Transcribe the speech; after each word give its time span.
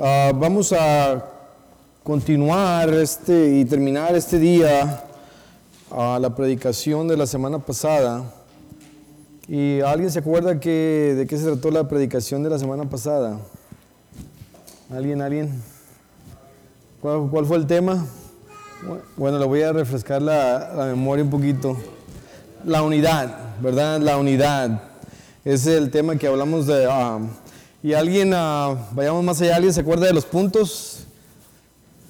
Ah, 0.00 0.30
vamos 0.32 0.72
a 0.72 1.24
continuar 2.04 2.88
este 2.94 3.56
y 3.56 3.64
terminar 3.64 4.14
este 4.14 4.38
día 4.38 5.02
a 5.90 6.20
la 6.20 6.36
predicación 6.36 7.08
de 7.08 7.16
la 7.16 7.26
semana 7.26 7.58
pasada. 7.58 8.22
¿Y 9.48 9.80
alguien 9.80 10.08
se 10.12 10.20
acuerda 10.20 10.60
que, 10.60 11.14
de 11.16 11.26
qué 11.26 11.36
se 11.36 11.46
trató 11.46 11.72
la 11.72 11.88
predicación 11.88 12.44
de 12.44 12.50
la 12.50 12.60
semana 12.60 12.88
pasada? 12.88 13.40
¿Alguien, 14.88 15.20
alguien? 15.20 15.60
¿Cuál, 17.02 17.28
cuál 17.28 17.46
fue 17.46 17.56
el 17.56 17.66
tema? 17.66 18.06
Bueno, 19.16 19.40
le 19.40 19.46
voy 19.46 19.62
a 19.62 19.72
refrescar 19.72 20.22
la, 20.22 20.74
la 20.76 20.84
memoria 20.84 21.24
un 21.24 21.30
poquito. 21.30 21.76
La 22.64 22.82
unidad, 22.82 23.36
¿verdad? 23.60 23.98
La 23.98 24.16
unidad. 24.16 24.80
Es 25.44 25.66
el 25.66 25.90
tema 25.90 26.14
que 26.14 26.28
hablamos 26.28 26.68
de... 26.68 26.86
ah, 26.88 27.18
y 27.82 27.92
alguien, 27.92 28.32
ah, 28.34 28.88
vayamos 28.92 29.22
más 29.22 29.40
allá, 29.40 29.54
¿alguien 29.54 29.72
se 29.72 29.80
acuerda 29.80 30.06
de 30.06 30.12
los 30.12 30.24
puntos? 30.24 31.04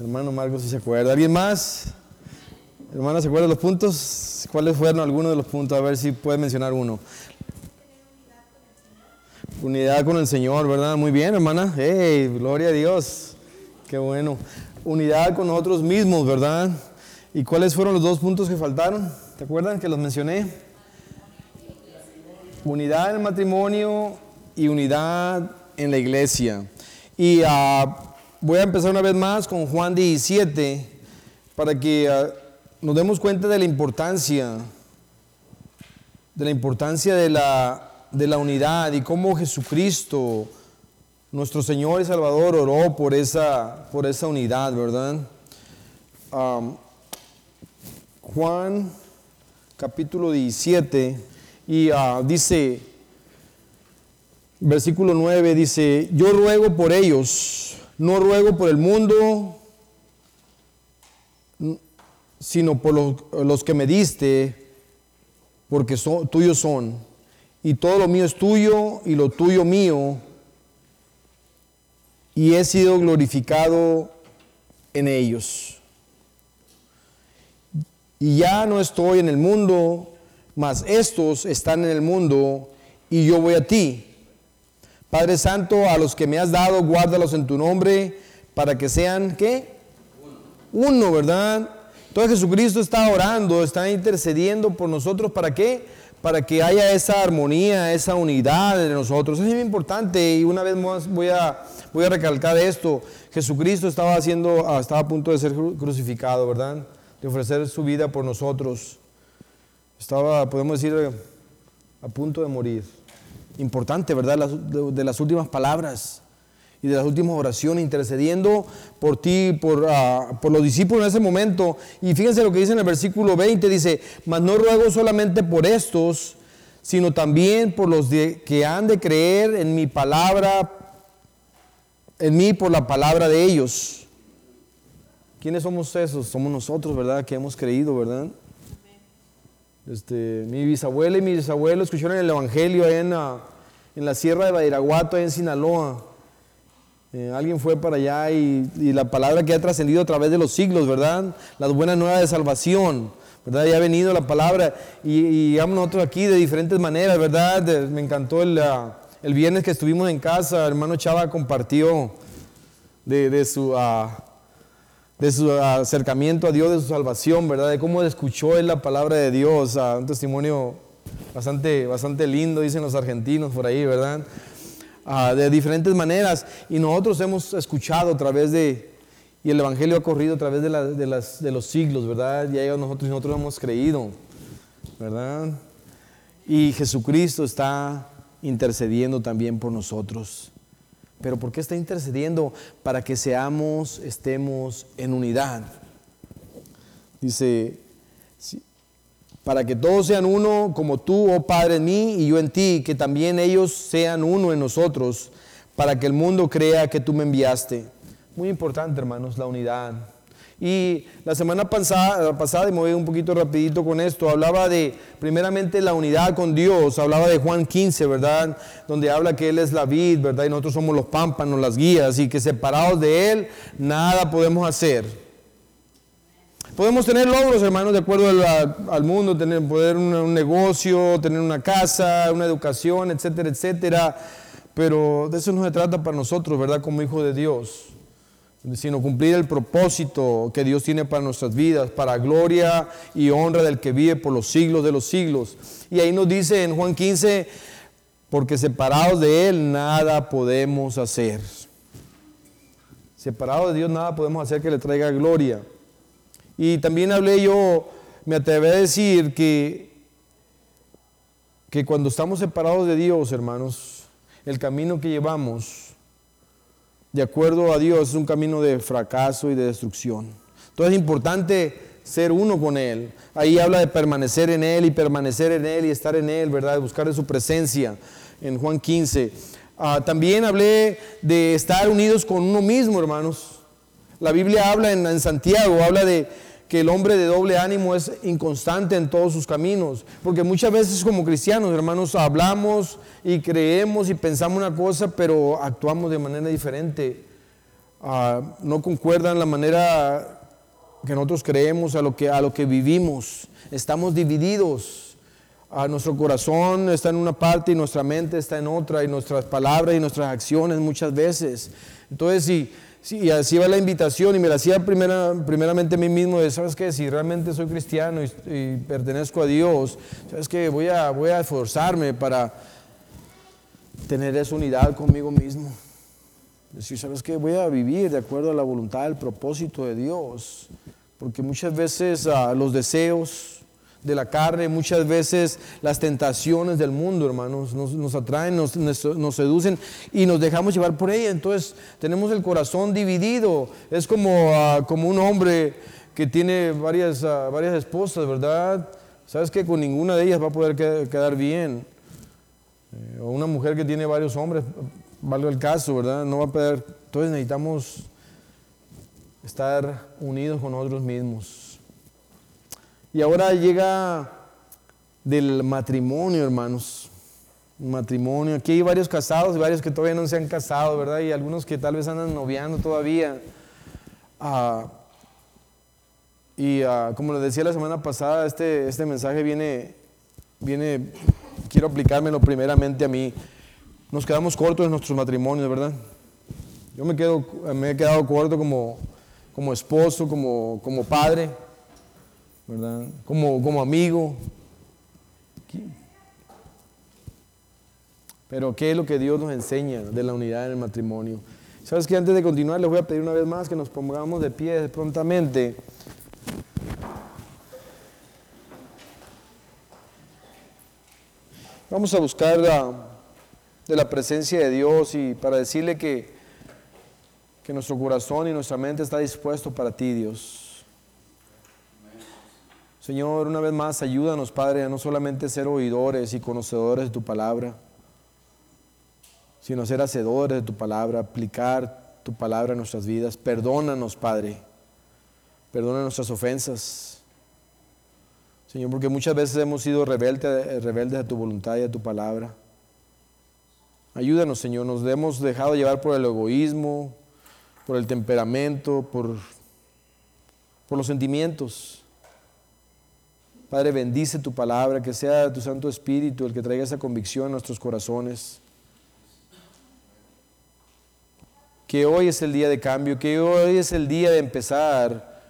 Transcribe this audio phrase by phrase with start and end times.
[0.00, 1.12] Hermano Marcos, si se acuerda.
[1.12, 1.92] ¿Alguien más?
[2.94, 4.48] Hermana, ¿se acuerda de los puntos?
[4.50, 5.76] ¿Cuáles fueron algunos de los puntos?
[5.76, 6.98] A ver si puede mencionar uno.
[9.60, 10.96] Unidad con el Señor, ¿verdad?
[10.96, 11.74] Muy bien, hermana.
[11.76, 12.28] ¡Hey!
[12.28, 13.36] Gloria a Dios.
[13.88, 14.38] Qué bueno.
[14.84, 16.70] Unidad con nosotros mismos, ¿verdad?
[17.34, 19.12] ¿Y cuáles fueron los dos puntos que faltaron?
[19.36, 20.46] ¿Te acuerdan que los mencioné?
[22.64, 24.16] Unidad en el matrimonio
[24.58, 26.68] y unidad en la iglesia.
[27.16, 27.96] Y ah,
[28.40, 30.84] voy a empezar una vez más con Juan 17
[31.54, 32.28] para que ah,
[32.80, 34.58] nos demos cuenta de la importancia,
[36.34, 40.48] de la importancia de la, de la unidad y cómo Jesucristo,
[41.30, 45.20] nuestro Señor y Salvador, oró por esa, por esa unidad, ¿verdad?
[48.20, 48.90] Juan
[49.76, 51.16] capítulo 17
[51.68, 52.97] y ah, dice,
[54.60, 59.56] versículo 9 dice, yo ruego por ellos, no ruego por el mundo,
[62.40, 64.54] sino por los, los que me diste,
[65.68, 66.98] porque son, tuyos son,
[67.62, 70.18] y todo lo mío es tuyo y lo tuyo mío,
[72.34, 74.10] y he sido glorificado
[74.94, 75.78] en ellos.
[78.20, 80.14] Y ya no estoy en el mundo,
[80.56, 82.68] mas estos están en el mundo,
[83.10, 84.07] y yo voy a ti.
[85.10, 88.18] Padre Santo, a los que me has dado, guárdalos en tu nombre,
[88.54, 89.76] para que sean, ¿qué?
[90.72, 91.70] Uno, ¿verdad?
[92.08, 95.86] Entonces Jesucristo está orando, está intercediendo por nosotros, ¿para qué?
[96.20, 99.38] Para que haya esa armonía, esa unidad de nosotros.
[99.38, 101.62] Eso es muy importante y una vez más voy a,
[101.92, 103.00] voy a recalcar esto.
[103.32, 106.84] Jesucristo estaba haciendo, ah, estaba a punto de ser cru- crucificado, ¿verdad?
[107.22, 108.98] De ofrecer su vida por nosotros.
[109.98, 111.12] Estaba, podemos decir,
[112.02, 112.97] a punto de morir.
[113.58, 114.48] Importante, ¿verdad?
[114.48, 116.22] De, las últimas palabras
[116.80, 118.64] y de las últimas oraciones, intercediendo
[119.00, 121.76] por ti, por, ah, por los discípulos en ese momento.
[122.00, 125.66] Y fíjense lo que dice en el versículo 20, dice, mas no ruego solamente por
[125.66, 126.36] estos,
[126.82, 130.72] sino también por los de- que han de creer en mi palabra,
[132.20, 134.06] en mí por la palabra de ellos.
[135.40, 136.26] ¿Quiénes somos esos?
[136.28, 137.24] Somos nosotros, ¿verdad?
[137.24, 138.28] Que hemos creído, ¿verdad?
[139.90, 143.38] Este, mi bisabuela y mi bisabuelo escucharon el Evangelio en la,
[143.96, 146.04] en la sierra de Badiraguato, allá en Sinaloa.
[147.14, 150.52] Eh, alguien fue para allá y, la palabra que ha trascendido a través de los
[150.52, 151.34] siglos, ¿verdad?
[151.58, 153.10] Las buenas nuevas de salvación,
[153.46, 153.64] ¿verdad?
[153.64, 157.62] Ya ha venido la palabra y, y llegamos nosotros aquí de diferentes maneras, ¿verdad?
[157.88, 162.10] Me encantó el, ah, el viernes que estuvimos en casa, hermano Chava compartió
[163.06, 163.74] de, de su...
[163.74, 164.27] ah,
[165.18, 167.70] de su acercamiento a Dios, de su salvación, ¿verdad?
[167.70, 170.74] De cómo escuchó él la palabra de Dios, ah, un testimonio
[171.34, 174.20] bastante, bastante lindo, dicen los argentinos por ahí, ¿verdad?
[175.04, 176.46] Ah, de diferentes maneras.
[176.68, 178.94] Y nosotros hemos escuchado a través de,
[179.42, 182.48] y el Evangelio ha corrido a través de, la- de las, de los siglos, ¿verdad?
[182.52, 184.10] Ya nosotros, nosotros hemos creído,
[185.00, 185.50] ¿verdad?
[186.46, 188.08] Y Jesucristo está
[188.42, 190.52] intercediendo también por nosotros.
[191.20, 192.52] Pero ¿por qué está intercediendo?
[192.82, 195.62] Para que seamos, estemos en unidad.
[197.20, 197.78] Dice,
[199.42, 202.82] para que todos sean uno, como tú, oh Padre, en mí y yo en ti,
[202.84, 205.30] que también ellos sean uno en nosotros,
[205.74, 207.86] para que el mundo crea que tú me enviaste.
[208.36, 209.94] Muy importante, hermanos, la unidad.
[210.60, 214.92] Y la semana pasada, pasada, y me voy un poquito rapidito con esto, hablaba de
[215.20, 218.56] primeramente la unidad con Dios, hablaba de Juan 15, ¿verdad?
[218.88, 220.44] Donde habla que Él es la vid, ¿verdad?
[220.44, 225.04] Y nosotros somos los pámpanos, las guías, y que separados de Él, nada podemos hacer.
[226.74, 228.28] Podemos tener logros, hermanos, de acuerdo
[228.90, 234.16] al, mundo, tener, poder un, un negocio, tener una casa, una educación, etcétera, etcétera.
[234.74, 236.80] Pero de eso no se trata para nosotros, ¿verdad?
[236.80, 237.87] Como hijos de Dios.
[238.74, 243.78] Sino cumplir el propósito que Dios tiene para nuestras vidas, para gloria y honra del
[243.78, 245.56] que vive por los siglos de los siglos.
[245.90, 247.48] Y ahí nos dice en Juan 15,
[248.30, 251.40] porque separados de Él nada podemos hacer.
[253.16, 255.62] Separados de Dios nada podemos hacer que le traiga gloria.
[256.56, 257.88] Y también hablé yo,
[258.24, 259.90] me atreví a decir que,
[261.70, 264.04] que cuando estamos separados de Dios, hermanos,
[264.44, 265.87] el camino que llevamos
[267.12, 270.28] de acuerdo a Dios, es un camino de fracaso y de destrucción.
[270.70, 273.12] Entonces es importante ser uno con Él.
[273.34, 276.74] Ahí habla de permanecer en Él y permanecer en Él y estar en Él, ¿verdad?
[276.74, 277.96] De buscar de su presencia
[278.40, 279.32] en Juan 15.
[279.76, 283.60] Ah, también hablé de estar unidos con uno mismo, hermanos.
[284.20, 286.28] La Biblia habla en Santiago, habla de
[286.68, 290.04] que el hombre de doble ánimo es inconstante en todos sus caminos.
[290.22, 296.10] Porque muchas veces como cristianos, hermanos, hablamos y creemos y pensamos una cosa, pero actuamos
[296.10, 297.24] de manera diferente.
[298.02, 300.40] Ah, no concuerdan la manera
[301.06, 303.48] que nosotros creemos a lo que, a lo que vivimos.
[303.70, 305.16] Estamos divididos.
[305.70, 309.44] Ah, nuestro corazón está en una parte y nuestra mente está en otra, y nuestras
[309.44, 311.70] palabras y nuestras acciones muchas veces.
[312.10, 315.98] Entonces, si Sí, y así va la invitación y me la hacía primera, primeramente a
[315.98, 316.92] mí mismo de, ¿sabes qué?
[316.92, 319.98] Si realmente soy cristiano y, pertenezco a Dios,
[320.30, 320.68] ¿sabes qué?
[320.68, 322.52] Voy a, voy a esforzarme para
[324.08, 325.72] tener esa unidad conmigo mismo.
[326.72, 327.36] Decir, ¿sabes qué?
[327.36, 330.68] Voy a vivir de acuerdo a la voluntad, el propósito de Dios.
[331.18, 333.57] Porque muchas veces ah, los deseos,
[334.02, 338.72] de la carne, muchas veces las tentaciones del mundo, hermanos, nos, atraen, nos,
[339.34, 339.78] seducen
[340.12, 341.30] y nos dejamos llevar por ella.
[341.30, 343.68] Entonces tenemos el corazón dividido.
[343.90, 345.74] Es como, ah, como un hombre
[346.14, 348.88] que tiene varias, ah, varias esposas, ¿verdad?
[349.26, 351.84] Sabes que con ninguna de ellas va a poder quedar bien.
[352.92, 354.64] Eh, o una mujer que tiene varios hombres,
[355.20, 356.24] valga el caso, ¿verdad?
[356.24, 356.84] No va a poder.
[357.06, 358.04] Entonces necesitamos
[359.44, 361.67] estar unidos con nosotros mismos.
[363.12, 364.30] Y ahora llega
[365.24, 367.10] del matrimonio, hermanos.
[367.78, 368.56] Matrimonio.
[368.56, 371.20] Aquí hay varios casados y varios que todavía no se han casado, ¿verdad?
[371.20, 373.40] Y algunos que tal vez andan noviando todavía.
[374.40, 374.86] Ah,
[376.56, 379.94] y ah, como les decía la semana pasada, este, este mensaje viene,
[380.58, 381.12] viene,
[381.70, 383.32] quiero aplicármelo primeramente a mí.
[384.10, 385.92] Nos quedamos cortos en nuestros matrimonios, ¿verdad?
[386.96, 387.44] Yo me, quedo,
[387.74, 388.98] me he quedado corto como,
[389.54, 391.48] como esposo, como, como padre.
[393.24, 394.36] Como, como amigo.
[398.48, 401.40] Pero ¿qué es lo que Dios nos enseña de la unidad en el matrimonio?
[401.82, 404.42] Sabes que antes de continuar les voy a pedir una vez más que nos pongamos
[404.42, 405.76] de pie prontamente.
[411.90, 412.60] Vamos a buscar
[413.86, 416.28] de la presencia de Dios y para decirle que,
[417.62, 420.67] que nuestro corazón y nuestra mente está dispuesto para ti, Dios.
[423.08, 427.22] Señor, una vez más, ayúdanos, Padre, a no solamente ser oidores y conocedores de tu
[427.24, 427.74] palabra,
[429.60, 433.38] sino ser hacedores de tu palabra, aplicar tu palabra en nuestras vidas.
[433.38, 434.60] Perdónanos, Padre.
[435.72, 437.22] Perdona nuestras ofensas.
[438.66, 442.54] Señor, porque muchas veces hemos sido rebeldes, a tu voluntad y a tu palabra.
[444.12, 444.84] Ayúdanos, Señor.
[444.84, 447.14] Nos hemos dejado llevar por el egoísmo,
[447.86, 449.38] por el temperamento, por,
[450.86, 452.04] por los sentimientos.
[453.70, 457.50] Padre, bendice tu palabra, que sea tu Santo Espíritu el que traiga esa convicción a
[457.50, 458.60] nuestros corazones.
[461.86, 465.42] Que hoy es el día de cambio, que hoy es el día de empezar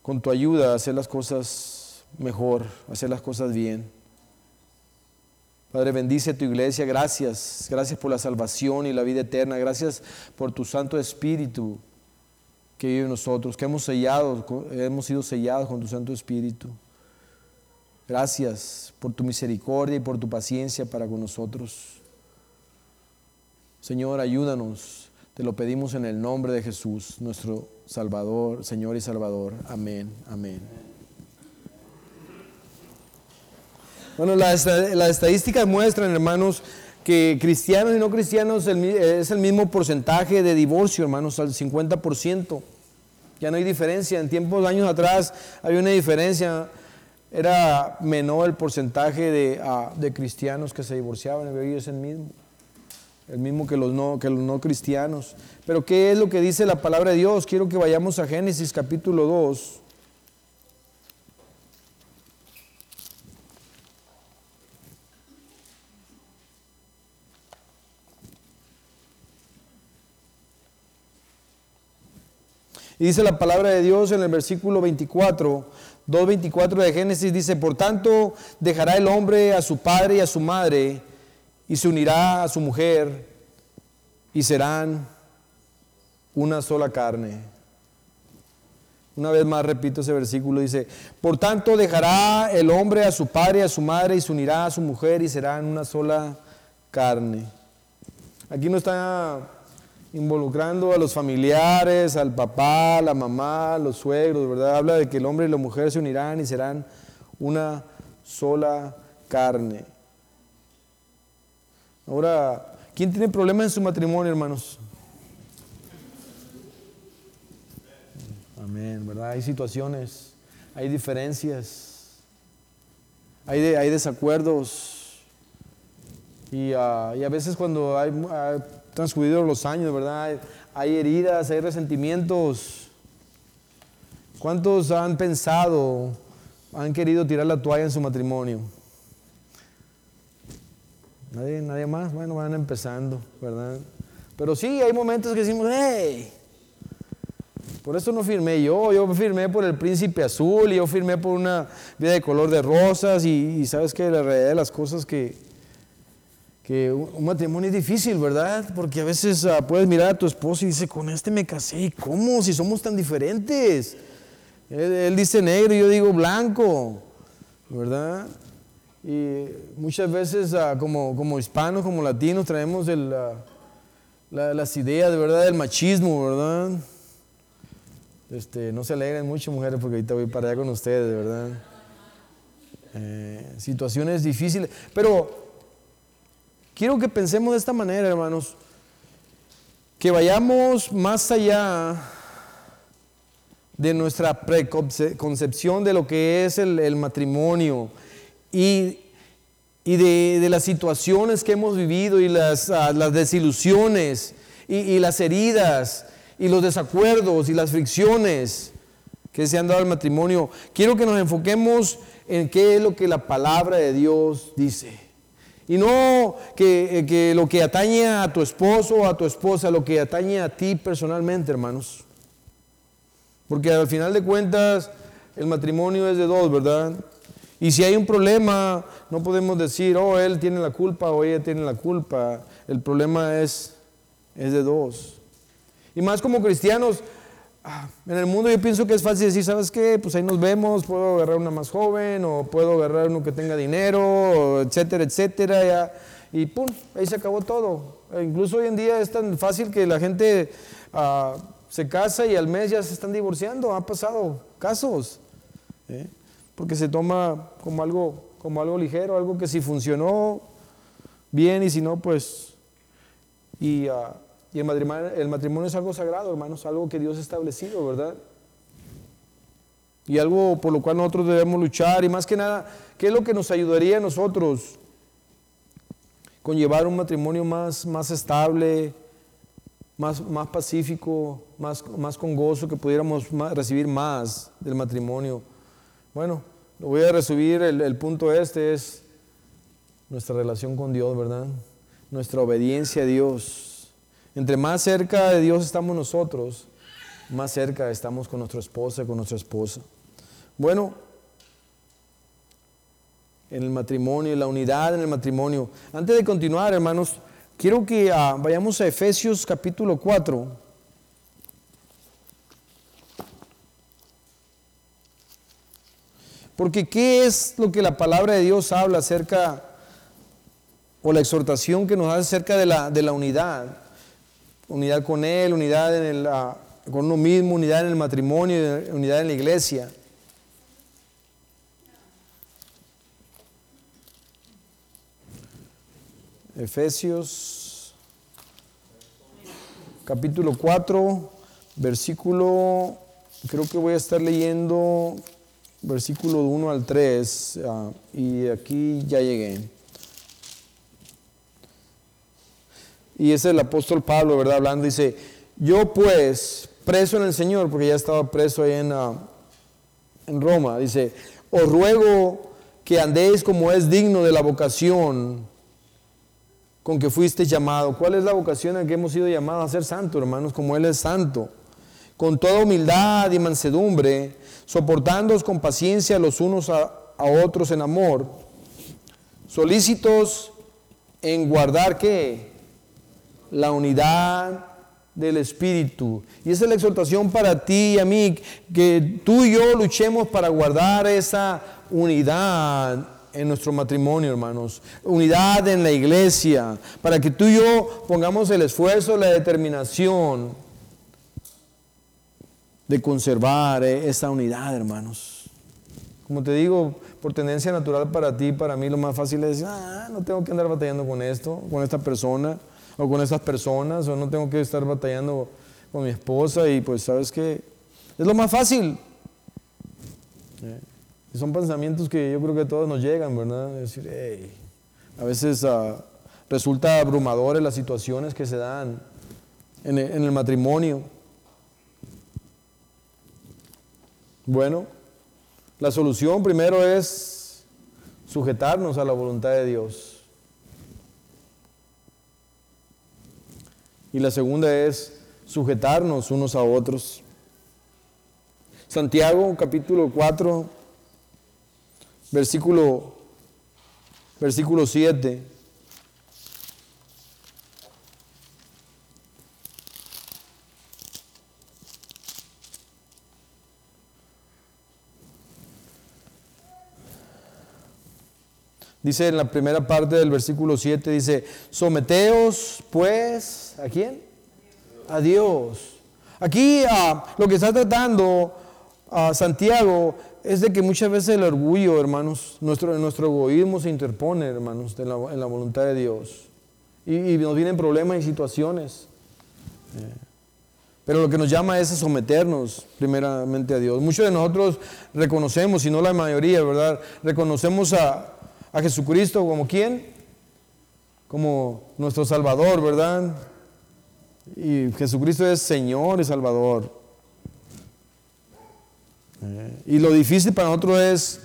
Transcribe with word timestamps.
con 0.00 0.20
tu 0.22 0.30
ayuda 0.30 0.72
a 0.72 0.76
hacer 0.76 0.94
las 0.94 1.08
cosas 1.08 2.04
mejor, 2.16 2.64
a 2.88 2.92
hacer 2.92 3.10
las 3.10 3.20
cosas 3.20 3.52
bien. 3.52 3.90
Padre, 5.70 5.92
bendice 5.92 6.32
tu 6.32 6.46
iglesia, 6.46 6.86
gracias, 6.86 7.66
gracias 7.68 7.98
por 7.98 8.10
la 8.10 8.16
salvación 8.16 8.86
y 8.86 8.94
la 8.94 9.02
vida 9.02 9.20
eterna, 9.20 9.58
gracias 9.58 10.02
por 10.36 10.52
tu 10.52 10.64
Santo 10.64 10.98
Espíritu 10.98 11.78
que 12.78 12.86
vive 12.86 13.02
en 13.02 13.10
nosotros, 13.10 13.58
que 13.58 13.66
hemos 13.66 13.84
sellado, 13.84 14.46
hemos 14.70 15.04
sido 15.04 15.22
sellados 15.22 15.68
con 15.68 15.80
tu 15.80 15.86
Santo 15.86 16.14
Espíritu. 16.14 16.70
Gracias 18.08 18.94
por 19.00 19.12
tu 19.12 19.22
misericordia 19.22 19.96
y 19.96 20.00
por 20.00 20.18
tu 20.18 20.30
paciencia 20.30 20.86
para 20.86 21.06
con 21.06 21.20
nosotros. 21.20 22.00
Señor, 23.82 24.20
ayúdanos. 24.20 25.10
Te 25.34 25.42
lo 25.42 25.54
pedimos 25.54 25.92
en 25.92 26.06
el 26.06 26.18
nombre 26.18 26.54
de 26.54 26.62
Jesús, 26.62 27.20
nuestro 27.20 27.68
Salvador, 27.84 28.64
Señor 28.64 28.96
y 28.96 29.02
Salvador. 29.02 29.52
Amén, 29.68 30.10
amén. 30.26 30.62
Bueno, 34.16 34.36
las, 34.36 34.66
estadísticas 34.66 35.66
muestran, 35.66 36.10
hermanos, 36.10 36.62
que 37.04 37.36
cristianos 37.38 37.94
y 37.94 37.98
no 37.98 38.10
cristianos 38.10 38.66
es 38.66 39.30
el 39.30 39.38
mismo 39.38 39.70
porcentaje 39.70 40.42
de 40.42 40.54
divorcio, 40.54 41.04
hermanos, 41.04 41.38
al 41.38 41.50
50%. 41.50 42.62
Ya 43.38 43.50
no 43.50 43.58
hay 43.58 43.64
diferencia. 43.64 44.18
En 44.18 44.30
tiempos, 44.30 44.66
años 44.66 44.88
atrás, 44.88 45.34
había 45.62 45.78
una 45.78 45.90
diferencia 45.90 46.68
era 47.30 47.98
menor 48.00 48.48
el 48.48 48.54
porcentaje 48.54 49.60
ah, 49.62 49.92
de, 49.96 50.12
cristianos 50.12 50.72
que 50.72 50.82
se 50.82 50.94
divorciaban, 50.94 51.56
hoy 51.56 51.74
es 51.74 51.88
el 51.88 51.94
mismo, 51.94 52.26
el 53.28 53.38
mismo 53.38 53.66
que 53.66 53.76
los, 53.76 53.92
no, 53.92 54.18
que 54.18 54.30
los 54.30 54.40
no 54.40 54.60
cristianos. 54.60 55.36
Pero 55.66 55.84
¿qué 55.84 56.12
es 56.12 56.18
lo 56.18 56.28
que 56.28 56.40
dice 56.40 56.64
la 56.64 56.80
palabra 56.80 57.10
de 57.10 57.18
Dios? 57.18 57.46
Quiero 57.46 57.68
que 57.68 57.76
vayamos 57.76 58.18
a 58.18 58.26
Génesis 58.26 58.72
capítulo 58.72 59.26
2. 59.26 59.80
Y 72.98 73.06
dice 73.06 73.22
la 73.22 73.38
palabra 73.38 73.70
de 73.70 73.82
Dios 73.82 74.10
en 74.10 74.22
el 74.22 74.28
versículo 74.28 74.80
24, 74.80 75.64
2.24 76.08 76.82
de 76.82 76.92
Génesis 76.92 77.32
dice, 77.32 77.54
por 77.54 77.76
tanto 77.76 78.34
dejará 78.58 78.96
el 78.96 79.06
hombre 79.06 79.54
a 79.54 79.62
su 79.62 79.78
padre 79.78 80.16
y 80.16 80.20
a 80.20 80.26
su 80.26 80.40
madre 80.40 81.00
y 81.68 81.76
se 81.76 81.86
unirá 81.86 82.42
a 82.42 82.48
su 82.48 82.60
mujer 82.60 83.26
y 84.34 84.42
serán 84.42 85.06
una 86.34 86.60
sola 86.60 86.90
carne. 86.90 87.40
Una 89.14 89.30
vez 89.30 89.44
más 89.44 89.64
repito 89.64 90.00
ese 90.00 90.12
versículo, 90.12 90.60
dice, 90.60 90.88
por 91.20 91.38
tanto 91.38 91.76
dejará 91.76 92.50
el 92.52 92.70
hombre 92.70 93.04
a 93.04 93.12
su 93.12 93.26
padre 93.26 93.60
y 93.60 93.62
a 93.62 93.68
su 93.68 93.80
madre 93.80 94.16
y 94.16 94.20
se 94.20 94.32
unirá 94.32 94.66
a 94.66 94.70
su 94.70 94.80
mujer 94.80 95.22
y 95.22 95.28
serán 95.28 95.64
una 95.66 95.84
sola 95.84 96.36
carne. 96.90 97.44
Aquí 98.48 98.68
no 98.68 98.78
está 98.78 99.57
involucrando 100.12 100.92
a 100.92 100.98
los 100.98 101.12
familiares, 101.12 102.16
al 102.16 102.34
papá, 102.34 103.02
la 103.02 103.14
mamá, 103.14 103.78
los 103.78 103.96
suegros, 103.96 104.48
¿verdad? 104.48 104.76
Habla 104.76 104.94
de 104.94 105.08
que 105.08 105.18
el 105.18 105.26
hombre 105.26 105.46
y 105.46 105.50
la 105.50 105.56
mujer 105.56 105.90
se 105.90 105.98
unirán 105.98 106.40
y 106.40 106.46
serán 106.46 106.86
una 107.38 107.84
sola 108.22 108.96
carne. 109.28 109.84
Ahora, 112.06 112.74
¿quién 112.94 113.10
tiene 113.10 113.28
problemas 113.28 113.64
en 113.64 113.70
su 113.70 113.80
matrimonio, 113.82 114.32
hermanos? 114.32 114.78
Amén, 118.62 119.06
¿verdad? 119.06 119.30
Hay 119.30 119.42
situaciones, 119.42 120.32
hay 120.74 120.88
diferencias, 120.88 122.16
hay, 123.46 123.60
hay 123.74 123.90
desacuerdos. 123.90 125.20
Y, 126.50 126.72
ah, 126.72 127.12
y, 127.14 127.24
a 127.24 127.28
veces 127.28 127.56
cuando 127.56 127.98
hay, 127.98 128.10
transcurrido 128.98 129.44
los 129.44 129.64
años, 129.64 129.94
¿verdad? 129.94 130.40
Hay, 130.74 130.96
heridas, 130.96 131.48
hay 131.52 131.60
resentimientos. 131.60 132.88
¿Cuántos 134.40 134.90
han 134.90 135.16
pensado, 135.16 136.10
han 136.72 136.92
querido 136.92 137.24
tirar 137.24 137.46
la 137.46 137.62
toalla 137.62 137.84
en 137.84 137.92
su 137.92 138.00
matrimonio? 138.00 138.58
Nadie, 141.30 141.62
nadie 141.62 141.86
más, 141.86 142.12
bueno, 142.12 142.34
van 142.34 142.54
empezando, 142.54 143.20
¿verdad? 143.40 143.78
Pero 144.36 144.56
sí, 144.56 144.82
hay 144.82 144.92
momentos 144.92 145.32
que 145.32 145.44
decimos, 145.44 145.68
hey, 145.70 146.32
por 147.84 147.94
eso 147.94 148.10
no 148.10 148.24
firmé 148.24 148.60
yo, 148.60 148.92
yo 148.92 149.06
firmé 149.14 149.48
por 149.48 149.62
el 149.62 149.76
príncipe 149.76 150.24
azul 150.24 150.72
y 150.72 150.76
yo 150.76 150.88
firmé 150.88 151.16
por 151.18 151.36
una 151.36 151.68
vida 151.98 152.14
de 152.14 152.20
color 152.20 152.50
de 152.50 152.62
rosas 152.62 153.24
y, 153.24 153.64
sabes 153.64 153.94
que 153.94 154.10
la 154.10 154.24
realidad 154.24 154.48
de 154.48 154.54
las 154.56 154.72
cosas 154.72 155.06
que, 155.06 155.47
que 156.68 156.92
un 156.92 157.24
matrimonio 157.24 157.70
es 157.70 157.74
difícil, 157.74 158.18
¿verdad? 158.18 158.62
Porque 158.74 159.00
a 159.00 159.04
veces 159.04 159.46
ah, 159.46 159.66
puedes 159.66 159.88
mirar 159.88 160.10
a 160.10 160.18
tu 160.18 160.26
esposo 160.26 160.66
y 160.66 160.68
dice, 160.68 160.86
con 160.86 161.08
este 161.08 161.30
me 161.30 161.46
casé, 161.46 161.80
¿y 161.80 161.90
cómo? 161.90 162.42
Si 162.42 162.52
somos 162.52 162.82
tan 162.82 162.94
diferentes. 162.94 163.96
Él, 164.68 165.16
dice 165.16 165.40
negro 165.40 165.72
y 165.72 165.78
yo 165.78 165.88
digo 165.88 166.12
blanco, 166.12 167.02
¿verdad? 167.70 168.26
Y 169.02 169.46
muchas 169.78 170.12
veces 170.12 170.52
ah, 170.52 170.76
como, 170.78 171.16
como 171.16 171.38
hispanos, 171.38 171.82
como 171.82 172.02
latinos, 172.02 172.44
traemos 172.44 172.86
el, 172.88 173.14
ah, 173.14 173.32
las 174.30 174.76
ideas 174.76 175.10
de 175.10 175.16
verdad 175.16 175.46
del 175.46 175.54
machismo, 175.54 176.26
¿verdad? 176.26 176.72
Este, 178.30 178.74
no 178.74 178.84
se 178.84 178.92
alegren 178.92 179.26
mucho, 179.26 179.50
mujeres, 179.52 179.80
porque 179.80 179.96
ahorita 179.96 180.12
voy 180.12 180.26
para 180.26 180.48
allá 180.48 180.58
con 180.58 180.68
ustedes, 180.68 181.14
¿verdad? 181.14 181.48
Eh, 182.92 183.54
situaciones 183.56 184.22
difíciles. 184.22 184.68
Pero 184.92 185.47
quiero 186.78 186.96
que 186.96 187.08
pensemos 187.08 187.52
de 187.52 187.58
esta 187.58 187.72
manera, 187.72 188.08
hermanos. 188.08 188.54
Que 189.98 190.12
vayamos 190.12 190.92
más 190.92 191.28
allá 191.32 192.00
de 193.76 193.92
nuestra 193.94 194.40
preconcepción 194.42 195.82
de 195.82 195.92
lo 195.92 196.06
que 196.06 196.44
es 196.44 196.58
el, 196.58 196.94
matrimonio 196.94 197.90
y, 198.52 199.00
de, 199.84 200.46
las 200.48 200.62
situaciones 200.62 201.42
que 201.42 201.52
hemos 201.52 201.76
vivido 201.76 202.20
y 202.20 202.28
las, 202.28 202.70
ah, 202.70 202.92
desilusiones 202.92 204.34
y 204.68 204.98
las 205.00 205.20
heridas 205.20 206.06
y 206.38 206.46
los 206.46 206.62
desacuerdos 206.62 207.48
y 207.48 207.54
las 207.54 207.70
fricciones 207.72 208.72
que 209.32 209.46
se 209.48 209.58
han 209.58 209.66
dado 209.66 209.80
al 209.80 209.86
matrimonio, 209.86 210.50
quiero 210.72 210.94
que 210.94 211.06
nos 211.06 211.18
enfoquemos 211.18 211.98
en 212.28 212.48
qué 212.48 212.76
es 212.76 212.82
lo 212.82 212.94
que 212.94 213.08
la 213.08 213.26
palabra 213.26 213.78
de 213.78 213.92
Dios 213.92 214.52
dice. 214.56 215.07
Y 215.68 215.76
no 215.76 216.36
que, 216.56 216.98
eh, 216.98 217.06
que, 217.06 217.34
lo 217.34 217.46
que 217.46 217.62
atañe 217.62 218.08
a 218.08 218.32
tu 218.32 218.40
esposo 218.40 218.96
o 218.96 219.06
a 219.06 219.16
tu 219.16 219.26
esposa, 219.26 219.70
lo 219.70 219.84
que 219.84 220.00
atañe 220.00 220.40
a 220.40 220.48
ti 220.48 220.74
personalmente, 220.74 221.52
hermanos. 221.52 222.04
Porque 223.48 223.70
al 223.70 223.86
final 223.86 224.12
de 224.12 224.22
cuentas, 224.22 224.90
el 225.36 225.46
matrimonio 225.46 226.08
es 226.08 226.16
de 226.16 226.26
dos, 226.26 226.50
¿verdad? 226.50 226.94
Y 227.60 227.72
si 227.72 227.84
hay 227.84 227.96
un 227.96 228.06
problema, 228.06 228.84
no 229.10 229.22
podemos 229.22 229.58
decir, 229.58 229.96
oh, 229.96 230.18
él 230.18 230.38
tiene 230.38 230.60
la 230.60 230.70
culpa 230.70 231.10
o 231.10 231.24
ella 231.24 231.42
tiene 231.42 231.62
la 231.62 231.74
culpa. 231.74 232.42
El 232.66 232.80
problema 232.80 233.40
es, 233.40 233.74
es 234.36 234.52
de 234.52 234.62
dos. 234.62 235.18
Y 235.94 236.02
más 236.02 236.22
como 236.22 236.40
cristianos, 236.40 237.02
en 238.06 238.16
el 238.16 238.26
mundo 238.26 238.50
yo 238.50 238.60
pienso 238.60 238.86
que 238.86 238.94
es 238.94 239.02
fácil 239.02 239.26
decir, 239.26 239.44
¿sabes 239.44 239.70
qué? 239.70 239.98
Pues 239.98 240.14
ahí 240.14 240.22
nos 240.22 240.40
vemos, 240.40 240.84
puedo 240.84 241.16
agarrar 241.16 241.36
una 241.36 241.50
más 241.50 241.70
joven 241.70 242.24
o 242.24 242.44
puedo 242.44 242.72
agarrar 242.74 243.08
uno 243.08 243.22
que 243.22 243.32
tenga 243.32 243.56
dinero, 243.56 244.62
etcétera, 244.62 245.04
etcétera. 245.04 245.92
y 246.32 246.46
pum, 246.46 246.66
ahí 246.94 247.06
se 247.06 247.16
acabó 247.16 247.40
todo. 247.40 247.98
E 248.12 248.22
incluso 248.22 248.58
hoy 248.58 248.68
en 248.68 248.76
día 248.76 249.00
es 249.00 249.10
tan 249.10 249.36
fácil 249.36 249.70
que 249.70 249.86
la 249.86 250.00
gente 250.00 250.50
ah, 250.92 251.36
se 251.68 251.88
casa 251.88 252.26
y 252.26 252.36
al 252.36 252.48
mes 252.48 252.70
ya 252.70 252.82
se 252.82 252.94
están 252.94 253.12
divorciando. 253.12 253.74
Ha 253.74 253.84
pasado 253.84 254.40
casos. 254.58 255.20
¿eh? 255.88 256.06
Porque 256.54 256.74
se 256.74 256.88
toma 256.88 257.50
como 257.62 257.82
algo, 257.82 258.24
como 258.38 258.62
algo 258.62 258.78
ligero, 258.78 259.16
algo 259.16 259.36
que 259.36 259.46
si 259.46 259.60
funcionó 259.60 260.40
bien 261.30 261.62
y 261.62 261.70
si 261.70 261.80
no, 261.80 261.98
pues... 261.98 262.54
Y, 263.60 263.88
uh, 263.88 264.27
el 264.60 265.28
matrimonio, 265.28 265.62
el 265.62 265.66
es 265.66 265.74
algo 265.74 265.92
sagrado, 265.92 266.30
hermanos, 266.30 266.66
algo 266.66 266.88
que 266.88 266.98
Dios 266.98 267.16
ha 267.16 267.20
establecido, 267.20 267.86
¿verdad? 267.86 268.14
Y 270.06 270.18
algo 270.18 270.58
por 270.60 270.72
lo 270.72 270.80
cual 270.80 270.96
nosotros 270.96 271.26
debemos 271.26 271.60
luchar. 271.60 272.04
Y 272.04 272.08
más 272.08 272.26
que 272.26 272.36
nada, 272.36 272.66
¿qué 272.96 273.08
es 273.08 273.12
lo 273.12 273.22
que 273.22 273.34
nos 273.34 273.50
ayudaría 273.50 273.98
a 273.98 274.00
nosotros 274.00 274.78
con 276.42 276.56
llevar 276.56 276.86
un 276.86 276.96
matrimonio 276.96 277.44
más, 277.44 277.84
más 277.84 278.10
estable, 278.10 278.94
más, 279.98 280.20
más 280.22 280.48
pacífico, 280.48 281.42
más, 281.58 281.86
más 281.98 282.16
con 282.16 282.34
gozo, 282.34 282.66
que 282.66 282.76
pudiéramos 282.76 283.26
recibir 283.54 283.86
más 283.86 284.50
del 284.60 284.74
matrimonio? 284.74 285.42
Bueno, 286.14 286.42
lo 286.78 286.88
voy 286.88 287.02
a 287.02 287.12
resumir, 287.12 287.60
el, 287.60 287.82
el 287.82 287.96
punto 287.96 288.32
este 288.32 288.72
es 288.72 289.02
nuestra 290.08 290.34
relación 290.36 290.74
con 290.74 290.92
Dios, 290.94 291.16
¿verdad? 291.16 291.46
Nuestra 292.10 292.40
obediencia 292.40 293.02
a 293.02 293.06
Dios 293.06 293.67
entre 294.34 294.56
más 294.56 294.82
cerca 294.82 295.30
de 295.30 295.40
Dios 295.40 295.64
estamos 295.64 295.96
nosotros, 295.96 296.68
más 297.28 297.52
cerca 297.52 297.90
estamos 297.90 298.28
con 298.28 298.38
nuestra 298.40 298.60
esposa, 298.60 299.04
con 299.04 299.16
nuestra 299.16 299.36
esposa. 299.36 299.80
Bueno, 300.56 300.94
en 303.50 303.62
el 303.62 303.70
matrimonio, 303.70 304.36
la 304.36 304.46
unidad 304.46 304.94
en 304.94 305.00
el 305.00 305.08
matrimonio. 305.08 305.70
Antes 305.92 306.16
de 306.16 306.24
continuar, 306.24 306.74
hermanos, 306.74 307.14
quiero 307.56 307.84
que 307.84 308.12
ah, 308.12 308.36
vayamos 308.38 308.80
a 308.80 308.86
Efesios 308.86 309.46
capítulo 309.46 309.98
4. 309.98 310.68
Porque 316.56 316.88
¿qué 316.88 317.24
es 317.24 317.54
lo 317.56 317.70
que 317.70 317.80
la 317.82 317.96
palabra 317.96 318.34
de 318.34 318.40
Dios 318.40 318.72
habla 318.72 318.98
acerca, 318.98 319.62
o 321.02 321.12
la 321.12 321.20
exhortación 321.20 321.86
que 321.86 321.96
nos 321.96 322.12
hace 322.12 322.20
acerca 322.36 322.56
de 322.56 322.66
la, 322.66 322.90
de 322.90 323.02
la 323.02 323.12
unidad? 323.12 323.87
Unidad 324.68 325.02
con 325.02 325.24
Él, 325.24 325.52
unidad 325.52 325.96
en 325.96 326.16
el, 326.16 326.28
con 326.90 327.06
uno 327.06 327.16
mismo, 327.16 327.54
unidad 327.54 327.80
en 327.80 327.88
el 327.88 327.96
matrimonio, 327.96 328.82
unidad 328.92 329.20
en 329.22 329.28
la 329.28 329.32
iglesia. 329.32 329.90
Efesios 336.56 337.94
capítulo 340.04 340.56
4, 340.56 341.30
versículo, 341.76 342.96
creo 343.46 343.68
que 343.68 343.78
voy 343.78 343.92
a 343.92 343.96
estar 343.96 344.20
leyendo 344.20 345.16
versículo 345.82 346.42
1 346.44 346.70
al 346.70 346.84
3, 346.84 347.60
ah, 347.66 347.90
y 348.14 348.48
aquí 348.48 349.04
ya 349.06 349.20
llegué. 349.20 349.77
Y 353.18 353.32
es 353.32 353.44
el 353.44 353.58
apóstol 353.58 354.02
Pablo, 354.02 354.38
¿verdad? 354.38 354.56
Hablando, 354.56 354.84
dice, 354.84 355.16
yo 355.56 355.92
pues, 355.92 356.68
preso 356.84 357.16
en 357.16 357.24
el 357.24 357.34
Señor, 357.34 357.68
porque 357.68 357.88
ya 357.88 357.96
estaba 357.96 358.30
preso 358.30 358.62
ahí 358.62 358.72
en, 358.72 358.92
ah, 358.92 359.14
en 360.26 360.40
Roma, 360.40 360.78
dice, 360.78 361.12
os 361.50 361.68
ruego 361.68 362.52
que 362.84 363.00
andéis 363.00 363.42
como 363.42 363.72
es 363.72 363.90
digno 363.90 364.22
de 364.22 364.32
la 364.32 364.40
vocación 364.40 365.46
con 366.82 366.98
que 366.98 367.10
fuiste 367.10 367.44
llamado. 367.44 367.98
¿Cuál 367.98 368.14
es 368.14 368.24
la 368.24 368.32
vocación 368.32 368.78
en 368.78 368.86
que 368.86 368.94
hemos 368.94 369.12
sido 369.12 369.28
llamados 369.28 369.66
a 369.66 369.68
ser 369.68 369.84
santos, 369.84 370.22
hermanos? 370.22 370.54
Como 370.54 370.74
Él 370.74 370.86
es 370.86 370.96
santo. 370.96 371.50
Con 372.16 372.38
toda 372.38 372.62
humildad 372.62 373.30
y 373.30 373.38
mansedumbre, 373.38 374.36
soportándoos 374.64 375.44
con 375.44 375.60
paciencia 375.60 376.18
los 376.18 376.40
unos 376.40 376.70
a, 376.70 376.84
a 377.18 377.24
otros 377.44 377.70
en 377.72 377.82
amor, 377.82 378.26
solícitos 379.46 380.50
en 381.20 381.48
guardar 381.48 381.98
qué? 381.98 382.57
La 383.50 383.72
unidad 383.72 384.66
del 385.14 385.36
Espíritu. 385.36 386.22
Y 386.44 386.52
esa 386.52 386.64
es 386.64 386.68
la 386.68 386.74
exhortación 386.76 387.30
para 387.30 387.64
ti 387.64 387.94
y 387.94 387.98
a 387.98 388.04
mí, 388.04 388.36
que 388.72 389.20
tú 389.24 389.44
y 389.44 389.52
yo 389.52 389.74
luchemos 389.74 390.28
para 390.28 390.48
guardar 390.48 391.06
esa 391.06 391.60
unidad 391.90 393.06
en 393.32 393.48
nuestro 393.48 393.72
matrimonio, 393.72 394.30
hermanos. 394.30 394.80
Unidad 395.02 395.66
en 395.68 395.82
la 395.82 395.90
iglesia. 395.90 396.78
Para 397.02 397.20
que 397.20 397.30
tú 397.30 397.46
y 397.46 397.56
yo 397.56 398.04
pongamos 398.06 398.50
el 398.50 398.62
esfuerzo, 398.62 399.16
la 399.16 399.28
determinación 399.28 400.52
de 402.86 403.02
conservar 403.02 403.84
eh, 403.84 404.08
esa 404.08 404.30
unidad, 404.30 404.74
hermanos. 404.74 405.50
Como 406.26 406.42
te 406.42 406.52
digo, 406.52 406.94
por 407.20 407.32
tendencia 407.32 407.72
natural 407.72 408.10
para 408.10 408.36
ti, 408.36 408.52
para 408.52 408.76
mí 408.76 408.88
lo 408.88 408.96
más 408.96 409.14
fácil 409.14 409.42
es 409.44 409.50
decir, 409.50 409.66
ah, 409.68 410.08
no 410.10 410.22
tengo 410.22 410.44
que 410.44 410.50
andar 410.50 410.68
batallando 410.68 411.06
con 411.06 411.22
esto, 411.22 411.62
con 411.70 411.82
esta 411.82 411.98
persona, 411.98 412.58
o 412.98 413.08
con 413.08 413.22
estas 413.22 413.40
personas, 413.40 414.06
o 414.08 414.16
no 414.16 414.28
tengo 414.28 414.50
que 414.50 414.60
estar 414.60 414.84
batallando 414.84 415.48
con 415.90 416.04
mi 416.04 416.10
esposa, 416.10 416.68
y 416.68 416.82
pues 416.82 417.04
sabes 417.04 417.32
que 417.32 417.62
es 418.18 418.26
lo 418.26 418.34
más 418.34 418.50
fácil. 418.50 418.98
Eh, 420.62 420.80
son 421.34 421.52
pensamientos 421.52 422.08
que 422.08 422.32
yo 422.32 422.40
creo 422.40 422.54
que 422.54 422.60
a 422.62 422.68
todos 422.68 422.88
nos 422.88 423.00
llegan, 423.00 423.36
¿verdad? 423.36 423.70
Decir, 423.70 424.52
a 425.18 425.24
veces 425.24 425.62
uh, 425.62 425.94
resulta 426.50 427.00
abrumadores 427.00 427.62
las 427.62 427.74
situaciones 427.74 428.34
que 428.34 428.44
se 428.44 428.56
dan 428.56 429.00
el, 429.84 429.98
en 429.98 430.24
el 430.24 430.32
matrimonio. 430.32 431.02
Bueno, 434.44 434.86
la 435.78 435.90
solución 435.90 436.42
primero 436.42 436.82
es 436.84 437.64
sujetarnos 438.26 438.98
a 438.98 439.04
la 439.04 439.12
voluntad 439.12 439.50
de 439.50 439.66
Dios. 439.66 440.07
Y 444.12 444.20
la 444.20 444.30
segunda 444.30 444.74
es 444.74 445.20
sujetarnos 445.44 446.30
unos 446.30 446.54
a 446.54 446.62
otros. 446.62 447.22
Santiago 448.86 449.54
capítulo 449.56 450.10
4, 450.10 450.66
versículo, 452.30 453.14
versículo 454.40 454.86
7. 454.86 455.57
Dice 469.08 469.28
en 469.28 469.38
la 469.38 469.50
primera 469.50 469.86
parte 469.86 470.16
del 470.16 470.28
versículo 470.28 470.76
7, 470.76 471.10
dice, 471.10 471.42
someteos 471.70 472.84
pues, 472.90 473.74
¿a 473.82 473.88
quién? 473.88 474.20
A 475.08 475.18
Dios. 475.18 475.96
Aquí 476.38 476.82
ah, 476.86 477.24
lo 477.38 477.48
que 477.48 477.54
está 477.54 477.72
tratando 477.72 478.52
a 479.10 479.32
Santiago 479.32 480.14
es 480.44 480.60
de 480.60 480.74
que 480.74 480.82
muchas 480.82 481.10
veces 481.10 481.36
el 481.36 481.42
orgullo, 481.42 481.98
hermanos, 481.98 482.58
nuestro, 482.60 482.98
nuestro 482.98 483.28
egoísmo 483.28 483.80
se 483.80 483.88
interpone, 483.88 484.44
hermanos, 484.44 484.94
en 484.98 485.08
la, 485.08 485.46
voluntad 485.46 485.86
de 485.86 485.94
Dios. 485.94 486.44
Y, 487.06 487.38
nos 487.38 487.56
vienen 487.56 487.78
problemas 487.78 488.18
y 488.18 488.22
situaciones. 488.24 489.08
Eh, 489.96 490.12
pero 491.06 491.22
lo 491.22 491.30
que 491.30 491.38
nos 491.38 491.48
llama 491.48 491.80
es 491.80 491.90
a 491.92 491.96
someternos 491.96 492.84
primeramente 492.98 493.72
a 493.72 493.78
Dios. 493.78 494.02
Muchos 494.02 494.26
de 494.26 494.30
nosotros 494.30 494.78
reconocemos, 495.14 495.80
si 495.80 495.90
no 495.90 496.02
la 496.02 496.12
mayoría, 496.12 496.62
¿verdad? 496.62 497.00
Reconocemos 497.22 497.94
a, 497.94 498.34
a 498.72 498.82
Jesucristo 498.82 499.46
como 499.46 499.66
quién? 499.66 500.06
Como 501.26 501.90
nuestro 501.98 502.24
Salvador, 502.24 502.80
¿verdad? 502.82 503.34
Y 504.56 504.90
Jesucristo 504.96 505.46
es 505.46 505.60
Señor 505.60 506.20
y 506.20 506.24
Salvador. 506.24 506.92
Eh, 509.42 509.82
y 509.86 509.98
lo 509.98 510.10
difícil 510.10 510.52
para 510.52 510.68
nosotros 510.68 510.98
es 510.98 511.40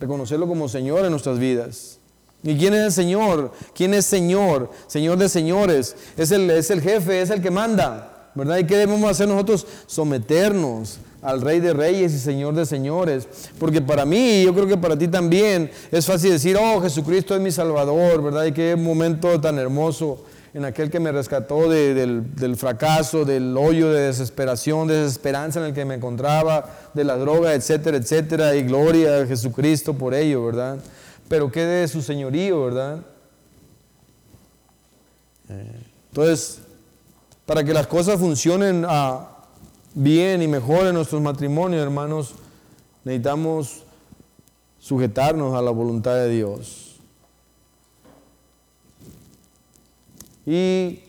reconocerlo 0.00 0.46
como 0.48 0.68
Señor 0.68 1.04
en 1.04 1.10
nuestras 1.10 1.38
vidas. 1.38 1.98
¿Y 2.42 2.56
quién 2.56 2.74
es 2.74 2.80
el 2.80 2.92
Señor? 2.92 3.52
¿Quién 3.74 3.94
es 3.94 4.06
Señor? 4.06 4.70
Señor 4.86 5.18
de 5.18 5.28
señores. 5.28 5.96
Es 6.16 6.30
el, 6.30 6.48
es 6.50 6.70
el 6.70 6.80
jefe, 6.80 7.20
es 7.20 7.30
el 7.30 7.42
que 7.42 7.50
manda. 7.50 8.30
¿Verdad? 8.34 8.58
¿Y 8.58 8.64
qué 8.64 8.76
debemos 8.76 9.10
hacer 9.10 9.26
nosotros? 9.28 9.66
Someternos 9.86 11.00
al 11.22 11.40
Rey 11.40 11.60
de 11.60 11.72
Reyes 11.72 12.12
y 12.12 12.18
Señor 12.18 12.54
de 12.54 12.66
Señores. 12.66 13.26
Porque 13.58 13.80
para 13.80 14.04
mí, 14.04 14.44
yo 14.44 14.54
creo 14.54 14.66
que 14.66 14.76
para 14.76 14.96
ti 14.96 15.08
también, 15.08 15.70
es 15.90 16.06
fácil 16.06 16.30
decir, 16.30 16.56
oh, 16.60 16.80
Jesucristo 16.80 17.34
es 17.34 17.40
mi 17.40 17.50
Salvador, 17.50 18.22
¿verdad? 18.22 18.44
Y 18.44 18.52
qué 18.52 18.76
momento 18.76 19.40
tan 19.40 19.58
hermoso 19.58 20.24
en 20.54 20.64
aquel 20.64 20.90
que 20.90 20.98
me 20.98 21.12
rescató 21.12 21.68
del, 21.68 22.56
fracaso, 22.56 23.24
del 23.24 23.56
hoyo 23.56 23.92
de 23.92 24.02
desesperación, 24.02 24.88
de 24.88 25.02
desesperanza 25.02 25.60
en 25.60 25.66
el 25.66 25.74
que 25.74 25.84
me 25.84 25.94
encontraba, 25.94 26.74
de 26.94 27.04
la 27.04 27.16
droga, 27.16 27.54
etcétera, 27.54 27.96
etcétera, 27.96 28.56
y 28.56 28.62
gloria 28.62 29.18
a 29.18 29.26
Jesucristo 29.26 29.94
por 29.94 30.14
ello, 30.14 30.46
¿verdad? 30.46 30.78
Pero 31.28 31.52
qué 31.52 31.64
de 31.64 31.88
su 31.88 32.00
señorío, 32.00 32.64
¿verdad? 32.64 33.00
Entonces, 36.10 36.60
para 37.46 37.62
que 37.62 37.72
las 37.72 37.86
cosas 37.86 38.18
funcionen 38.18 38.84
ah, 38.88 39.37
bien 39.94 40.42
y 40.42 40.48
mejor 40.48 40.86
en 40.86 40.94
nuestros 40.94 41.20
matrimonios, 41.20 41.82
hermanos, 41.82 42.34
necesitamos 43.04 43.82
sujetarnos 44.78 45.54
a 45.54 45.62
la 45.62 45.70
voluntad 45.70 46.14
de 46.14 46.28
Dios. 46.30 46.96
Y 50.46 51.00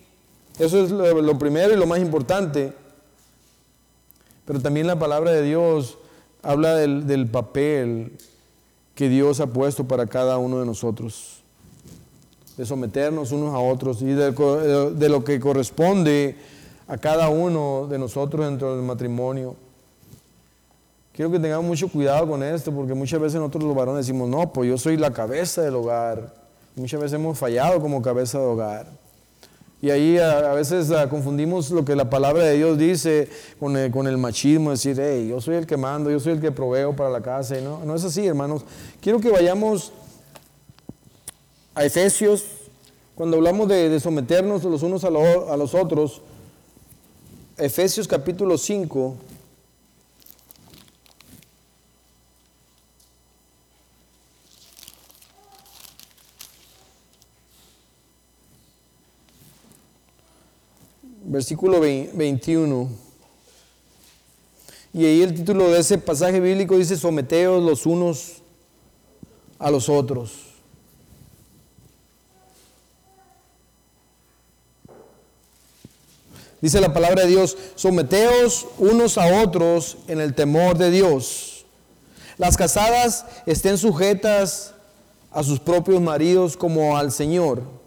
eso 0.57 0.83
es 0.83 0.91
lo, 0.91 1.39
primero 1.39 1.73
y 1.73 1.77
lo 1.77 1.87
más 1.87 1.99
importante. 1.99 2.73
Pero 4.43 4.59
también 4.59 4.85
la 4.85 4.99
palabra 4.99 5.31
de 5.31 5.43
Dios 5.43 5.97
habla 6.41 6.75
del, 6.75 7.27
papel 7.27 8.11
que 8.95 9.07
Dios 9.07 9.39
ha 9.39 9.47
puesto 9.47 9.87
para 9.87 10.07
cada 10.07 10.37
uno 10.37 10.59
de 10.59 10.65
nosotros. 10.65 11.39
De 12.57 12.65
someternos 12.65 13.31
unos 13.31 13.55
a 13.55 13.59
otros 13.59 14.01
y 14.01 14.07
de, 14.07 15.09
lo 15.09 15.23
que 15.23 15.39
corresponde 15.39 16.35
a 16.89 16.97
cada 16.97 17.29
uno 17.29 17.85
de 17.87 17.99
nosotros 17.99 18.47
dentro 18.47 18.75
del 18.75 18.83
matrimonio. 18.83 19.55
Quiero 21.13 21.31
que 21.31 21.39
tengamos 21.39 21.65
mucho 21.65 21.87
cuidado 21.87 22.27
con 22.27 22.41
esto, 22.41 22.71
porque 22.71 22.95
muchas 22.95 23.21
veces 23.21 23.39
nosotros 23.39 23.63
los 23.63 23.75
varones 23.75 24.07
decimos, 24.07 24.27
no, 24.27 24.51
pues 24.51 24.67
yo 24.67 24.77
soy 24.77 24.97
la 24.97 25.13
cabeza 25.13 25.61
del 25.61 25.75
hogar. 25.75 26.33
Muchas 26.75 26.99
veces 26.99 27.13
hemos 27.13 27.37
fallado 27.37 27.79
como 27.79 28.01
cabeza 28.01 28.39
de 28.39 28.45
hogar. 28.45 28.87
Y 29.81 29.91
ahí 29.91 30.17
a, 30.17 30.53
veces 30.53 30.91
confundimos 31.09 31.69
lo 31.69 31.85
que 31.85 31.95
la 31.95 32.09
palabra 32.09 32.43
de 32.43 32.57
Dios 32.57 32.77
dice 32.77 33.29
con 33.59 33.77
el, 33.77 34.17
machismo, 34.17 34.71
decir, 34.71 34.97
hey, 34.99 35.27
yo 35.29 35.39
soy 35.39 35.57
el 35.57 35.67
que 35.67 35.77
mando, 35.77 36.09
yo 36.09 36.19
soy 36.19 36.33
el 36.33 36.41
que 36.41 36.51
proveo 36.51 36.95
para 36.95 37.11
la 37.11 37.21
casa. 37.21 37.55
No, 37.61 37.85
no 37.85 37.95
es 37.95 38.03
así, 38.03 38.25
hermanos. 38.25 38.63
Quiero 38.99 39.19
que 39.19 39.29
vayamos 39.29 39.93
a 41.75 41.85
Efesios, 41.85 42.45
cuando 43.13 43.37
hablamos 43.37 43.67
de, 43.67 43.99
someternos 43.99 44.63
los 44.63 44.81
unos 44.81 45.03
a 45.03 45.11
los 45.11 45.75
otros, 45.75 46.23
Efesios 47.59 48.07
capítulo 48.07 48.57
5. 48.57 49.17
versículo 61.29 61.79
21. 61.79 62.89
Y 64.93 65.05
ahí 65.05 65.21
el 65.21 65.35
título 65.35 65.69
de 65.69 65.79
ese 65.79 65.97
pasaje 65.97 66.39
bíblico 66.39 66.75
dice, 66.77 66.97
someteos 66.97 67.63
los 67.63 67.85
unos 67.85 68.37
a 69.59 69.69
los 69.69 69.89
otros. 69.89 70.48
Dice 76.61 76.81
la 76.81 76.93
palabra 76.93 77.23
de 77.23 77.29
Dios, 77.29 77.57
someteos 77.75 78.67
unos 78.77 79.17
a 79.17 79.41
otros 79.43 79.97
en 80.07 80.19
el 80.19 80.33
temor 80.33 80.77
de 80.77 80.91
Dios. 80.91 81.65
Las 82.37 82.57
casadas 82.57 83.25
estén 83.45 83.77
sujetas 83.77 84.73
a 85.31 85.43
sus 85.43 85.59
propios 85.59 86.01
maridos 86.01 86.57
como 86.57 86.97
al 86.97 87.11
Señor 87.11 87.79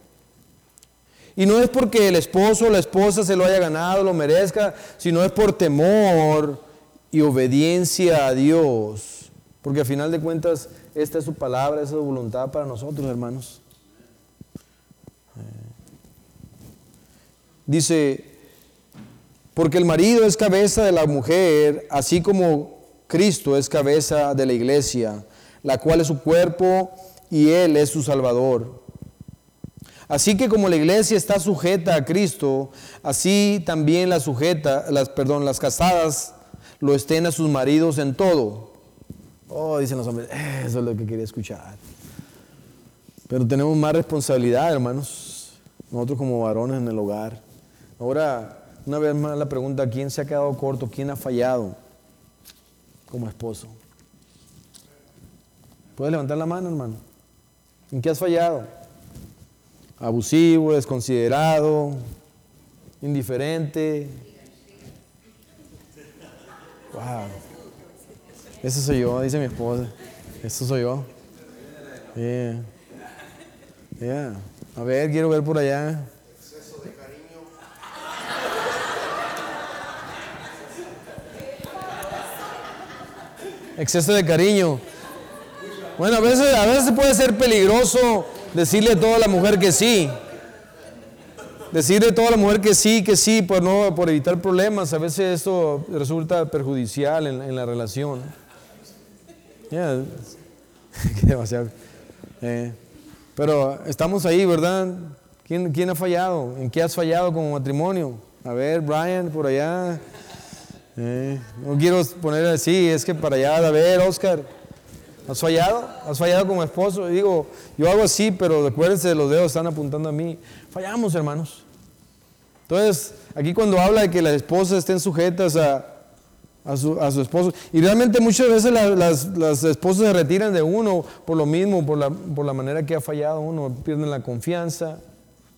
y 1.34 1.46
no 1.46 1.58
es 1.58 1.68
porque 1.70 2.08
el 2.08 2.16
esposo 2.16 2.66
o 2.66 2.70
la 2.70 2.78
esposa 2.78 3.24
se 3.24 3.36
lo 3.36 3.44
haya 3.44 3.58
ganado, 3.58 4.04
lo 4.04 4.12
merezca, 4.12 4.74
sino 4.98 5.24
es 5.24 5.32
por 5.32 5.52
temor 5.52 6.60
y 7.10 7.22
obediencia 7.22 8.26
a 8.26 8.34
Dios. 8.34 9.30
Porque 9.62 9.80
al 9.80 9.86
final 9.86 10.10
de 10.10 10.20
cuentas, 10.20 10.68
esta 10.94 11.18
es 11.18 11.24
su 11.24 11.34
palabra, 11.34 11.80
esa 11.80 11.90
es 11.90 11.90
su 11.90 12.04
voluntad 12.04 12.50
para 12.50 12.66
nosotros, 12.66 13.06
hermanos. 13.06 13.62
Dice, 17.64 18.31
porque 19.54 19.78
el 19.78 19.84
marido 19.84 20.24
es 20.24 20.36
cabeza 20.36 20.84
de 20.84 20.92
la 20.92 21.06
mujer, 21.06 21.86
así 21.90 22.22
como 22.22 22.78
Cristo 23.06 23.56
es 23.56 23.68
cabeza 23.68 24.34
de 24.34 24.46
la 24.46 24.52
iglesia, 24.54 25.24
la 25.62 25.78
cual 25.78 26.00
es 26.00 26.06
su 26.06 26.20
cuerpo 26.20 26.90
y 27.30 27.50
Él 27.50 27.76
es 27.76 27.90
su 27.90 28.02
Salvador. 28.02 28.82
Así 30.08 30.36
que 30.36 30.48
como 30.48 30.68
la 30.68 30.76
iglesia 30.76 31.16
está 31.16 31.38
sujeta 31.38 31.94
a 31.94 32.04
Cristo, 32.04 32.70
así 33.02 33.62
también 33.64 34.08
la 34.08 34.20
sujeta, 34.20 34.90
las, 34.90 35.08
perdón, 35.08 35.44
las 35.44 35.58
casadas 35.58 36.34
lo 36.80 36.94
estén 36.94 37.26
a 37.26 37.32
sus 37.32 37.48
maridos 37.48 37.98
en 37.98 38.14
todo. 38.14 38.72
Oh, 39.48 39.78
dicen 39.78 39.98
los 39.98 40.06
hombres, 40.06 40.28
eso 40.64 40.78
es 40.78 40.84
lo 40.84 40.96
que 40.96 41.06
quería 41.06 41.24
escuchar. 41.24 41.76
Pero 43.28 43.46
tenemos 43.46 43.76
más 43.76 43.92
responsabilidad, 43.92 44.72
hermanos, 44.72 45.52
nosotros 45.90 46.18
como 46.18 46.42
varones 46.42 46.78
en 46.78 46.88
el 46.88 46.98
hogar. 46.98 47.40
Ahora, 47.98 48.61
una 48.86 48.98
vez 48.98 49.14
más 49.14 49.38
la 49.38 49.48
pregunta, 49.48 49.88
¿quién 49.88 50.10
se 50.10 50.20
ha 50.20 50.24
quedado 50.24 50.56
corto? 50.56 50.88
¿Quién 50.90 51.10
ha 51.10 51.16
fallado 51.16 51.76
como 53.10 53.28
esposo? 53.28 53.68
¿Puedes 55.94 56.10
levantar 56.10 56.38
la 56.38 56.46
mano, 56.46 56.68
hermano? 56.68 56.96
¿En 57.90 58.00
qué 58.00 58.10
has 58.10 58.18
fallado? 58.18 58.66
Abusivo, 59.98 60.72
desconsiderado, 60.72 61.92
indiferente. 63.00 64.08
Wow. 66.92 67.28
Eso 68.62 68.80
soy 68.80 69.00
yo, 69.00 69.20
dice 69.20 69.38
mi 69.38 69.44
esposa. 69.44 69.86
Eso 70.42 70.66
soy 70.66 70.82
yo. 70.82 71.04
Yeah. 72.16 72.62
A 74.76 74.82
ver, 74.82 75.10
quiero 75.10 75.28
ver 75.28 75.42
por 75.44 75.58
allá. 75.58 76.04
Exceso 76.36 76.78
de 76.82 76.92
cariño. 76.92 77.40
Exceso 83.76 84.12
de 84.12 84.24
cariño. 84.24 84.78
Bueno, 85.98 86.16
a 86.16 86.20
veces, 86.20 86.54
a 86.54 86.66
veces 86.66 86.92
puede 86.92 87.14
ser 87.14 87.36
peligroso 87.36 88.26
decirle 88.54 88.92
a 88.92 89.00
toda 89.00 89.18
la 89.18 89.28
mujer 89.28 89.58
que 89.58 89.72
sí. 89.72 90.08
Decirle 91.70 92.08
a 92.08 92.14
toda 92.14 92.30
la 92.30 92.36
mujer 92.36 92.60
que 92.60 92.74
sí, 92.74 93.02
que 93.02 93.16
sí, 93.16 93.40
por, 93.40 93.62
no, 93.62 93.94
por 93.94 94.10
evitar 94.10 94.40
problemas. 94.40 94.92
A 94.92 94.98
veces 94.98 95.40
esto 95.40 95.84
resulta 95.90 96.50
perjudicial 96.50 97.26
en, 97.26 97.56
la 97.56 97.64
relación. 97.64 98.20
Yeah. 99.70 100.02
demasiado. 101.22 101.68
Eh. 102.42 102.72
Pero 103.34 103.82
estamos 103.86 104.26
ahí, 104.26 104.44
¿verdad? 104.44 104.88
¿Quién, 105.46 105.72
¿Quién 105.72 105.88
ha 105.88 105.94
fallado? 105.94 106.54
¿En 106.58 106.68
qué 106.68 106.82
has 106.82 106.94
fallado 106.94 107.32
como 107.32 107.52
matrimonio? 107.52 108.14
A 108.44 108.52
ver, 108.52 108.82
Brian, 108.82 109.30
por 109.30 109.46
allá. 109.46 109.98
Eh. 110.96 111.40
No 111.64 111.76
quiero 111.78 112.04
poner 112.20 112.46
así, 112.46 112.88
es 112.88 113.04
que 113.04 113.14
para 113.14 113.36
allá, 113.36 113.56
a 113.56 113.70
ver, 113.70 114.00
Oscar. 114.00 114.42
¿Has 115.28 115.40
fallado? 115.40 115.88
¿Has 116.08 116.18
fallado 116.18 116.46
como 116.46 116.64
esposo? 116.64 117.06
digo, 117.06 117.46
yo 117.78 117.88
hago 117.88 118.02
así, 118.02 118.32
pero 118.32 118.66
acuérdense, 118.66 119.14
los 119.14 119.30
dedos 119.30 119.46
están 119.46 119.66
apuntando 119.66 120.08
a 120.08 120.12
mí. 120.12 120.36
Fallamos, 120.70 121.14
hermanos. 121.14 121.62
Entonces, 122.62 123.14
aquí 123.34 123.54
cuando 123.54 123.78
habla 123.78 124.02
de 124.02 124.10
que 124.10 124.20
las 124.20 124.32
esposas 124.32 124.78
estén 124.78 124.98
sujetas 124.98 125.54
a, 125.56 125.86
a, 126.64 126.76
su, 126.76 127.20
esposo, 127.20 127.52
y 127.72 127.80
realmente 127.80 128.20
muchas 128.20 128.48
veces 128.48 128.72
las, 128.72 129.26
las, 129.36 129.64
esposas 129.64 130.06
se 130.06 130.12
retiran 130.12 130.52
de 130.52 130.62
uno 130.62 131.04
por 131.24 131.36
lo 131.36 131.46
mismo, 131.46 131.86
por 131.86 131.98
la, 131.98 132.10
por 132.10 132.44
la 132.44 132.52
manera 132.52 132.84
que 132.84 132.96
ha 132.96 133.00
fallado 133.00 133.40
uno, 133.40 133.74
pierden 133.84 134.10
la 134.10 134.22
confianza, 134.22 134.98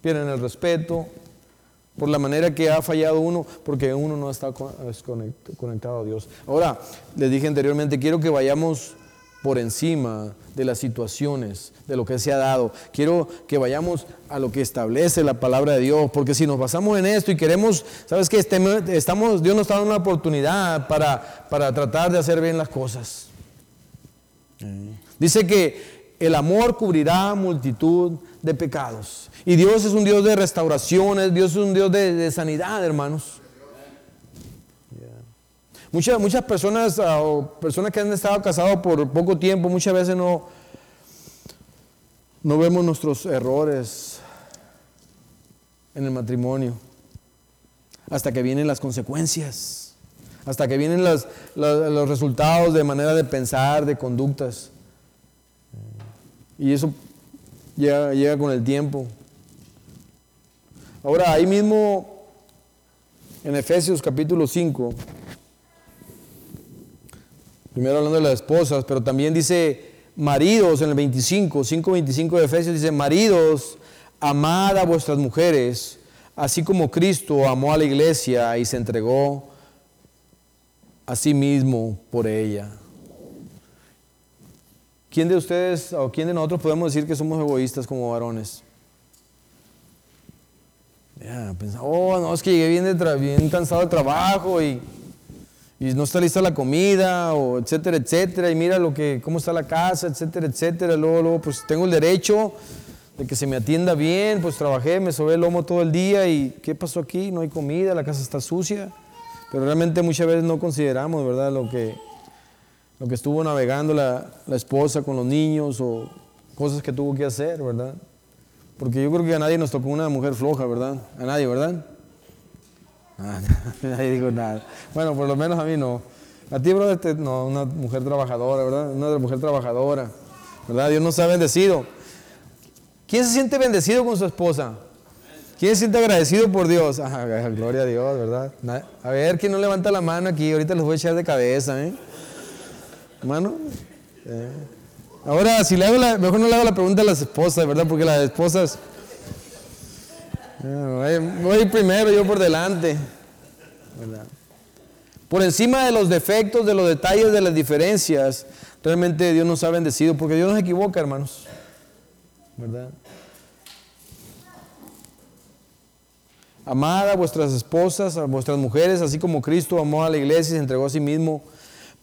pierden 0.02 0.28
el 0.28 0.40
respeto, 0.40 1.06
por 1.96 2.08
la 2.08 2.18
manera 2.18 2.54
que 2.54 2.70
ha 2.70 2.82
fallado 2.82 3.20
uno, 3.20 3.46
porque 3.64 3.94
uno 3.94 4.16
no 4.16 4.30
está 4.30 4.52
conectado 5.56 6.00
a 6.00 6.04
Dios. 6.04 6.28
Ahora, 6.46 6.78
les 7.16 7.30
dije 7.30 7.46
anteriormente, 7.46 7.98
quiero 7.98 8.18
que 8.18 8.30
vayamos 8.30 8.94
por 9.44 9.58
encima 9.58 10.34
de 10.54 10.64
las 10.64 10.78
situaciones, 10.78 11.72
de 11.86 11.96
lo 11.96 12.06
que 12.06 12.18
se 12.18 12.32
ha 12.32 12.38
dado. 12.38 12.72
Quiero 12.92 13.28
que 13.46 13.58
vayamos 13.58 14.06
a 14.30 14.38
lo 14.38 14.50
que 14.50 14.62
establece 14.62 15.22
la 15.22 15.38
palabra 15.38 15.74
de 15.74 15.80
Dios, 15.80 16.10
porque 16.12 16.34
si 16.34 16.46
nos 16.46 16.58
basamos 16.58 16.98
en 16.98 17.04
esto 17.04 17.30
y 17.30 17.36
queremos, 17.36 17.84
¿sabes 18.06 18.30
qué? 18.30 18.38
Estamos, 18.38 19.42
Dios 19.42 19.54
nos 19.54 19.62
está 19.62 19.74
dando 19.74 19.90
una 19.90 19.98
oportunidad 19.98 20.88
para, 20.88 21.46
para 21.50 21.72
tratar 21.74 22.10
de 22.10 22.18
hacer 22.18 22.40
bien 22.40 22.56
las 22.56 22.70
cosas. 22.70 23.26
Dice 25.18 25.46
que 25.46 26.14
el 26.18 26.34
amor 26.34 26.76
cubrirá 26.78 27.34
multitud 27.34 28.12
de 28.40 28.54
pecados. 28.54 29.30
Y 29.46 29.56
Dios 29.56 29.84
es 29.84 29.92
un 29.92 30.04
Dios 30.04 30.24
de 30.24 30.36
restauraciones, 30.36 31.32
Dios 31.34 31.52
es 31.52 31.56
un 31.58 31.74
Dios 31.74 31.92
de 31.92 32.30
sanidad, 32.30 32.84
hermanos. 32.84 33.40
Muchas, 35.94 36.18
muchas 36.18 36.42
personas 36.42 36.98
ah, 36.98 37.22
o 37.22 37.60
personas 37.60 37.92
que 37.92 38.00
han 38.00 38.12
estado 38.12 38.42
casados 38.42 38.80
por 38.80 39.08
poco 39.10 39.38
tiempo, 39.38 39.68
muchas 39.68 39.94
veces 39.94 40.16
no, 40.16 40.48
no 42.42 42.58
vemos 42.58 42.84
nuestros 42.84 43.24
errores 43.26 44.18
en 45.94 46.04
el 46.04 46.10
matrimonio 46.10 46.74
hasta 48.10 48.32
que 48.32 48.42
vienen 48.42 48.66
las 48.66 48.80
consecuencias, 48.80 49.94
hasta 50.44 50.66
que 50.66 50.78
vienen 50.78 51.04
los 51.04 52.08
resultados 52.08 52.74
de 52.74 52.82
manera 52.82 53.14
de 53.14 53.22
pensar, 53.22 53.86
de 53.86 53.96
conductas. 53.96 54.70
Y 56.58 56.72
eso 56.72 56.92
llega 57.76 58.36
con 58.36 58.50
el 58.50 58.64
tiempo. 58.64 59.06
Ahora, 61.04 61.32
ahí 61.32 61.46
mismo 61.46 62.24
en 63.44 63.54
Efesios 63.54 64.00
capítulo 64.00 64.46
5, 64.46 64.94
Primero 67.74 67.98
hablando 67.98 68.16
de 68.16 68.22
las 68.22 68.34
esposas, 68.34 68.84
pero 68.84 69.02
también 69.02 69.34
dice 69.34 69.90
maridos 70.16 70.80
en 70.80 70.88
el 70.88 70.94
25, 70.94 71.58
5.25 71.60 72.38
de 72.38 72.44
Efesios 72.46 72.74
dice, 72.74 72.90
maridos, 72.90 73.76
amad 74.18 74.78
a 74.78 74.84
vuestras 74.86 75.18
mujeres, 75.18 75.98
así 76.36 76.62
como 76.62 76.90
Cristo 76.90 77.46
amó 77.46 77.74
a 77.74 77.76
la 77.76 77.84
iglesia 77.84 78.56
y 78.56 78.64
se 78.64 78.78
entregó 78.78 79.48
a 81.04 81.14
sí 81.14 81.34
mismo 81.34 81.98
por 82.10 82.26
ella. 82.26 82.70
¿Quién 85.10 85.28
de 85.28 85.36
ustedes 85.36 85.92
o 85.92 86.10
quién 86.10 86.28
de 86.28 86.34
nosotros 86.34 86.62
podemos 86.62 86.94
decir 86.94 87.06
que 87.06 87.14
somos 87.14 87.38
egoístas 87.38 87.86
como 87.86 88.12
varones? 88.12 88.63
Ya, 91.20 91.54
oh, 91.80 92.18
no, 92.20 92.34
es 92.34 92.42
que 92.42 92.52
llegué 92.52 93.16
bien, 93.16 93.48
cansado 93.48 93.80
de 93.80 93.86
trabajo 93.86 94.60
y 94.60 94.80
y 95.78 95.92
no 95.92 96.04
está 96.04 96.20
lista 96.20 96.40
la 96.40 96.54
comida, 96.54 97.34
o 97.34 97.58
etcétera, 97.58 97.96
etcétera, 97.96 98.50
y 98.50 98.54
mira 98.54 98.78
lo 98.78 98.94
que, 98.94 99.20
cómo 99.22 99.38
está 99.38 99.52
la 99.52 99.64
casa, 99.64 100.06
etcétera, 100.06 100.46
etcétera. 100.46 100.96
Luego, 100.96 101.22
luego, 101.22 101.40
pues 101.40 101.64
tengo 101.66 101.84
el 101.84 101.90
derecho 101.90 102.52
de 103.18 103.26
que 103.26 103.36
se 103.36 103.46
me 103.46 103.56
atienda 103.56 103.94
bien, 103.94 104.40
pues 104.40 104.56
trabajé, 104.56 105.00
me 105.00 105.12
sobé 105.12 105.34
el 105.34 105.40
lomo 105.40 105.64
todo 105.64 105.82
el 105.82 105.92
día 105.92 106.26
y 106.26 106.56
¿qué 106.62 106.74
pasó 106.74 107.00
aquí? 107.00 107.30
No 107.30 107.42
hay 107.42 107.48
comida, 107.48 107.94
la 107.94 108.04
casa 108.04 108.22
está 108.22 108.40
sucia. 108.40 108.90
Pero 109.50 109.64
realmente 109.64 110.00
muchas 110.02 110.26
veces 110.26 110.42
no 110.42 110.58
consideramos, 110.58 111.26
¿verdad? 111.26 111.52
Lo 111.52 111.68
que, 111.68 111.94
lo 112.98 113.06
que 113.06 113.14
estuvo 113.14 113.44
navegando 113.44 113.92
la, 113.94 114.30
la 114.46 114.56
esposa 114.56 115.02
con 115.02 115.16
los 115.16 115.26
niños 115.26 115.80
o 115.80 116.08
cosas 116.54 116.82
que 116.82 116.92
tuvo 116.92 117.14
que 117.14 117.24
hacer, 117.24 117.62
¿verdad? 117.62 117.94
Porque 118.78 119.02
yo 119.02 119.10
creo 119.10 119.24
que 119.24 119.34
a 119.34 119.38
nadie 119.38 119.56
nos 119.56 119.70
tocó 119.70 119.88
una 119.88 120.08
mujer 120.08 120.34
floja, 120.34 120.66
¿verdad? 120.66 120.96
A 121.18 121.24
nadie, 121.24 121.46
¿verdad? 121.46 121.84
Ah, 123.18 123.40
nadie 123.82 124.12
dijo 124.12 124.30
nada. 124.30 124.64
Bueno, 124.92 125.14
por 125.14 125.28
lo 125.28 125.36
menos 125.36 125.58
a 125.58 125.64
mí 125.64 125.76
no. 125.76 126.02
A 126.50 126.58
ti, 126.60 126.72
brother, 126.72 127.16
no, 127.16 127.46
una 127.46 127.64
mujer 127.64 128.04
trabajadora, 128.04 128.64
¿verdad? 128.64 128.92
Una 128.92 129.18
mujer 129.18 129.38
trabajadora, 129.38 130.10
¿verdad? 130.68 130.90
Dios 130.90 131.02
nos 131.02 131.18
ha 131.18 131.26
bendecido. 131.26 131.86
¿Quién 133.06 133.24
se 133.24 133.32
siente 133.32 133.58
bendecido 133.58 134.04
con 134.04 134.16
su 134.16 134.24
esposa? 134.24 134.74
¿Quién 135.58 135.72
se 135.72 135.80
siente 135.80 135.98
agradecido 135.98 136.50
por 136.50 136.66
Dios? 136.66 136.98
Ah, 136.98 137.24
gloria 137.54 137.82
a 137.82 137.86
Dios, 137.86 138.18
¿verdad? 138.18 138.52
A 139.02 139.10
ver, 139.10 139.38
¿quién 139.38 139.52
no 139.52 139.58
levanta 139.58 139.90
la 139.90 140.00
mano 140.00 140.28
aquí? 140.28 140.52
Ahorita 140.52 140.74
los 140.74 140.84
voy 140.84 140.94
a 140.94 140.96
echar 140.96 141.14
de 141.14 141.22
cabeza, 141.22 141.82
¿eh? 141.82 141.94
Hermano. 143.20 143.54
Eh. 144.26 144.48
Ahora, 145.26 145.64
si 145.64 145.76
le 145.76 145.86
hago 145.86 145.96
la, 145.96 146.18
mejor 146.18 146.38
no 146.38 146.48
le 146.48 146.54
hago 146.54 146.64
la 146.64 146.74
pregunta 146.74 147.02
a 147.02 147.04
las 147.04 147.20
esposas, 147.20 147.66
¿verdad? 147.66 147.86
Porque 147.88 148.04
las 148.04 148.20
esposas 148.20 148.78
Voy 151.42 151.66
primero, 151.66 152.10
yo 152.10 152.26
por 152.26 152.38
delante. 152.38 152.96
Por 155.28 155.42
encima 155.42 155.84
de 155.84 155.92
los 155.92 156.08
defectos, 156.08 156.64
de 156.64 156.72
los 156.72 156.88
detalles, 156.88 157.32
de 157.32 157.40
las 157.42 157.54
diferencias, 157.54 158.46
realmente 158.82 159.32
Dios 159.34 159.46
nos 159.46 159.62
ha 159.62 159.70
bendecido, 159.70 160.14
porque 160.16 160.36
Dios 160.36 160.48
no 160.48 160.54
se 160.54 160.62
equivoca, 160.62 161.00
hermanos. 161.00 161.44
¿Verdad? 162.56 162.88
Amad 166.64 167.10
a 167.10 167.16
vuestras 167.16 167.52
esposas, 167.52 168.16
a 168.16 168.24
vuestras 168.24 168.56
mujeres, 168.56 169.02
así 169.02 169.18
como 169.18 169.42
Cristo 169.42 169.78
amó 169.78 170.02
a 170.02 170.08
la 170.08 170.16
iglesia 170.16 170.54
y 170.54 170.56
se 170.56 170.62
entregó 170.62 170.86
a 170.86 170.90
sí 170.90 171.00
mismo 171.00 171.42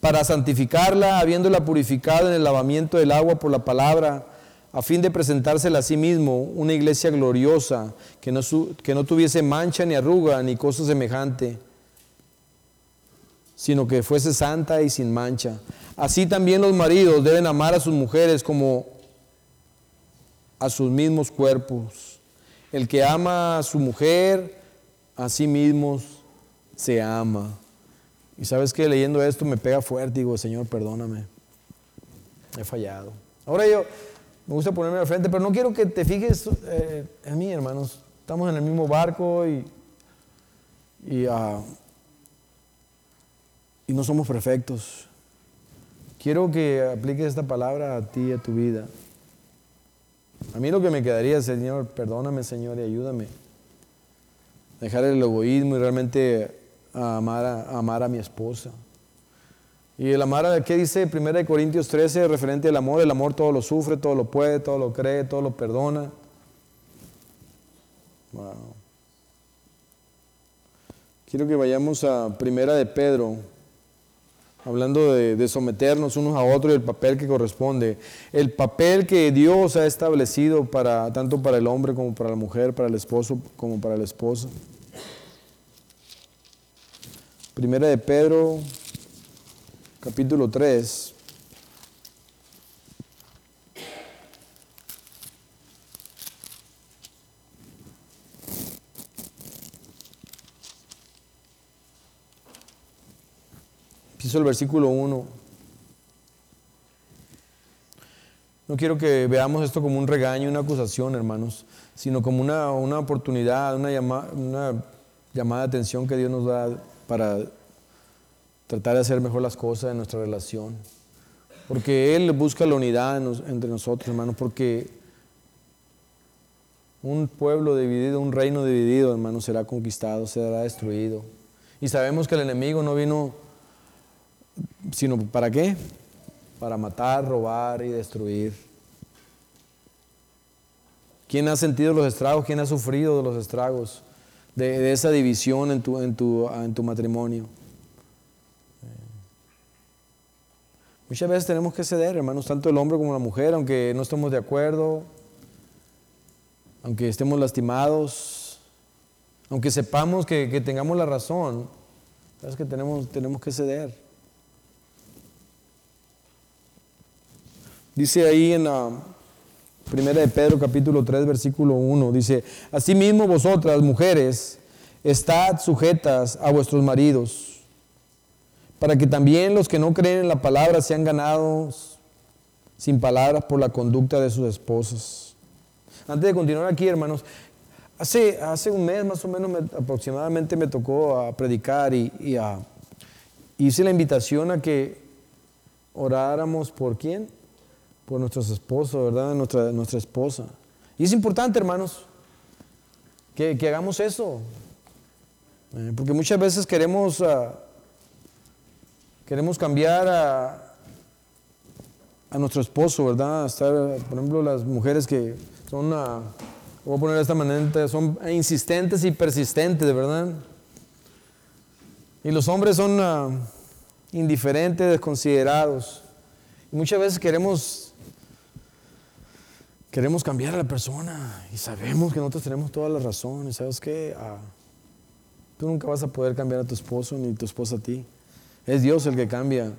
para 0.01 0.23
santificarla, 0.23 1.19
habiéndola 1.19 1.63
purificado 1.63 2.27
en 2.27 2.33
el 2.33 2.43
lavamiento 2.43 2.97
del 2.97 3.11
agua 3.11 3.39
por 3.39 3.51
la 3.51 3.63
palabra 3.63 4.25
a 4.73 4.81
fin 4.81 5.01
de 5.01 5.11
presentársela 5.11 5.79
a 5.79 5.81
sí 5.81 5.97
mismo 5.97 6.43
una 6.43 6.73
iglesia 6.73 7.09
gloriosa, 7.09 7.93
que 8.21 8.31
no, 8.31 9.03
tuviese 9.03 9.41
mancha 9.41 9.85
ni 9.85 9.95
arruga 9.95 10.41
ni 10.41 10.55
cosa 10.55 10.85
semejante, 10.85 11.57
sino 13.55 13.85
que 13.87 14.01
fuese 14.01 14.33
santa 14.33 14.81
y 14.81 14.89
sin 14.89 15.13
mancha. 15.13 15.59
Así 15.97 16.25
también 16.25 16.61
los 16.61 16.73
maridos 16.73 17.23
deben 17.23 17.45
amar 17.47 17.75
a 17.75 17.79
sus 17.79 17.93
mujeres 17.93 18.43
como 18.43 18.87
a 20.57 20.69
sus 20.69 20.89
mismos 20.89 21.29
cuerpos. 21.29 22.19
El 22.71 22.87
que 22.87 23.03
ama 23.03 23.57
a 23.57 23.63
su 23.63 23.77
mujer, 23.77 24.57
a 25.17 25.27
sí 25.27 25.47
mismo 25.47 26.01
se 26.77 27.01
ama. 27.01 27.60
Y 28.41 28.45
sabes 28.45 28.73
que 28.73 28.89
leyendo 28.89 29.21
esto 29.21 29.45
me 29.45 29.55
pega 29.55 29.83
fuerte, 29.83 30.19
digo, 30.19 30.35
Señor, 30.35 30.65
perdóname. 30.65 31.25
he 32.57 32.63
fallado. 32.63 33.13
Ahora 33.45 33.67
yo 33.67 33.85
me 34.47 34.55
gusta 34.55 34.71
ponerme 34.71 34.97
al 34.97 35.05
frente, 35.05 35.29
pero 35.29 35.43
no 35.43 35.51
quiero 35.51 35.71
que 35.71 35.85
te 35.85 36.03
fijes 36.03 36.49
eh, 36.65 37.05
en 37.23 37.37
mí, 37.37 37.53
hermanos. 37.53 37.99
Estamos 38.21 38.49
en 38.49 38.55
el 38.55 38.63
mismo 38.63 38.87
barco 38.87 39.45
y, 39.45 39.63
y, 41.05 41.27
ah, 41.27 41.61
y 43.85 43.93
no 43.93 44.03
somos 44.03 44.27
perfectos. 44.27 45.05
Quiero 46.17 46.49
que 46.49 46.81
apliques 46.81 47.27
esta 47.27 47.43
palabra 47.43 47.95
a 47.95 48.01
ti 48.01 48.29
y 48.29 48.31
a 48.31 48.39
tu 48.39 48.55
vida. 48.55 48.87
A 50.55 50.59
mí 50.59 50.71
lo 50.71 50.81
que 50.81 50.89
me 50.89 51.03
quedaría, 51.03 51.39
Señor, 51.43 51.89
perdóname, 51.89 52.43
Señor, 52.43 52.79
y 52.79 52.81
ayúdame. 52.81 53.27
Dejar 54.79 55.03
el 55.03 55.21
egoísmo 55.21 55.75
y 55.75 55.79
realmente 55.79 56.60
amar 56.93 57.45
a, 57.45 57.77
amar 57.77 58.03
a 58.03 58.07
mi 58.07 58.17
esposa. 58.17 58.71
Y 59.97 60.11
el 60.11 60.21
amar, 60.21 60.63
¿qué 60.63 60.77
dice 60.77 61.09
1 61.11 61.45
Corintios 61.45 61.87
13 61.87 62.27
referente 62.27 62.67
al 62.67 62.75
amor? 62.75 63.01
El 63.01 63.11
amor 63.11 63.33
todo 63.33 63.51
lo 63.51 63.61
sufre, 63.61 63.97
todo 63.97 64.15
lo 64.15 64.25
puede, 64.25 64.59
todo 64.59 64.77
lo 64.77 64.93
cree, 64.93 65.23
todo 65.23 65.41
lo 65.41 65.51
perdona. 65.51 66.11
Quiero 71.29 71.47
que 71.47 71.55
vayamos 71.55 72.03
a 72.03 72.35
Primera 72.37 72.73
de 72.73 72.85
Pedro 72.85 73.37
hablando 74.65 75.13
de, 75.13 75.47
someternos 75.47 76.17
unos 76.17 76.35
a 76.35 76.43
otros 76.43 76.71
y 76.71 76.75
el 76.75 76.81
papel 76.81 77.17
que 77.17 77.27
corresponde, 77.27 77.97
el 78.31 78.51
papel 78.51 79.07
que 79.07 79.31
Dios 79.31 79.75
ha 79.75 79.85
establecido 79.85 80.65
para 80.65 81.11
tanto 81.13 81.41
para 81.41 81.57
el 81.57 81.67
hombre 81.67 81.93
como 81.93 82.13
para 82.13 82.29
la 82.29 82.35
mujer, 82.35 82.73
para 82.73 82.87
el 82.87 82.95
esposo 82.95 83.39
como 83.55 83.79
para 83.79 83.97
la 83.97 84.03
esposa. 84.03 84.47
Primera 87.61 87.85
de 87.89 87.97
Pedro, 87.99 88.57
capítulo 89.99 90.49
3. 90.49 91.13
Empiezo 104.13 104.39
el 104.39 104.43
versículo 104.43 104.87
1. 104.87 105.25
No 108.69 108.75
quiero 108.75 108.97
que 108.97 109.27
veamos 109.27 109.63
esto 109.63 109.83
como 109.83 109.99
un 109.99 110.07
regaño, 110.07 110.49
una 110.49 110.61
acusación, 110.61 111.13
hermanos, 111.13 111.67
sino 111.93 112.23
como 112.23 112.41
una, 112.41 112.71
una 112.71 112.97
oportunidad, 112.97 113.75
una, 113.75 113.91
una 114.31 114.83
llamada 115.35 115.61
de 115.61 115.67
atención 115.67 116.07
que 116.07 116.17
Dios 116.17 116.31
nos 116.31 116.47
da 116.47 116.75
para 117.11 117.39
tratar 118.67 118.93
de 118.93 119.01
hacer 119.01 119.19
mejor 119.19 119.41
las 119.41 119.57
cosas 119.57 119.91
en 119.91 119.97
nuestra 119.97 120.21
relación. 120.21 120.77
Porque 121.67 122.15
Él 122.15 122.31
busca 122.31 122.65
la 122.65 122.75
unidad 122.75 123.17
entre 123.49 123.69
nosotros, 123.69 124.07
hermanos, 124.07 124.37
porque 124.37 124.89
un 127.03 127.27
pueblo 127.27 127.75
dividido, 127.75 128.21
un 128.21 128.31
reino 128.31 128.63
dividido, 128.63 129.11
hermanos, 129.11 129.43
será 129.43 129.65
conquistado, 129.65 130.25
será 130.25 130.61
destruido. 130.61 131.21
Y 131.81 131.89
sabemos 131.89 132.29
que 132.29 132.35
el 132.35 132.41
enemigo 132.41 132.81
no 132.81 132.95
vino 132.95 133.33
sino 134.93 135.17
¿para 135.17 135.51
qué? 135.51 135.75
Para 136.61 136.77
matar, 136.77 137.27
robar 137.27 137.81
y 137.81 137.89
destruir. 137.89 138.53
¿Quién 141.27 141.49
ha 141.49 141.57
sentido 141.57 141.93
los 141.93 142.07
estragos? 142.07 142.45
¿Quién 142.45 142.61
ha 142.61 142.65
sufrido 142.65 143.17
de 143.17 143.23
los 143.23 143.35
estragos 143.35 144.01
de, 144.55 144.91
esa 144.91 145.09
división 145.11 145.71
en 145.71 145.81
tu, 145.81 145.99
en 146.01 146.15
tu, 146.15 146.49
en 146.49 146.73
tu 146.73 146.83
matrimonio? 146.83 147.47
Muchas 151.09 151.29
veces 151.29 151.45
tenemos 151.45 151.73
que 151.73 151.83
ceder, 151.83 152.15
hermanos, 152.15 152.45
tanto 152.45 152.69
el 152.69 152.77
hombre 152.77 152.97
como 152.97 153.11
la 153.11 153.19
mujer, 153.19 153.53
aunque 153.53 153.91
no 153.93 154.01
estemos 154.01 154.31
de 154.31 154.37
acuerdo, 154.37 155.03
aunque 156.83 157.09
estemos 157.09 157.37
lastimados, 157.37 158.59
aunque 159.49 159.71
sepamos 159.71 160.25
que, 160.25 160.49
que 160.49 160.61
tengamos 160.61 160.95
la 160.95 161.05
razón, 161.05 161.67
sabes 162.39 162.55
que 162.55 162.63
tenemos, 162.63 163.09
tenemos 163.09 163.41
que 163.41 163.51
ceder. 163.51 163.93
Dice 167.93 168.25
ahí 168.25 168.53
en 168.53 168.63
la 168.63 168.89
primera 169.91 170.21
de 170.21 170.29
Pedro 170.29 170.57
capítulo 170.57 171.03
3 171.03 171.25
versículo 171.25 171.73
1, 171.73 172.13
dice, 172.13 172.45
Asimismo 172.71 173.27
vosotras 173.27 173.81
mujeres, 173.81 174.57
estad 175.03 175.59
sujetas 175.59 176.39
a 176.41 176.49
vuestros 176.49 176.81
maridos, 176.81 177.59
para 178.79 178.95
que 178.95 179.05
también 179.05 179.53
los 179.53 179.67
que 179.67 179.77
no 179.77 179.93
creen 179.93 180.19
en 180.19 180.27
la 180.29 180.41
palabra 180.41 180.81
sean 180.81 181.03
ganados 181.03 181.99
sin 182.77 183.01
palabras 183.01 183.43
por 183.43 183.59
la 183.59 183.69
conducta 183.69 184.19
de 184.21 184.29
sus 184.29 184.47
esposas. 184.47 185.35
Antes 186.07 186.29
de 186.29 186.33
continuar 186.33 186.71
aquí, 186.71 186.87
hermanos, 186.87 187.25
hace, 187.99 188.39
hace 188.41 188.71
un 188.71 188.85
mes 188.85 189.03
más 189.03 189.23
o 189.25 189.27
menos 189.27 189.51
aproximadamente 189.77 190.55
me 190.55 190.67
tocó 190.67 191.19
a 191.19 191.35
predicar 191.35 191.93
y, 191.93 192.11
hice 193.57 193.83
la 193.83 193.91
invitación 193.91 194.51
a 194.51 194.61
que 194.61 195.01
oráramos 195.93 196.71
por 196.71 196.97
quién? 196.97 197.27
Por 198.11 198.19
nuestros 198.19 198.49
esposos, 198.49 199.13
¿verdad? 199.13 199.33
Nuestra, 199.33 199.71
nuestra 199.71 199.97
esposa. 199.97 200.43
Y 200.97 201.05
es 201.05 201.13
importante, 201.13 201.57
hermanos, 201.57 202.01
que, 203.33 203.57
hagamos 203.61 204.01
eso. 204.01 204.41
Eh, 205.73 205.93
porque 205.95 206.11
muchas 206.11 206.37
veces 206.37 206.67
queremos, 206.67 207.21
ah, 207.21 207.53
queremos 209.25 209.57
cambiar 209.57 210.09
a, 210.09 210.73
a, 212.29 212.37
nuestro 212.37 212.61
esposo, 212.61 213.05
¿verdad? 213.05 213.45
Estar, 213.45 213.71
por 214.09 214.17
ejemplo, 214.17 214.43
las 214.43 214.65
mujeres 214.65 215.07
que 215.07 215.35
son, 215.69 215.93
uh, 215.93 216.21
voy 216.83 216.97
a 216.97 216.99
poner 216.99 217.15
de 217.15 217.21
esta 217.21 217.33
manera, 217.33 217.87
son 217.87 218.19
insistentes 218.29 219.05
y 219.05 219.11
persistentes, 219.11 219.95
¿verdad? 219.95 220.33
Y 222.25 222.31
los 222.31 222.49
hombres 222.49 222.75
son 222.75 222.99
ah, 222.99 223.29
indiferentes, 224.11 224.89
desconsiderados. 224.89 226.03
Y 226.73 226.75
muchas 226.75 226.99
veces 226.99 227.17
queremos 227.17 227.90
Queremos 229.91 230.23
cambiar 230.23 230.53
a 230.53 230.57
la 230.57 230.63
persona 230.63 231.45
y 231.53 231.57
sabemos 231.57 232.13
que 232.13 232.19
nosotros 232.19 232.43
tenemos 232.43 232.71
todas 232.71 232.89
las 232.89 233.03
razones. 233.03 233.57
¿Sabes 233.57 233.81
qué? 233.81 234.15
Ah, 234.17 234.37
tú 235.57 235.67
nunca 235.67 235.85
vas 235.85 236.01
a 236.01 236.07
poder 236.07 236.33
cambiar 236.33 236.61
a 236.61 236.63
tu 236.63 236.73
esposo 236.73 237.17
ni 237.17 237.33
tu 237.33 237.43
esposa 237.43 237.75
a 237.75 237.79
ti. 237.79 238.05
Es 238.65 238.83
Dios 238.83 239.05
el 239.05 239.17
que 239.17 239.27
cambia, 239.27 239.73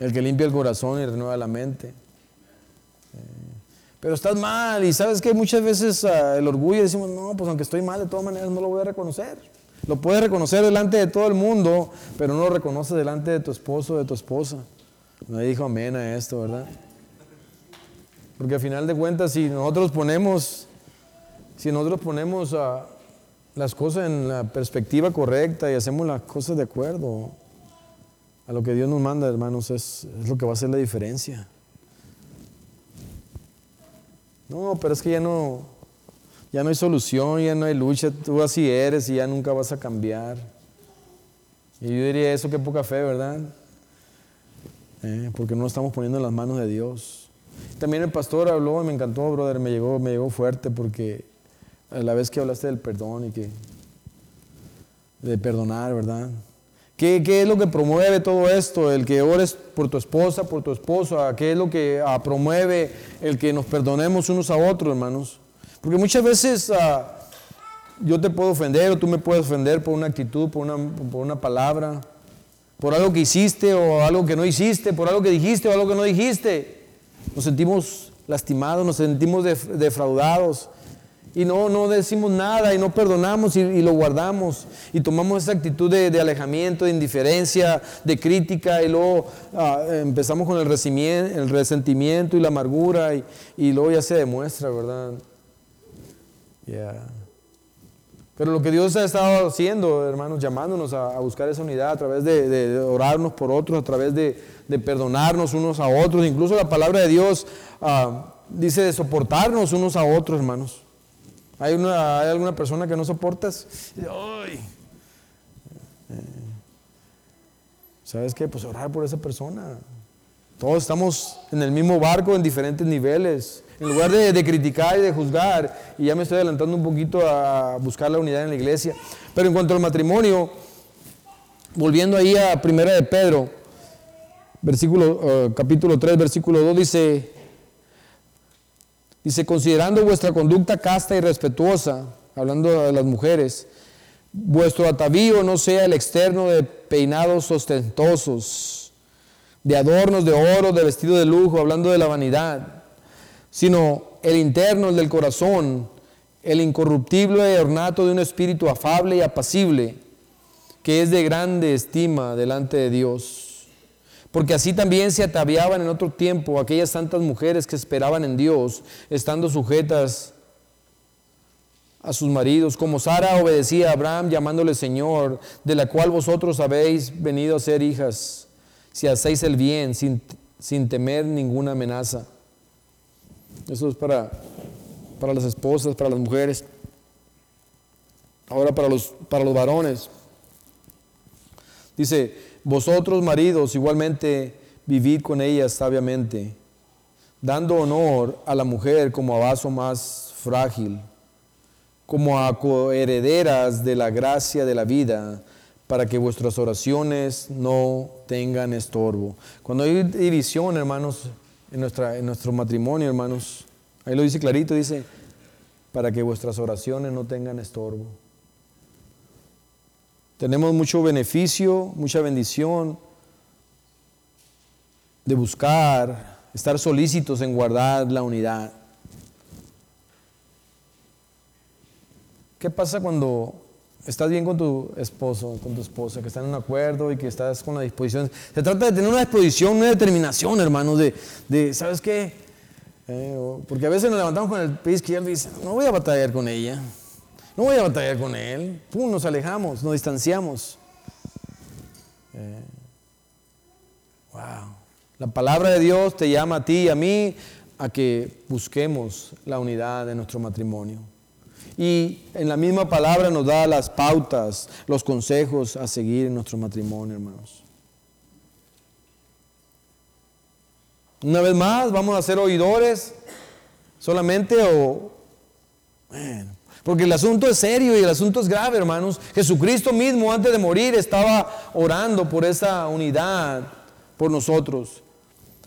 el 0.00 0.12
que 0.12 0.20
limpia 0.20 0.46
el 0.46 0.52
corazón 0.52 1.00
y 1.00 1.06
renueva 1.06 1.36
la 1.36 1.46
mente. 1.46 1.90
Eh, 1.90 3.20
pero 4.00 4.14
estás 4.14 4.34
mal 4.36 4.82
y 4.82 4.92
sabes 4.92 5.20
que 5.20 5.32
muchas 5.32 5.62
veces 5.62 6.04
ah, 6.04 6.36
el 6.36 6.48
orgullo 6.48 6.82
decimos, 6.82 7.08
no, 7.08 7.36
pues 7.36 7.46
aunque 7.46 7.62
estoy 7.62 7.82
mal, 7.82 8.00
de 8.00 8.06
todas 8.06 8.24
maneras 8.24 8.50
no 8.50 8.60
lo 8.60 8.66
voy 8.66 8.80
a 8.80 8.84
reconocer. 8.84 9.38
Lo 9.86 9.94
puedes 10.00 10.22
reconocer 10.22 10.64
delante 10.64 10.96
de 10.96 11.06
todo 11.06 11.28
el 11.28 11.34
mundo, 11.34 11.92
pero 12.18 12.34
no 12.34 12.40
lo 12.40 12.50
reconoces 12.50 12.96
delante 12.96 13.30
de 13.30 13.38
tu 13.38 13.52
esposo 13.52 13.94
o 13.94 13.98
de 13.98 14.04
tu 14.06 14.14
esposa. 14.14 14.56
Nadie 15.28 15.50
dijo 15.50 15.64
amén 15.64 15.94
a 15.94 16.16
esto, 16.16 16.40
¿verdad? 16.40 16.66
Porque 18.38 18.54
al 18.54 18.60
final 18.60 18.86
de 18.86 18.94
cuentas, 18.94 19.32
si 19.32 19.48
nosotros 19.48 19.92
ponemos, 19.92 20.66
si 21.56 21.70
nosotros 21.70 22.00
ponemos 22.00 22.52
ah, 22.54 22.86
las 23.54 23.74
cosas 23.74 24.06
en 24.06 24.28
la 24.28 24.44
perspectiva 24.44 25.12
correcta 25.12 25.70
y 25.70 25.74
hacemos 25.74 26.06
las 26.06 26.22
cosas 26.22 26.56
de 26.56 26.64
acuerdo 26.64 27.30
a 28.46 28.52
lo 28.52 28.62
que 28.62 28.74
Dios 28.74 28.88
nos 28.88 29.00
manda, 29.00 29.28
hermanos, 29.28 29.70
es, 29.70 30.06
lo 30.26 30.36
que 30.36 30.44
va 30.44 30.52
a 30.52 30.54
hacer 30.54 30.68
la 30.68 30.76
diferencia. 30.76 31.48
No, 34.48 34.76
pero 34.80 34.92
es 34.92 35.00
que 35.00 35.12
ya 35.12 35.20
no, 35.20 35.62
ya 36.52 36.62
no 36.62 36.68
hay 36.68 36.74
solución, 36.74 37.40
ya 37.40 37.54
no 37.54 37.66
hay 37.66 37.74
lucha, 37.74 38.10
tú 38.10 38.42
así 38.42 38.68
eres 38.68 39.08
y 39.08 39.14
ya 39.14 39.26
nunca 39.26 39.52
vas 39.52 39.72
a 39.72 39.78
cambiar. 39.78 40.36
Y 41.80 41.86
yo 41.86 42.04
diría 42.04 42.32
eso, 42.32 42.50
qué 42.50 42.58
poca 42.58 42.82
fe, 42.82 43.02
¿verdad? 43.02 43.40
Eh, 45.02 45.30
porque 45.36 45.54
no 45.54 45.62
lo 45.62 45.66
estamos 45.66 45.92
poniendo 45.92 46.18
en 46.18 46.24
las 46.24 46.32
manos 46.32 46.58
de 46.58 46.66
Dios. 46.66 47.23
También 47.78 48.02
el 48.02 48.10
pastor 48.10 48.48
habló 48.48 48.82
y 48.82 48.86
me 48.86 48.94
encantó, 48.94 49.30
brother, 49.32 49.58
me 49.58 49.70
llegó, 49.70 49.98
me 49.98 50.10
llegó 50.10 50.30
fuerte 50.30 50.70
porque 50.70 51.24
a 51.90 51.98
la 51.98 52.14
vez 52.14 52.30
que 52.30 52.40
hablaste 52.40 52.66
del 52.66 52.78
perdón 52.78 53.26
y 53.26 53.30
que 53.30 53.50
de 55.22 55.38
perdonar, 55.38 55.94
¿verdad? 55.94 56.30
¿Qué, 56.96 57.22
¿Qué, 57.24 57.42
es 57.42 57.48
lo 57.48 57.58
que 57.58 57.66
promueve 57.66 58.20
todo 58.20 58.48
esto? 58.48 58.92
El 58.92 59.04
que 59.04 59.20
ores 59.20 59.52
por 59.52 59.88
tu 59.88 59.98
esposa, 59.98 60.44
por 60.44 60.62
tu 60.62 60.70
esposo. 60.70 61.18
¿Qué 61.36 61.52
es 61.52 61.58
lo 61.58 61.68
que 61.68 62.02
promueve 62.22 62.92
el 63.20 63.38
que 63.38 63.52
nos 63.52 63.64
perdonemos 63.64 64.28
unos 64.28 64.50
a 64.50 64.56
otros, 64.56 64.90
hermanos? 64.90 65.40
Porque 65.80 65.98
muchas 65.98 66.22
veces 66.22 66.70
ah, 66.70 67.18
yo 68.00 68.20
te 68.20 68.30
puedo 68.30 68.50
ofender 68.50 68.92
o 68.92 68.98
tú 68.98 69.08
me 69.08 69.18
puedes 69.18 69.44
ofender 69.44 69.82
por 69.82 69.94
una 69.94 70.06
actitud, 70.06 70.48
por 70.50 70.62
una, 70.62 70.76
por 71.10 71.20
una 71.20 71.40
palabra, 71.40 72.00
por 72.78 72.94
algo 72.94 73.12
que 73.12 73.20
hiciste 73.20 73.74
o 73.74 74.02
algo 74.02 74.24
que 74.24 74.36
no 74.36 74.44
hiciste, 74.44 74.92
por 74.92 75.08
algo 75.08 75.20
que 75.20 75.30
dijiste 75.30 75.68
o 75.68 75.72
algo 75.72 75.88
que 75.88 75.94
no 75.96 76.04
dijiste 76.04 76.83
nos 77.34 77.44
sentimos 77.44 78.12
lastimados, 78.26 78.84
nos 78.84 78.96
sentimos 78.96 79.44
defraudados. 79.44 80.68
Y 81.36 81.44
no, 81.44 81.68
no 81.68 81.88
decimos 81.88 82.30
nada 82.30 82.74
y 82.74 82.78
no 82.78 82.94
perdonamos 82.94 83.56
y, 83.56 83.82
lo 83.82 83.92
guardamos. 83.92 84.68
Y 84.92 85.00
tomamos 85.00 85.42
esa 85.42 85.52
actitud 85.52 85.90
de, 85.90 86.20
alejamiento, 86.20 86.84
de 86.84 86.92
indiferencia, 86.92 87.82
de 88.04 88.18
crítica 88.20 88.82
y 88.84 88.88
luego 88.88 89.26
ah, 89.52 89.84
empezamos 89.90 90.46
con 90.46 90.58
el, 90.58 90.66
el 90.70 91.48
resentimiento 91.48 92.36
y 92.36 92.40
la 92.40 92.48
amargura 92.48 93.16
y, 93.16 93.24
y, 93.56 93.72
luego 93.72 93.90
ya 93.90 94.02
se 94.02 94.14
demuestra, 94.14 94.70
¿verdad? 94.70 95.14
Yeah. 96.66 97.23
Pero 98.36 98.50
lo 98.50 98.60
que 98.62 98.72
Dios 98.72 98.96
ha 98.96 99.04
estado 99.04 99.46
haciendo, 99.46 100.08
hermanos, 100.08 100.40
llamándonos 100.40 100.92
a, 100.92 101.18
buscar 101.20 101.48
esa 101.48 101.62
unidad 101.62 101.92
a 101.92 101.96
través 101.96 102.24
de, 102.24 102.78
orarnos 102.80 103.32
por 103.34 103.52
otros, 103.52 103.78
a 103.78 103.84
través 103.84 104.14
de, 104.14 104.34
perdonarnos 104.84 105.54
unos 105.54 105.78
a 105.78 105.86
otros. 105.86 106.26
Incluso 106.26 106.56
la 106.56 106.68
palabra 106.68 107.00
de 107.00 107.08
Dios 107.08 107.46
ah, 107.80 108.34
dice 108.48 108.82
de 108.82 108.92
soportarnos 108.92 109.72
unos 109.72 109.94
a 109.96 110.04
otros, 110.04 110.40
hermanos. 110.40 110.82
¿Hay, 111.58 111.74
una, 111.74 112.20
¿Hay 112.20 112.28
alguna 112.28 112.54
persona 112.56 112.86
que 112.86 112.96
no 112.96 113.04
soportas? 113.04 113.92
Ay. 113.98 114.60
Eh, 116.10 116.44
¿Sabes 118.02 118.34
qué? 118.34 118.48
Pues 118.48 118.64
orar 118.64 118.90
por 118.90 119.04
esa 119.04 119.16
persona. 119.16 119.78
Todos 120.58 120.82
estamos 120.82 121.38
en 121.52 121.62
el 121.62 121.70
mismo 121.70 121.98
barco 121.98 122.34
en 122.34 122.42
diferentes 122.42 122.86
niveles. 122.86 123.63
En 123.80 123.88
lugar 123.88 124.10
de, 124.10 124.44
criticar 124.44 124.98
y 124.98 125.02
de 125.02 125.12
juzgar, 125.12 125.94
y 125.98 126.06
ya 126.06 126.14
me 126.14 126.22
estoy 126.22 126.36
adelantando 126.36 126.76
un 126.76 126.82
poquito 126.82 127.26
a 127.26 127.76
buscar 127.78 128.10
la 128.10 128.18
unidad 128.18 128.44
en 128.44 128.50
la 128.50 128.54
iglesia. 128.54 128.94
Pero 129.34 129.48
en 129.48 129.54
cuanto 129.54 129.74
al 129.74 129.80
matrimonio, 129.80 130.50
volviendo 131.74 132.16
ahí 132.16 132.36
a 132.36 132.60
Primera 132.62 132.92
de 132.92 133.02
Pedro, 133.02 133.50
versículo, 134.62 135.20
eh, 135.22 135.50
capítulo 135.56 135.98
3, 135.98 136.16
versículo 136.16 136.60
2, 136.60 136.76
dice, 136.76 137.34
Dice, 139.24 139.46
considerando 139.46 140.04
vuestra 140.04 140.32
conducta 140.32 140.76
casta 140.76 141.16
y 141.16 141.20
respetuosa, 141.20 142.04
hablando 142.36 142.82
de 142.82 142.92
las 142.92 143.04
mujeres, 143.04 143.66
vuestro 144.30 144.86
atavío 144.86 145.42
no 145.42 145.56
sea 145.56 145.86
el 145.86 145.94
externo 145.94 146.48
de 146.48 146.62
peinados 146.62 147.50
ostentosos, 147.50 148.92
de 149.62 149.78
adornos 149.78 150.26
de 150.26 150.32
oro, 150.32 150.72
de 150.72 150.84
vestido 150.84 151.16
de 151.16 151.24
lujo, 151.24 151.58
hablando 151.58 151.90
de 151.90 151.96
la 151.96 152.06
vanidad, 152.06 152.83
sino 153.54 154.02
el 154.24 154.36
interno, 154.36 154.88
el 154.88 154.96
del 154.96 155.08
corazón, 155.08 155.88
el 156.42 156.60
incorruptible 156.60 157.56
ornato 157.60 158.04
de 158.04 158.10
un 158.10 158.18
espíritu 158.18 158.68
afable 158.68 159.14
y 159.14 159.20
apacible, 159.20 159.94
que 160.82 161.02
es 161.02 161.12
de 161.12 161.22
grande 161.22 161.72
estima 161.72 162.34
delante 162.34 162.76
de 162.76 162.90
Dios 162.90 163.44
porque 164.34 164.52
así 164.52 164.72
también 164.72 165.12
se 165.12 165.22
ataviaban 165.22 165.80
en 165.80 165.86
otro 165.86 166.10
tiempo 166.10 166.58
aquellas 166.58 166.90
santas 166.90 167.20
mujeres 167.20 167.68
que 167.68 167.76
esperaban 167.76 168.24
en 168.24 168.36
Dios, 168.36 168.82
estando 169.08 169.48
sujetas 169.48 170.34
a 172.02 172.12
sus 172.12 172.28
maridos, 172.28 172.76
como 172.76 172.98
Sara 172.98 173.40
obedecía 173.40 173.90
a 173.90 173.92
Abraham 173.92 174.30
llamándole 174.30 174.74
Señor, 174.74 175.38
de 175.62 175.76
la 175.76 175.86
cual 175.86 176.10
vosotros 176.10 176.58
habéis 176.58 177.22
venido 177.22 177.54
a 177.54 177.60
ser 177.60 177.80
hijas, 177.80 178.48
si 178.90 179.06
hacéis 179.06 179.44
el 179.44 179.54
bien 179.54 179.94
sin, 179.94 180.20
sin 180.58 180.88
temer 180.88 181.24
ninguna 181.24 181.70
amenaza. 181.70 182.26
Eso 183.68 183.88
es 183.88 183.94
para, 183.94 184.30
para 185.20 185.34
las 185.34 185.44
esposas, 185.44 185.94
para 185.94 186.10
las 186.10 186.18
mujeres. 186.18 186.64
Ahora 188.48 188.74
para 188.74 188.88
los, 188.88 189.14
para 189.28 189.44
los 189.44 189.54
varones. 189.54 190.10
Dice, 191.96 192.34
vosotros, 192.64 193.22
maridos, 193.22 193.74
igualmente 193.74 194.54
vivid 194.86 195.22
con 195.22 195.40
ellas 195.40 195.72
sabiamente, 195.72 196.54
dando 197.40 197.76
honor 197.76 198.38
a 198.46 198.54
la 198.54 198.64
mujer 198.64 199.12
como 199.12 199.36
a 199.36 199.38
vaso 199.38 199.70
más 199.70 200.34
frágil, 200.36 201.00
como 202.06 202.38
a 202.38 202.58
coherederas 202.58 203.84
de 203.84 203.96
la 203.96 204.10
gracia 204.10 204.64
de 204.64 204.74
la 204.74 204.84
vida, 204.84 205.42
para 205.86 206.06
que 206.06 206.18
vuestras 206.18 206.58
oraciones 206.58 207.48
no 207.50 208.08
tengan 208.26 208.72
estorbo. 208.72 209.36
Cuando 209.62 209.84
hay 209.84 210.02
división, 210.02 210.76
hermanos, 210.76 211.28
en, 211.72 211.80
nuestra, 211.80 212.16
en 212.16 212.26
nuestro 212.26 212.52
matrimonio, 212.52 213.08
hermanos, 213.08 213.64
ahí 214.04 214.14
lo 214.14 214.22
dice 214.22 214.38
clarito, 214.38 214.74
dice, 214.74 215.04
para 215.92 216.12
que 216.12 216.22
vuestras 216.22 216.58
oraciones 216.58 217.12
no 217.12 217.24
tengan 217.24 217.58
estorbo. 217.58 218.06
Tenemos 220.36 220.74
mucho 220.74 221.02
beneficio, 221.02 221.92
mucha 221.96 222.20
bendición 222.20 222.98
de 225.24 225.34
buscar, 225.34 226.38
estar 226.52 226.78
solícitos 226.78 227.40
en 227.40 227.54
guardar 227.54 228.10
la 228.10 228.22
unidad. 228.22 228.72
¿Qué 232.58 232.70
pasa 232.70 233.00
cuando 233.00 233.63
estás 234.06 234.28
bien 234.30 234.44
con 234.44 234.56
tu 234.56 234.90
esposo, 234.96 235.58
con 235.62 235.74
tu 235.74 235.80
esposa, 235.80 236.20
que 236.20 236.28
están 236.28 236.44
en 236.44 236.50
un 236.50 236.56
acuerdo 236.56 237.10
y 237.10 237.16
que 237.16 237.26
estás 237.26 237.62
con 237.62 237.74
la 237.74 237.80
disposición? 237.80 238.30
Se 238.54 238.62
trata 238.62 238.86
de 238.86 238.92
tener 238.92 239.08
una 239.08 239.20
disposición, 239.20 239.76
una 239.76 239.86
determinación, 239.86 240.60
hermanos, 240.60 240.98
de, 241.48 241.74
¿sabes 241.74 242.00
qué? 242.00 242.32
Eh, 243.06 243.58
porque 243.68 243.86
a 243.86 243.90
veces 243.90 244.10
nos 244.10 244.18
levantamos 244.18 244.50
con 244.50 244.60
el 244.60 244.78
pie 244.78 244.94
izquierdo 244.94 245.28
y 245.28 245.32
dice, 245.32 245.50
no 245.62 245.72
voy 245.72 245.86
a 245.86 245.90
batallar 245.90 246.32
con 246.32 246.48
ella. 246.48 246.80
No 247.56 247.64
voy 247.64 247.76
a 247.76 247.82
batallar 247.82 248.18
con 248.18 248.34
él. 248.34 248.80
Pum, 248.90 249.10
nos 249.10 249.24
alejamos, 249.24 249.82
nos 249.82 249.92
distanciamos. 249.92 250.78
Eh, 252.32 252.62
wow. 254.32 254.74
La 255.18 255.28
palabra 255.28 255.70
de 255.70 255.78
Dios 255.78 256.16
te 256.16 256.28
llama 256.28 256.56
a 256.56 256.64
ti 256.64 256.78
y 256.78 256.88
a 256.88 256.94
mí 256.96 257.36
a 257.78 257.88
que 257.88 258.42
busquemos 258.48 259.32
la 259.44 259.60
unidad 259.60 260.06
de 260.06 260.14
nuestro 260.14 260.40
matrimonio. 260.40 260.98
Y 261.76 262.20
en 262.34 262.48
la 262.48 262.56
misma 262.56 262.88
palabra 262.88 263.30
nos 263.30 263.46
da 263.46 263.66
las 263.66 263.90
pautas, 263.90 264.68
los 264.86 265.02
consejos 265.02 265.76
a 265.76 265.86
seguir 265.86 266.26
en 266.26 266.34
nuestro 266.34 266.56
matrimonio, 266.56 267.14
hermanos. 267.14 267.64
Una 271.22 271.40
vez 271.40 271.54
más, 271.54 271.90
vamos 271.90 272.16
a 272.16 272.22
ser 272.22 272.38
oidores 272.38 273.14
solamente 273.98 274.56
o... 274.62 275.10
Porque 276.82 277.04
el 277.04 277.12
asunto 277.12 277.48
es 277.48 277.58
serio 277.58 277.98
y 277.98 278.02
el 278.02 278.10
asunto 278.10 278.40
es 278.40 278.48
grave, 278.48 278.76
hermanos. 278.76 279.18
Jesucristo 279.34 279.92
mismo 279.92 280.30
antes 280.30 280.52
de 280.52 280.58
morir 280.58 280.94
estaba 280.94 281.70
orando 281.72 282.28
por 282.28 282.44
esa 282.44 282.86
unidad 282.88 283.62
por 284.18 284.30
nosotros. 284.30 285.02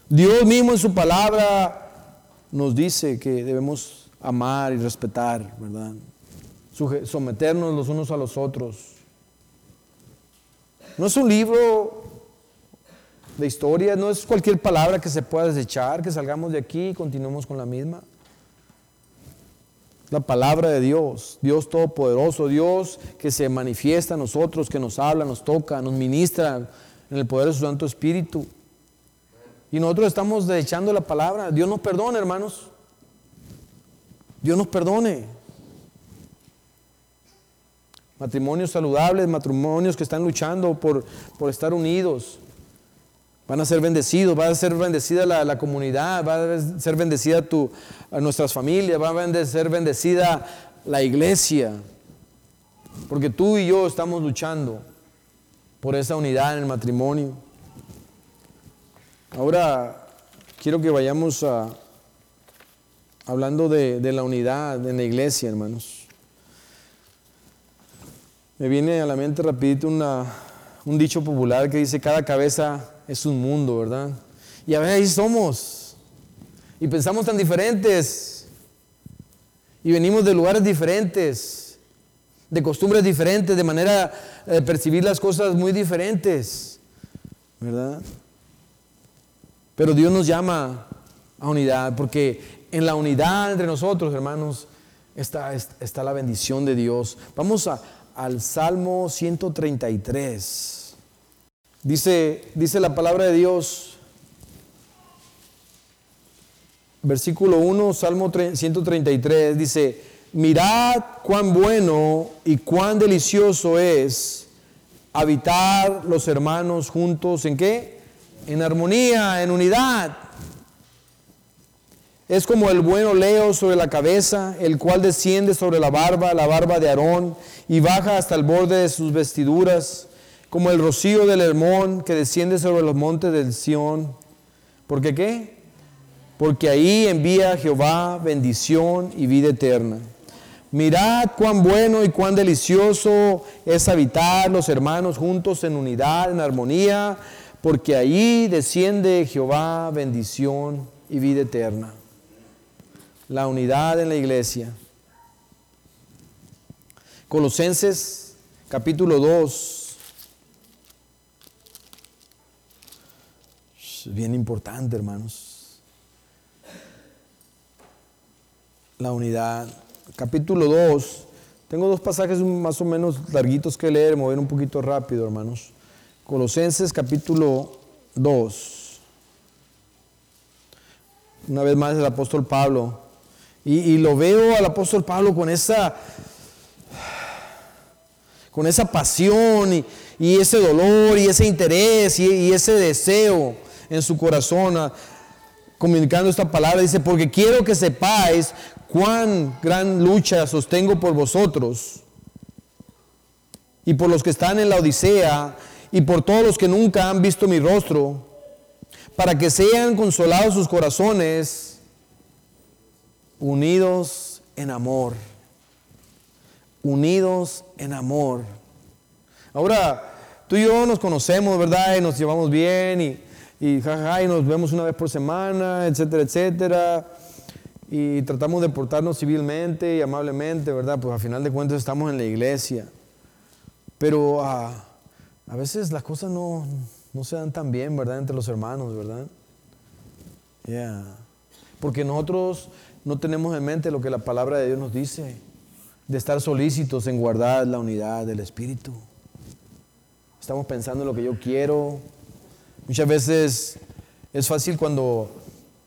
Dios 0.07 0.45
mismo 0.45 0.71
en 0.71 0.77
su 0.77 0.93
palabra 0.93 2.13
nos 2.51 2.75
dice 2.75 3.19
que 3.19 3.43
debemos 3.43 4.06
amar 4.21 4.73
y 4.73 4.77
respetar, 4.77 5.55
¿verdad? 5.59 5.93
Someternos 7.05 7.73
los 7.73 7.89
unos 7.89 8.11
a 8.11 8.17
los 8.17 8.37
otros. 8.37 8.93
No 10.97 11.05
es 11.05 11.17
un 11.17 11.29
libro 11.29 12.03
de 13.37 13.45
historia, 13.45 13.95
no 13.95 14.09
es 14.09 14.25
cualquier 14.25 14.59
palabra 14.59 14.99
que 14.99 15.09
se 15.09 15.21
pueda 15.21 15.47
desechar, 15.47 16.01
que 16.01 16.11
salgamos 16.11 16.51
de 16.51 16.57
aquí 16.57 16.89
y 16.89 16.93
continuemos 16.93 17.45
con 17.45 17.57
la 17.57 17.65
misma. 17.65 18.01
La 20.09 20.21
palabra 20.21 20.69
de 20.69 20.79
Dios, 20.79 21.37
Dios 21.41 21.69
Todopoderoso, 21.69 22.47
Dios 22.47 22.99
que 23.19 23.29
se 23.29 23.49
manifiesta 23.49 24.13
a 24.13 24.17
nosotros, 24.17 24.69
que 24.69 24.79
nos 24.79 24.99
habla, 24.99 25.25
nos 25.25 25.43
toca, 25.43 25.81
nos 25.81 25.93
ministra 25.93 26.69
en 27.11 27.17
el 27.17 27.27
poder 27.27 27.47
de 27.47 27.53
su 27.53 27.59
Santo 27.59 27.85
Espíritu. 27.85 28.45
Y 29.71 29.79
nosotros 29.79 30.07
estamos 30.07 30.47
desechando 30.47 30.93
la 30.93 31.01
palabra. 31.01 31.51
Dios 31.51 31.67
nos 31.67 31.81
perdone, 31.81 32.17
hermanos. 32.17 32.71
Dios 34.41 34.57
nos 34.57 34.67
perdone. 34.67 35.25
Matrimonios 38.19 38.71
saludables, 38.71 39.27
matrimonios 39.27 39.95
que 39.95 40.03
están 40.03 40.23
luchando 40.23 40.73
por, 40.73 41.05
por 41.37 41.49
estar 41.49 41.73
unidos. 41.73 42.39
Van 43.47 43.61
a 43.61 43.65
ser 43.65 43.79
bendecidos, 43.79 44.37
va 44.37 44.47
a 44.47 44.55
ser 44.55 44.73
bendecida 44.73 45.25
la, 45.25 45.57
comunidad, 45.57 46.25
va 46.25 46.55
a 46.55 46.79
ser 46.79 46.95
bendecida 46.95 47.41
tu, 47.41 47.71
a 48.11 48.19
nuestras 48.19 48.51
familias, 48.51 49.01
va 49.01 49.09
a 49.09 49.45
ser 49.45 49.69
bendecida 49.69 50.45
la 50.83 51.01
iglesia. 51.01 51.73
Porque 53.07 53.29
tú 53.29 53.57
y 53.57 53.67
yo 53.67 53.87
estamos 53.87 54.21
luchando 54.21 54.81
por 55.79 55.95
esa 55.95 56.15
unidad 56.15 56.53
en 56.53 56.63
el 56.63 56.65
matrimonio. 56.65 57.33
Ahora 59.31 60.07
quiero 60.61 60.81
que 60.81 60.89
vayamos 60.89 61.43
a, 61.43 61.69
hablando 63.27 63.69
de, 63.69 63.99
de 63.99 64.11
la 64.13 64.23
unidad 64.23 64.87
en 64.87 64.97
la 64.97 65.03
iglesia, 65.03 65.49
hermanos. 65.49 66.07
Me 68.57 68.69
viene 68.69 69.01
a 69.01 69.05
la 69.05 69.15
mente 69.15 69.43
rapidito 69.43 69.87
una, 69.87 70.25
un 70.85 70.97
dicho 70.97 71.23
popular 71.23 71.69
que 71.69 71.77
dice, 71.77 71.99
cada 71.99 72.23
cabeza 72.23 72.89
es 73.07 73.25
un 73.25 73.39
mundo, 73.39 73.77
¿verdad? 73.79 74.09
Y 74.65 74.73
a 74.73 74.79
veces 74.79 74.95
ahí 74.95 75.07
somos. 75.07 75.95
Y 76.79 76.87
pensamos 76.87 77.25
tan 77.25 77.37
diferentes. 77.37 78.47
Y 79.83 79.91
venimos 79.91 80.25
de 80.25 80.33
lugares 80.33 80.63
diferentes, 80.63 81.77
de 82.49 82.63
costumbres 82.63 83.03
diferentes, 83.03 83.55
de 83.55 83.63
manera 83.63 84.11
de 84.45 84.61
percibir 84.61 85.03
las 85.03 85.19
cosas 85.19 85.53
muy 85.53 85.71
diferentes, 85.71 86.79
¿verdad? 87.59 88.01
Pero 89.75 89.93
Dios 89.93 90.11
nos 90.11 90.25
llama 90.25 90.87
a 91.39 91.49
unidad, 91.49 91.95
porque 91.95 92.56
en 92.71 92.85
la 92.85 92.95
unidad 92.95 93.51
entre 93.51 93.67
nosotros, 93.67 94.13
hermanos, 94.13 94.67
está, 95.15 95.53
está 95.53 96.03
la 96.03 96.13
bendición 96.13 96.65
de 96.65 96.75
Dios. 96.75 97.17
Vamos 97.35 97.67
a, 97.67 97.81
al 98.15 98.41
Salmo 98.41 99.09
133. 99.09 100.95
Dice, 101.83 102.43
dice 102.55 102.79
la 102.79 102.93
palabra 102.95 103.25
de 103.25 103.33
Dios, 103.33 103.97
versículo 107.03 107.59
1, 107.59 107.93
Salmo 107.93 108.31
133, 108.31 109.57
dice, 109.57 110.01
mirad 110.33 110.95
cuán 111.23 111.53
bueno 111.53 112.29
y 112.43 112.57
cuán 112.57 112.99
delicioso 112.99 113.79
es 113.79 114.47
habitar 115.13 116.03
los 116.05 116.27
hermanos 116.27 116.89
juntos 116.89 117.45
en 117.45 117.55
qué? 117.55 117.99
En 118.47 118.61
armonía, 118.61 119.41
en 119.41 119.51
unidad. 119.51 120.26
Es 122.29 122.45
como 122.45 122.69
el 122.69 122.81
buen 122.81 123.05
oleo 123.05 123.53
sobre 123.53 123.77
la 123.77 123.89
cabeza, 123.89 124.53
el 124.59 124.77
cual 124.77 125.01
desciende 125.01 125.53
sobre 125.53 125.79
la 125.79 125.89
barba, 125.89 126.33
la 126.33 126.45
barba 126.45 126.77
de 126.77 126.89
Aarón, 126.89 127.37
y 127.69 127.79
baja 127.79 128.17
hasta 128.17 128.35
el 128.35 128.43
borde 128.43 128.75
de 128.75 128.89
sus 128.89 129.13
vestiduras, 129.13 130.09
como 130.49 130.69
el 130.69 130.77
rocío 130.77 131.25
del 131.25 131.39
Hermón 131.39 132.01
que 132.01 132.15
desciende 132.15 132.59
sobre 132.59 132.83
los 132.83 132.95
montes 132.95 133.31
del 133.31 133.53
Sión. 133.53 134.13
¿Por 134.87 134.99
qué 134.99 135.15
qué? 135.15 135.57
Porque 136.37 136.67
ahí 136.67 137.07
envía 137.07 137.55
Jehová 137.55 138.17
bendición 138.17 139.13
y 139.15 139.25
vida 139.25 139.49
eterna. 139.49 139.99
Mirad 140.71 141.31
cuán 141.37 141.63
bueno 141.63 142.03
y 142.03 142.09
cuán 142.09 142.35
delicioso 142.35 143.45
es 143.65 143.87
habitar 143.87 144.51
los 144.51 144.67
hermanos 144.67 145.17
juntos 145.17 145.63
en 145.63 145.77
unidad, 145.77 146.29
en 146.29 146.41
armonía, 146.41 147.17
porque 147.61 147.95
ahí 147.95 148.49
desciende 148.49 149.25
Jehová 149.25 149.91
bendición 149.91 150.89
y 151.09 151.19
vida 151.19 151.41
eterna 151.41 151.93
la 153.29 153.47
unidad 153.47 153.99
en 153.99 154.09
la 154.09 154.15
iglesia. 154.15 154.73
Colosenses 157.27 158.35
capítulo 158.69 159.19
2. 159.19 159.95
Es 163.79 164.13
bien 164.13 164.33
importante, 164.33 164.95
hermanos. 164.95 165.81
La 168.97 169.11
unidad. 169.11 169.67
Capítulo 170.15 170.65
2. 170.65 171.23
Tengo 171.67 171.89
dos 171.89 171.99
pasajes 171.99 172.39
más 172.39 172.79
o 172.79 172.85
menos 172.85 173.33
larguitos 173.33 173.77
que 173.77 173.91
leer, 173.91 174.15
mover 174.15 174.39
un 174.39 174.47
poquito 174.47 174.81
rápido, 174.81 175.25
hermanos. 175.25 175.71
Colosenses 176.23 176.93
capítulo 176.93 177.77
2. 178.15 179.01
Una 181.49 181.63
vez 181.63 181.75
más 181.75 181.97
el 181.97 182.05
apóstol 182.05 182.45
Pablo 182.45 183.06
y, 183.69 183.97
lo 183.97 184.15
veo 184.15 184.55
al 184.55 184.63
apóstol 184.63 185.03
Pablo 185.03 185.35
con 185.35 185.49
esa, 185.49 185.93
con 188.49 188.65
esa 188.65 188.85
pasión 188.85 189.85
y, 190.17 190.37
ese 190.39 190.57
dolor 190.59 191.17
y 191.17 191.25
ese 191.25 191.45
interés 191.45 192.17
y, 192.17 192.53
ese 192.53 192.71
deseo 192.71 193.55
en 193.89 194.01
su 194.01 194.17
corazón, 194.17 194.89
comunicando 195.77 196.29
esta 196.29 196.49
palabra. 196.49 196.81
Dice, 196.81 197.01
porque 197.01 197.29
quiero 197.29 197.65
que 197.65 197.75
sepáis 197.75 198.53
cuán 198.87 199.59
gran 199.61 200.01
lucha 200.01 200.47
sostengo 200.47 200.97
por 200.97 201.11
vosotros 201.11 202.03
y 203.83 203.95
por 203.95 204.09
los 204.09 204.23
que 204.23 204.29
están 204.29 204.59
en 204.59 204.69
la 204.69 204.77
Odisea 204.77 205.57
y 205.91 205.99
por 205.99 206.21
todos 206.21 206.41
los 206.41 206.57
que 206.57 206.69
nunca 206.69 207.09
han 207.09 207.21
visto 207.21 207.49
mi 207.49 207.59
rostro, 207.59 208.25
para 209.17 209.37
que 209.37 209.49
sean 209.49 209.97
consolados 209.97 210.53
sus 210.53 210.69
corazones 210.69 211.66
unidos 213.39 214.41
en 214.55 214.71
amor, 214.71 215.13
unidos 216.83 217.63
en 217.77 217.93
amor. 217.93 218.43
Ahora, 219.53 220.13
tú 220.47 220.55
y 220.55 220.63
yo 220.63 220.85
nos 220.85 220.99
conocemos, 220.99 221.57
¿verdad? 221.57 221.97
Y 221.97 222.01
nos 222.01 222.17
llevamos 222.17 222.49
bien 222.49 223.01
y, 223.01 223.19
y 223.59 223.81
jaja, 223.81 224.23
y 224.23 224.27
nos 224.27 224.45
vemos 224.45 224.71
una 224.71 224.83
vez 224.83 224.95
por 224.95 225.09
semana, 225.09 225.87
etcétera, 225.87 226.23
etcétera. 226.23 227.07
Y 227.89 228.21
tratamos 228.23 228.61
de 228.61 228.69
portarnos 228.69 229.17
civilmente 229.17 229.95
y 229.95 230.01
amablemente, 230.01 230.73
¿verdad? 230.73 230.99
Pues 230.99 231.15
a 231.15 231.19
final 231.19 231.43
de 231.43 231.51
cuentas 231.51 231.77
estamos 231.77 232.11
en 232.11 232.17
la 232.17 232.23
iglesia. 232.23 232.87
Pero 233.97 234.43
ah, 234.43 234.73
a 235.47 235.55
veces 235.55 235.91
las 235.91 236.03
cosas 236.03 236.29
no, 236.29 236.67
no 237.13 237.23
se 237.23 237.35
dan 237.35 237.51
tan 237.51 237.71
bien, 237.71 237.95
¿verdad? 237.95 238.19
Entre 238.19 238.35
los 238.35 238.47
hermanos, 238.47 238.95
¿verdad? 238.95 239.25
Yeah. 240.65 241.03
Porque 241.79 242.03
nosotros 242.03 242.69
no 243.07 243.17
tenemos 243.17 243.55
en 243.55 243.63
mente 243.63 243.89
lo 243.89 244.01
que 244.01 244.09
la 244.09 244.17
palabra 244.17 244.57
de 244.57 244.67
Dios 244.67 244.77
nos 244.77 244.91
dice, 244.91 245.37
de 246.09 246.17
estar 246.17 246.41
solícitos 246.41 247.07
en 247.07 247.21
guardar 247.21 247.65
la 247.65 247.79
unidad 247.79 248.25
del 248.25 248.41
Espíritu. 248.41 248.91
Estamos 250.41 250.65
pensando 250.65 251.03
en 251.03 251.07
lo 251.07 251.13
que 251.13 251.23
yo 251.23 251.39
quiero. 251.39 251.99
Muchas 252.85 253.07
veces 253.07 253.79
es 254.33 254.45
fácil 254.45 254.77
cuando 254.77 255.29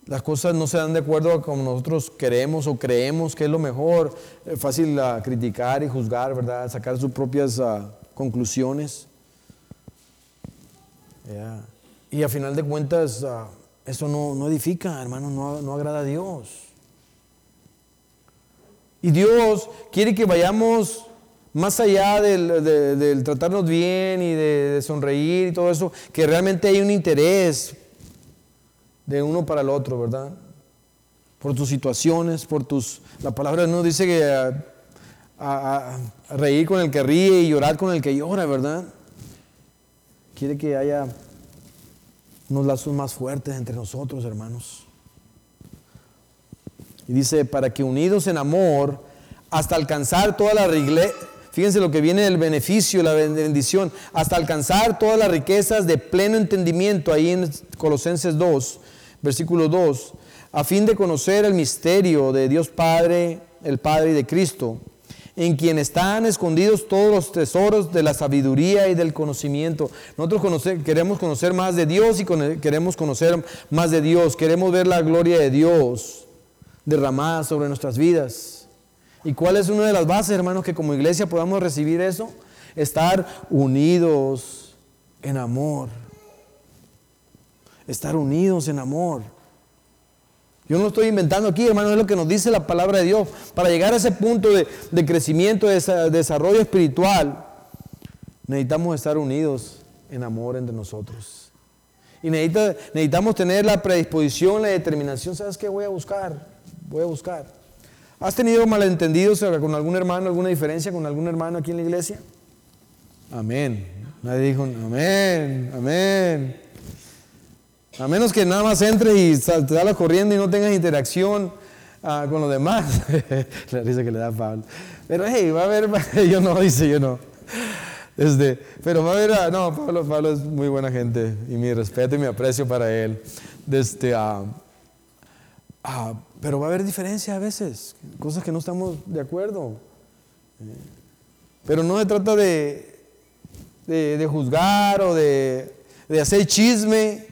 las 0.06 0.22
cosas 0.22 0.54
no 0.54 0.66
se 0.66 0.78
dan 0.78 0.94
de 0.94 1.00
acuerdo 1.00 1.30
a 1.30 1.42
como 1.42 1.62
nosotros 1.62 2.10
queremos 2.10 2.66
o 2.66 2.78
creemos 2.78 3.34
que 3.34 3.44
es 3.44 3.50
lo 3.50 3.58
mejor. 3.58 4.16
Es 4.46 4.58
fácil 4.58 4.98
uh, 4.98 5.20
criticar 5.22 5.82
y 5.82 5.88
juzgar, 5.88 6.34
¿verdad? 6.34 6.70
Sacar 6.70 6.96
sus 6.96 7.10
propias 7.12 7.58
uh, 7.58 7.82
conclusiones. 8.14 9.06
Y 12.10 12.22
a 12.22 12.30
final 12.30 12.56
de 12.56 12.62
cuentas, 12.62 13.22
uh, 13.22 13.44
eso 13.84 14.08
no, 14.08 14.34
no, 14.34 14.48
edifica, 14.48 15.02
hermano, 15.02 15.28
no, 15.28 15.60
no 15.60 15.74
agrada 15.74 15.98
a 15.98 16.04
Dios. 16.04 16.69
Y 19.02 19.10
Dios 19.10 19.68
quiere 19.90 20.14
que 20.14 20.24
vayamos 20.24 21.06
más 21.52 21.80
allá 21.80 22.20
del, 22.20 23.22
tratarnos 23.24 23.68
bien 23.68 24.22
y 24.22 24.34
de, 24.34 24.80
sonreír 24.82 25.48
y 25.48 25.52
todo 25.52 25.70
eso, 25.70 25.92
que 26.12 26.26
realmente 26.26 26.68
hay 26.68 26.80
un 26.80 26.90
interés 26.90 27.76
de 29.06 29.22
uno 29.22 29.44
para 29.44 29.62
el 29.62 29.68
otro, 29.68 30.00
¿verdad? 30.00 30.30
Por 31.38 31.54
tus 31.54 31.68
situaciones, 31.68 32.44
por 32.46 32.64
tus... 32.64 33.00
La 33.22 33.32
palabra 33.32 33.66
no 33.66 33.82
dice 33.82 34.06
que 34.06 34.22
a, 35.38 35.98
reír 36.30 36.66
con 36.66 36.80
el 36.80 36.90
que 36.90 37.02
ríe 37.02 37.40
y 37.40 37.48
llorar 37.48 37.76
con 37.76 37.92
el 37.94 38.02
que 38.02 38.14
llora, 38.14 38.46
¿verdad? 38.46 38.84
Quiere 40.34 40.56
que 40.56 40.76
haya 40.76 41.08
unos 42.50 42.66
lazos 42.66 42.92
más 42.92 43.14
fuertes 43.14 43.56
entre 43.56 43.74
nosotros, 43.74 44.24
hermanos. 44.24 44.86
Y 47.10 47.12
dice, 47.12 47.44
para 47.44 47.74
que 47.74 47.82
unidos 47.82 48.28
en 48.28 48.38
amor, 48.38 49.00
hasta 49.50 49.74
alcanzar 49.74 50.36
toda 50.36 50.54
la 50.54 50.68
fíjense 51.50 51.80
lo 51.80 51.90
que 51.90 52.00
viene 52.00 52.22
del 52.22 52.36
beneficio, 52.36 53.02
la 53.02 53.14
bendición, 53.14 53.90
hasta 54.12 54.36
alcanzar 54.36 54.96
todas 54.96 55.18
las 55.18 55.28
riquezas 55.28 55.88
de 55.88 55.98
pleno 55.98 56.36
entendimiento, 56.36 57.12
ahí 57.12 57.30
en 57.30 57.50
Colosenses 57.78 58.38
2, 58.38 58.78
versículo 59.22 59.66
2, 59.66 60.12
a 60.52 60.62
fin 60.62 60.86
de 60.86 60.94
conocer 60.94 61.44
el 61.44 61.54
misterio 61.54 62.30
de 62.30 62.48
Dios 62.48 62.68
Padre, 62.68 63.40
el 63.64 63.78
Padre 63.78 64.12
y 64.12 64.14
de 64.14 64.24
Cristo, 64.24 64.78
en 65.34 65.56
quien 65.56 65.80
están 65.80 66.26
escondidos 66.26 66.86
todos 66.86 67.12
los 67.12 67.32
tesoros 67.32 67.92
de 67.92 68.04
la 68.04 68.14
sabiduría 68.14 68.86
y 68.86 68.94
del 68.94 69.12
conocimiento. 69.12 69.90
Nosotros 70.16 70.62
queremos 70.84 71.18
conocer 71.18 71.54
más 71.54 71.74
de 71.74 71.86
Dios 71.86 72.20
y 72.20 72.24
queremos 72.60 72.96
conocer 72.96 73.44
más 73.68 73.90
de 73.90 74.00
Dios, 74.00 74.36
queremos 74.36 74.70
ver 74.70 74.86
la 74.86 75.02
gloria 75.02 75.40
de 75.40 75.50
Dios 75.50 76.28
derramada 76.84 77.44
sobre 77.44 77.68
nuestras 77.68 77.98
vidas. 77.98 78.68
¿Y 79.24 79.34
cuál 79.34 79.56
es 79.56 79.68
una 79.68 79.84
de 79.84 79.92
las 79.92 80.06
bases, 80.06 80.30
hermanos, 80.30 80.64
que 80.64 80.74
como 80.74 80.94
iglesia 80.94 81.26
podamos 81.26 81.60
recibir 81.60 82.00
eso? 82.00 82.30
Estar 82.74 83.26
unidos 83.50 84.76
en 85.22 85.36
amor. 85.36 85.88
Estar 87.86 88.16
unidos 88.16 88.68
en 88.68 88.78
amor. 88.78 89.22
Yo 90.68 90.78
no 90.78 90.86
estoy 90.86 91.08
inventando 91.08 91.48
aquí, 91.48 91.66
hermano, 91.66 91.90
es 91.90 91.96
lo 91.96 92.06
que 92.06 92.14
nos 92.14 92.28
dice 92.28 92.48
la 92.50 92.64
palabra 92.66 92.98
de 92.98 93.04
Dios. 93.04 93.28
Para 93.54 93.68
llegar 93.68 93.92
a 93.92 93.96
ese 93.96 94.12
punto 94.12 94.48
de, 94.50 95.04
crecimiento, 95.04 95.66
de 95.66 96.10
desarrollo 96.10 96.60
espiritual, 96.60 97.44
necesitamos 98.46 98.94
estar 98.94 99.18
unidos 99.18 99.82
en 100.10 100.22
amor 100.22 100.56
entre 100.56 100.74
nosotros. 100.74 101.50
Y 102.22 102.30
necesitamos 102.30 103.34
tener 103.34 103.64
la 103.64 103.82
predisposición, 103.82 104.62
la 104.62 104.68
determinación. 104.68 105.34
¿Sabes 105.34 105.58
qué 105.58 105.68
voy 105.68 105.84
a 105.84 105.88
buscar? 105.88 106.46
Voy 106.90 107.02
a 107.02 107.06
buscar. 107.06 107.46
¿Has 108.18 108.34
tenido 108.34 108.66
malentendidos 108.66 109.40
con 109.40 109.74
algún 109.74 109.96
hermano, 109.96 110.26
alguna 110.26 110.48
diferencia 110.48 110.92
con 110.92 111.06
algún 111.06 111.26
hermano 111.28 111.58
aquí 111.58 111.70
en 111.70 111.78
la 111.78 111.84
iglesia? 111.84 112.18
Amén. 113.32 113.86
Nadie 114.22 114.48
dijo, 114.48 114.64
amén, 114.64 115.70
amén. 115.74 116.60
A 117.98 118.08
menos 118.08 118.32
que 118.32 118.44
nada 118.44 118.62
más 118.62 118.82
entres 118.82 119.16
y 119.16 119.32
te 119.38 119.40
salgas 119.40 119.96
corriendo 119.96 120.34
y 120.34 120.38
no 120.38 120.50
tengas 120.50 120.72
interacción 120.72 121.52
ah, 122.02 122.26
con 122.28 122.40
los 122.40 122.50
demás. 122.50 123.02
la 123.70 123.80
risa 123.80 124.02
que 124.02 124.10
le 124.10 124.18
da 124.18 124.32
Pablo. 124.32 124.64
Pero 125.06 125.24
hey, 125.26 125.50
va 125.50 125.62
a 125.62 125.64
haber, 125.64 125.88
yo 126.28 126.40
no, 126.40 126.58
dice 126.60 126.88
yo 126.88 126.98
no. 126.98 127.18
Este, 128.16 128.58
pero 128.82 129.04
va 129.04 129.12
a 129.12 129.14
haber, 129.14 129.32
ah, 129.32 129.50
no, 129.50 129.74
Pablo, 129.74 130.04
Pablo 130.04 130.32
es 130.32 130.40
muy 130.40 130.68
buena 130.68 130.90
gente 130.90 131.34
y 131.48 131.52
mi 131.52 131.72
respeto 131.72 132.16
y 132.16 132.18
mi 132.18 132.26
aprecio 132.26 132.66
para 132.66 132.92
él. 132.92 133.22
Desde, 133.64 134.14
uh, 134.14 134.44
Ah, 135.82 136.14
pero 136.40 136.60
va 136.60 136.66
a 136.66 136.68
haber 136.68 136.84
diferencia 136.84 137.36
a 137.36 137.38
veces, 137.38 137.96
cosas 138.18 138.44
que 138.44 138.52
no 138.52 138.58
estamos 138.58 138.96
de 139.06 139.20
acuerdo. 139.20 139.76
Pero 141.64 141.82
no 141.82 141.98
se 141.98 142.06
trata 142.06 142.36
de, 142.36 142.98
de, 143.86 144.26
juzgar 144.30 145.00
o 145.00 145.14
de, 145.14 145.74
de, 146.08 146.20
hacer 146.20 146.46
chisme, 146.46 147.26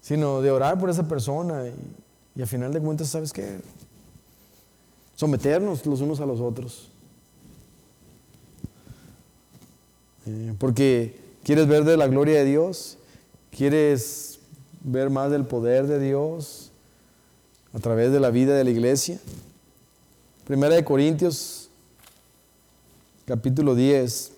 sino 0.00 0.40
de 0.40 0.50
orar 0.50 0.78
por 0.78 0.88
esa 0.88 1.06
persona 1.06 1.66
y, 1.66 1.74
y 2.38 2.42
al 2.42 2.48
final 2.48 2.72
de 2.72 2.80
cuentas, 2.80 3.08
¿sabes 3.08 3.32
qué? 3.32 3.58
Someternos 5.14 5.84
los 5.84 6.00
unos 6.00 6.20
a 6.20 6.26
los 6.26 6.40
otros. 6.40 6.88
Eh, 10.26 10.54
porque 10.58 11.18
quieres 11.44 11.66
ver 11.68 11.84
de 11.84 11.96
la 11.96 12.08
gloria 12.08 12.38
de 12.38 12.44
Dios, 12.44 12.98
quieres 13.50 14.35
ver 14.86 15.10
más 15.10 15.32
del 15.32 15.44
poder 15.44 15.88
de 15.88 15.98
Dios 15.98 16.70
a 17.72 17.80
través 17.80 18.12
de 18.12 18.20
la 18.20 18.30
vida 18.30 18.56
de 18.56 18.62
la 18.62 18.70
iglesia. 18.70 19.18
Primera 20.46 20.76
de 20.76 20.84
Corintios, 20.84 21.68
capítulo 23.26 23.74
10. 23.74 24.32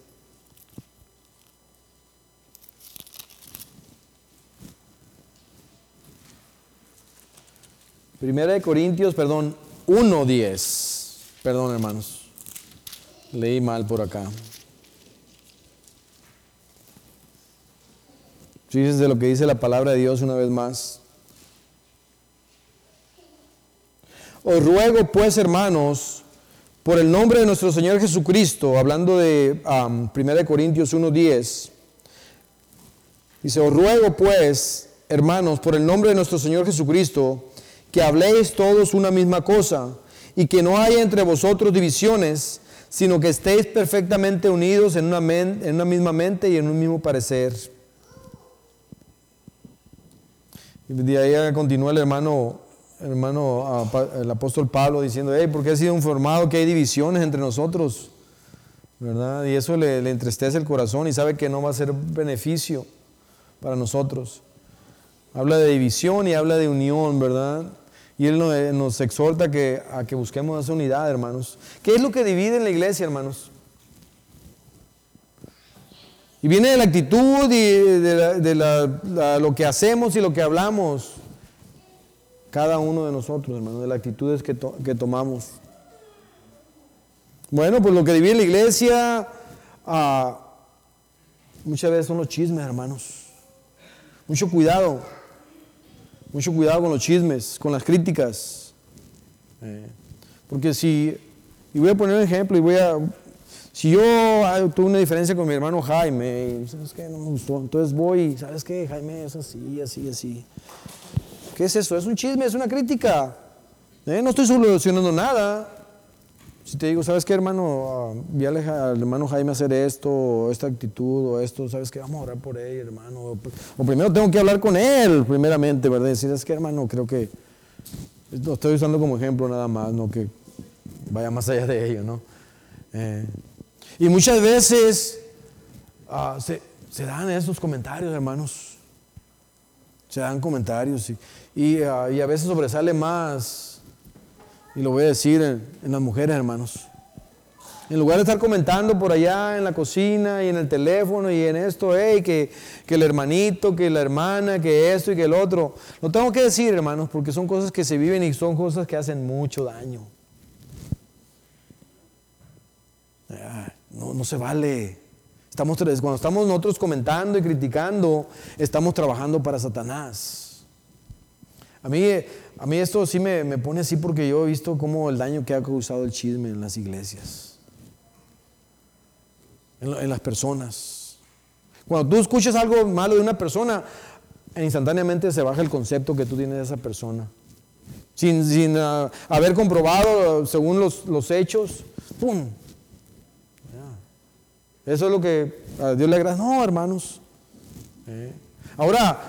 Primera 8.18 8.54
de 8.54 8.62
Corintios, 8.62 9.14
perdón, 9.14 9.54
1.10. 9.86 11.18
Perdón, 11.42 11.74
hermanos. 11.74 12.26
Leí 13.32 13.60
mal 13.60 13.86
por 13.86 14.00
acá. 14.00 14.24
Fíjense 18.68 19.08
lo 19.08 19.18
que 19.18 19.26
dice 19.26 19.46
la 19.46 19.58
palabra 19.58 19.92
de 19.92 19.98
Dios 19.98 20.20
una 20.20 20.34
vez 20.34 20.50
más. 20.50 21.00
Os 24.44 24.64
ruego 24.64 25.10
pues, 25.10 25.38
hermanos, 25.38 26.22
por 26.82 26.98
el 26.98 27.10
nombre 27.10 27.40
de 27.40 27.46
nuestro 27.46 27.72
Señor 27.72 28.00
Jesucristo, 28.00 28.78
hablando 28.78 29.18
de 29.18 29.62
1 29.64 30.44
Corintios 30.46 30.94
1.10, 30.94 31.70
dice, 33.42 33.60
os 33.60 33.72
ruego 33.72 34.16
pues, 34.16 34.90
hermanos, 35.08 35.60
por 35.60 35.74
el 35.74 35.84
nombre 35.84 36.10
de 36.10 36.16
nuestro 36.16 36.38
Señor 36.38 36.66
Jesucristo, 36.66 37.44
que 37.90 38.02
habléis 38.02 38.52
todos 38.52 38.92
una 38.92 39.10
misma 39.10 39.42
cosa 39.42 39.96
y 40.36 40.46
que 40.46 40.62
no 40.62 40.76
haya 40.76 41.00
entre 41.00 41.22
vosotros 41.22 41.72
divisiones, 41.72 42.60
sino 42.90 43.18
que 43.18 43.30
estéis 43.30 43.66
perfectamente 43.66 44.48
unidos 44.50 44.96
en 44.96 45.06
una, 45.06 45.18
en 45.18 45.74
una 45.74 45.84
misma 45.84 46.12
mente 46.12 46.50
y 46.50 46.58
en 46.58 46.68
un 46.68 46.78
mismo 46.78 47.00
parecer. 47.00 47.77
Y 50.88 50.94
de 50.94 51.18
ahí 51.18 51.52
continúa 51.52 51.90
el 51.90 51.98
hermano, 51.98 52.60
hermano, 53.00 53.90
el 54.18 54.30
apóstol 54.30 54.68
Pablo 54.68 55.02
diciendo, 55.02 55.34
hey, 55.34 55.46
porque 55.52 55.70
ha 55.70 55.76
sido 55.76 55.94
informado 55.94 56.48
que 56.48 56.56
hay 56.56 56.64
divisiones 56.64 57.22
entre 57.22 57.40
nosotros, 57.40 58.10
¿verdad? 58.98 59.44
Y 59.44 59.54
eso 59.54 59.76
le, 59.76 59.98
entristece 60.08 60.56
el 60.56 60.64
corazón 60.64 61.06
y 61.06 61.12
sabe 61.12 61.36
que 61.36 61.50
no 61.50 61.60
va 61.60 61.70
a 61.70 61.74
ser 61.74 61.92
beneficio 61.92 62.86
para 63.60 63.76
nosotros. 63.76 64.42
Habla 65.34 65.58
de 65.58 65.68
división 65.68 66.26
y 66.26 66.32
habla 66.32 66.56
de 66.56 66.68
unión, 66.68 67.20
¿verdad? 67.20 67.66
Y 68.16 68.26
Él 68.26 68.38
nos, 68.38 69.00
exhorta 69.02 69.50
que, 69.50 69.82
a 69.92 70.04
que 70.04 70.14
busquemos 70.14 70.64
esa 70.64 70.72
unidad, 70.72 71.08
hermanos. 71.10 71.58
¿Qué 71.82 71.94
es 71.94 72.00
lo 72.00 72.10
que 72.10 72.24
divide 72.24 72.56
en 72.56 72.64
la 72.64 72.70
iglesia, 72.70 73.04
hermanos? 73.04 73.50
Y 76.40 76.48
viene 76.48 76.70
de 76.70 76.76
la 76.76 76.84
actitud 76.84 77.50
y 77.50 78.00
de, 78.00 79.38
lo 79.40 79.54
que 79.54 79.66
hacemos 79.66 80.14
y 80.16 80.20
lo 80.20 80.32
que 80.32 80.42
hablamos. 80.42 81.14
Cada 82.50 82.78
uno 82.78 83.06
de 83.06 83.12
nosotros, 83.12 83.56
hermanos, 83.56 83.82
de 83.82 83.86
las 83.88 83.96
actitudes 83.98 84.42
que, 84.42 84.56
que 84.84 84.94
tomamos. 84.94 85.52
Bueno, 87.50 87.82
pues 87.82 87.94
lo 87.94 88.04
que 88.04 88.12
divide 88.12 88.34
la 88.34 88.42
iglesia 88.42 89.28
ah, 89.86 90.38
muchas 91.64 91.90
veces 91.90 92.06
son 92.06 92.18
los 92.18 92.28
chismes, 92.28 92.64
hermanos. 92.64 93.26
Mucho 94.26 94.50
cuidado. 94.50 95.00
Mucho 96.32 96.52
cuidado 96.52 96.82
con 96.82 96.90
los 96.90 97.00
chismes, 97.00 97.58
con 97.58 97.72
las 97.72 97.82
críticas. 97.82 98.74
Eh, 99.62 99.86
porque 100.48 100.74
si, 100.74 101.16
y 101.72 101.78
voy 101.78 101.88
a 101.88 101.94
poner 101.94 102.16
un 102.16 102.22
ejemplo, 102.22 102.56
y 102.56 102.60
voy 102.60 102.76
a, 102.76 102.98
si 103.78 103.90
yo 103.90 104.00
tuve 104.74 104.86
una 104.86 104.98
diferencia 104.98 105.36
con 105.36 105.46
mi 105.46 105.54
hermano 105.54 105.80
Jaime, 105.80 106.64
¿sabes 106.66 106.92
qué? 106.92 107.08
No 107.08 107.16
me 107.18 107.26
gustó. 107.26 107.58
Entonces 107.58 107.96
voy, 107.96 108.36
¿sabes 108.36 108.64
qué? 108.64 108.88
Jaime 108.88 109.24
es 109.24 109.36
así, 109.36 109.80
así, 109.80 110.08
así. 110.08 110.44
¿Qué 111.54 111.66
es 111.66 111.76
eso? 111.76 111.96
Es 111.96 112.04
un 112.04 112.16
chisme, 112.16 112.44
es 112.44 112.54
una 112.54 112.66
crítica. 112.66 113.36
¿Eh? 114.04 114.20
No 114.20 114.30
estoy 114.30 114.48
solucionando 114.48 115.12
nada. 115.12 115.68
Si 116.64 116.76
te 116.76 116.88
digo, 116.88 117.04
¿sabes 117.04 117.24
qué, 117.24 117.34
hermano? 117.34 118.24
Uh, 118.34 118.46
al 118.48 118.98
hermano 118.98 119.28
Jaime 119.28 119.52
hacer 119.52 119.72
esto, 119.72 120.50
esta 120.50 120.66
actitud, 120.66 121.34
o 121.34 121.40
esto, 121.40 121.68
¿sabes 121.68 121.92
qué? 121.92 122.00
Vamos 122.00 122.18
a 122.18 122.22
orar 122.24 122.36
por 122.38 122.58
él, 122.58 122.88
hermano. 122.88 123.38
O 123.76 123.84
primero 123.84 124.12
tengo 124.12 124.28
que 124.28 124.40
hablar 124.40 124.58
con 124.58 124.76
él, 124.76 125.24
primeramente, 125.24 125.88
¿verdad? 125.88 126.08
Decir, 126.08 126.30
¿sabes 126.30 126.44
qué, 126.44 126.52
hermano? 126.52 126.88
Creo 126.88 127.06
que 127.06 127.28
lo 128.42 128.54
estoy 128.54 128.74
usando 128.74 128.98
como 128.98 129.16
ejemplo 129.16 129.48
nada 129.48 129.68
más, 129.68 129.92
no 129.92 130.10
que 130.10 130.26
vaya 131.12 131.30
más 131.30 131.48
allá 131.48 131.64
de 131.64 131.88
ello, 131.88 132.02
¿no? 132.02 132.20
Eh, 132.92 133.24
y 133.98 134.08
muchas 134.08 134.40
veces 134.40 135.20
ah, 136.08 136.38
se, 136.40 137.04
dan 137.04 137.30
esos 137.30 137.58
comentarios, 137.58 138.12
hermanos. 138.12 138.76
Se 140.08 140.20
dan 140.20 140.40
comentarios 140.40 141.12
y, 141.54 141.82
ah, 141.82 142.04
a 142.04 142.26
veces 142.26 142.46
sobresale 142.46 142.92
más, 142.94 143.80
y 144.74 144.82
lo 144.82 144.90
voy 144.90 145.04
a 145.04 145.08
decir 145.08 145.42
en, 145.42 145.92
las 145.92 146.00
mujeres, 146.00 146.36
hermanos. 146.36 146.86
En 147.90 147.98
lugar 147.98 148.18
de 148.18 148.22
estar 148.22 148.38
comentando 148.38 148.98
por 148.98 149.10
allá 149.10 149.56
en 149.56 149.64
la 149.64 149.72
cocina 149.72 150.44
y 150.44 150.48
en 150.48 150.56
el 150.56 150.68
teléfono 150.68 151.30
y 151.30 151.42
en 151.42 151.56
esto, 151.56 151.96
hey, 151.96 152.22
que, 152.22 152.52
que, 152.86 152.94
el 152.94 153.02
hermanito, 153.02 153.74
que 153.74 153.90
la 153.90 154.00
hermana, 154.00 154.60
que 154.60 154.92
esto 154.92 155.10
y 155.10 155.16
que 155.16 155.24
el 155.24 155.32
otro. 155.32 155.74
Lo 156.00 156.10
tengo 156.10 156.30
que 156.30 156.42
decir, 156.42 156.74
hermanos, 156.74 157.08
porque 157.10 157.32
son 157.32 157.46
cosas 157.46 157.72
que 157.72 157.84
se 157.84 157.96
viven 157.96 158.22
y 158.22 158.34
son 158.34 158.54
cosas 158.54 158.86
que 158.86 158.96
hacen 158.96 159.26
mucho 159.26 159.64
daño. 159.64 160.06
No, 164.14 164.24
se 164.24 164.36
vale. 164.36 164.98
Estamos, 165.50 165.76
cuando 165.78 166.14
estamos 166.14 166.46
nosotros 166.46 166.78
comentando 166.78 167.38
y 167.38 167.42
criticando, 167.42 168.28
estamos 168.58 168.94
trabajando 168.94 169.42
para 169.42 169.58
Satanás. 169.58 170.64
A 171.82 171.88
mí, 171.88 172.04
a 172.58 172.66
mí 172.66 172.76
esto 172.76 173.06
sí 173.06 173.18
me, 173.18 173.44
me 173.44 173.58
pone 173.58 173.80
así 173.80 173.96
porque 173.96 174.28
yo 174.28 174.44
he 174.44 174.48
visto 174.48 174.76
cómo 174.76 175.10
el 175.10 175.18
daño 175.18 175.44
que 175.44 175.54
ha 175.54 175.62
causado 175.62 176.04
el 176.04 176.10
chisme 176.10 176.50
en 176.50 176.60
las 176.60 176.76
iglesias, 176.76 177.58
en, 179.80 180.08
las 180.08 180.20
personas. 180.20 181.18
Cuando 181.86 182.08
tú 182.08 182.20
escuchas 182.20 182.54
algo 182.56 182.86
malo 182.86 183.14
de 183.14 183.20
una 183.20 183.38
persona, 183.38 183.84
instantáneamente 184.56 185.32
se 185.32 185.42
baja 185.42 185.62
el 185.62 185.70
concepto 185.70 186.14
que 186.14 186.26
tú 186.26 186.36
tienes 186.36 186.56
de 186.56 186.64
esa 186.64 186.76
persona. 186.76 187.28
Sin, 188.14 188.44
sin 188.44 188.76
ah, 188.76 189.10
haber 189.28 189.54
comprobado 189.54 190.44
según 190.46 190.80
los, 190.80 191.06
los 191.06 191.30
hechos, 191.30 191.84
¡pum! 192.18 192.48
Eso 194.88 195.04
es 195.04 195.12
lo 195.12 195.20
que 195.20 195.52
a 195.82 195.94
Dios 195.94 196.08
le 196.08 196.16
agrada. 196.16 196.36
No, 196.36 196.64
hermanos. 196.64 197.20
Eh. 198.06 198.32
Ahora, 198.78 199.20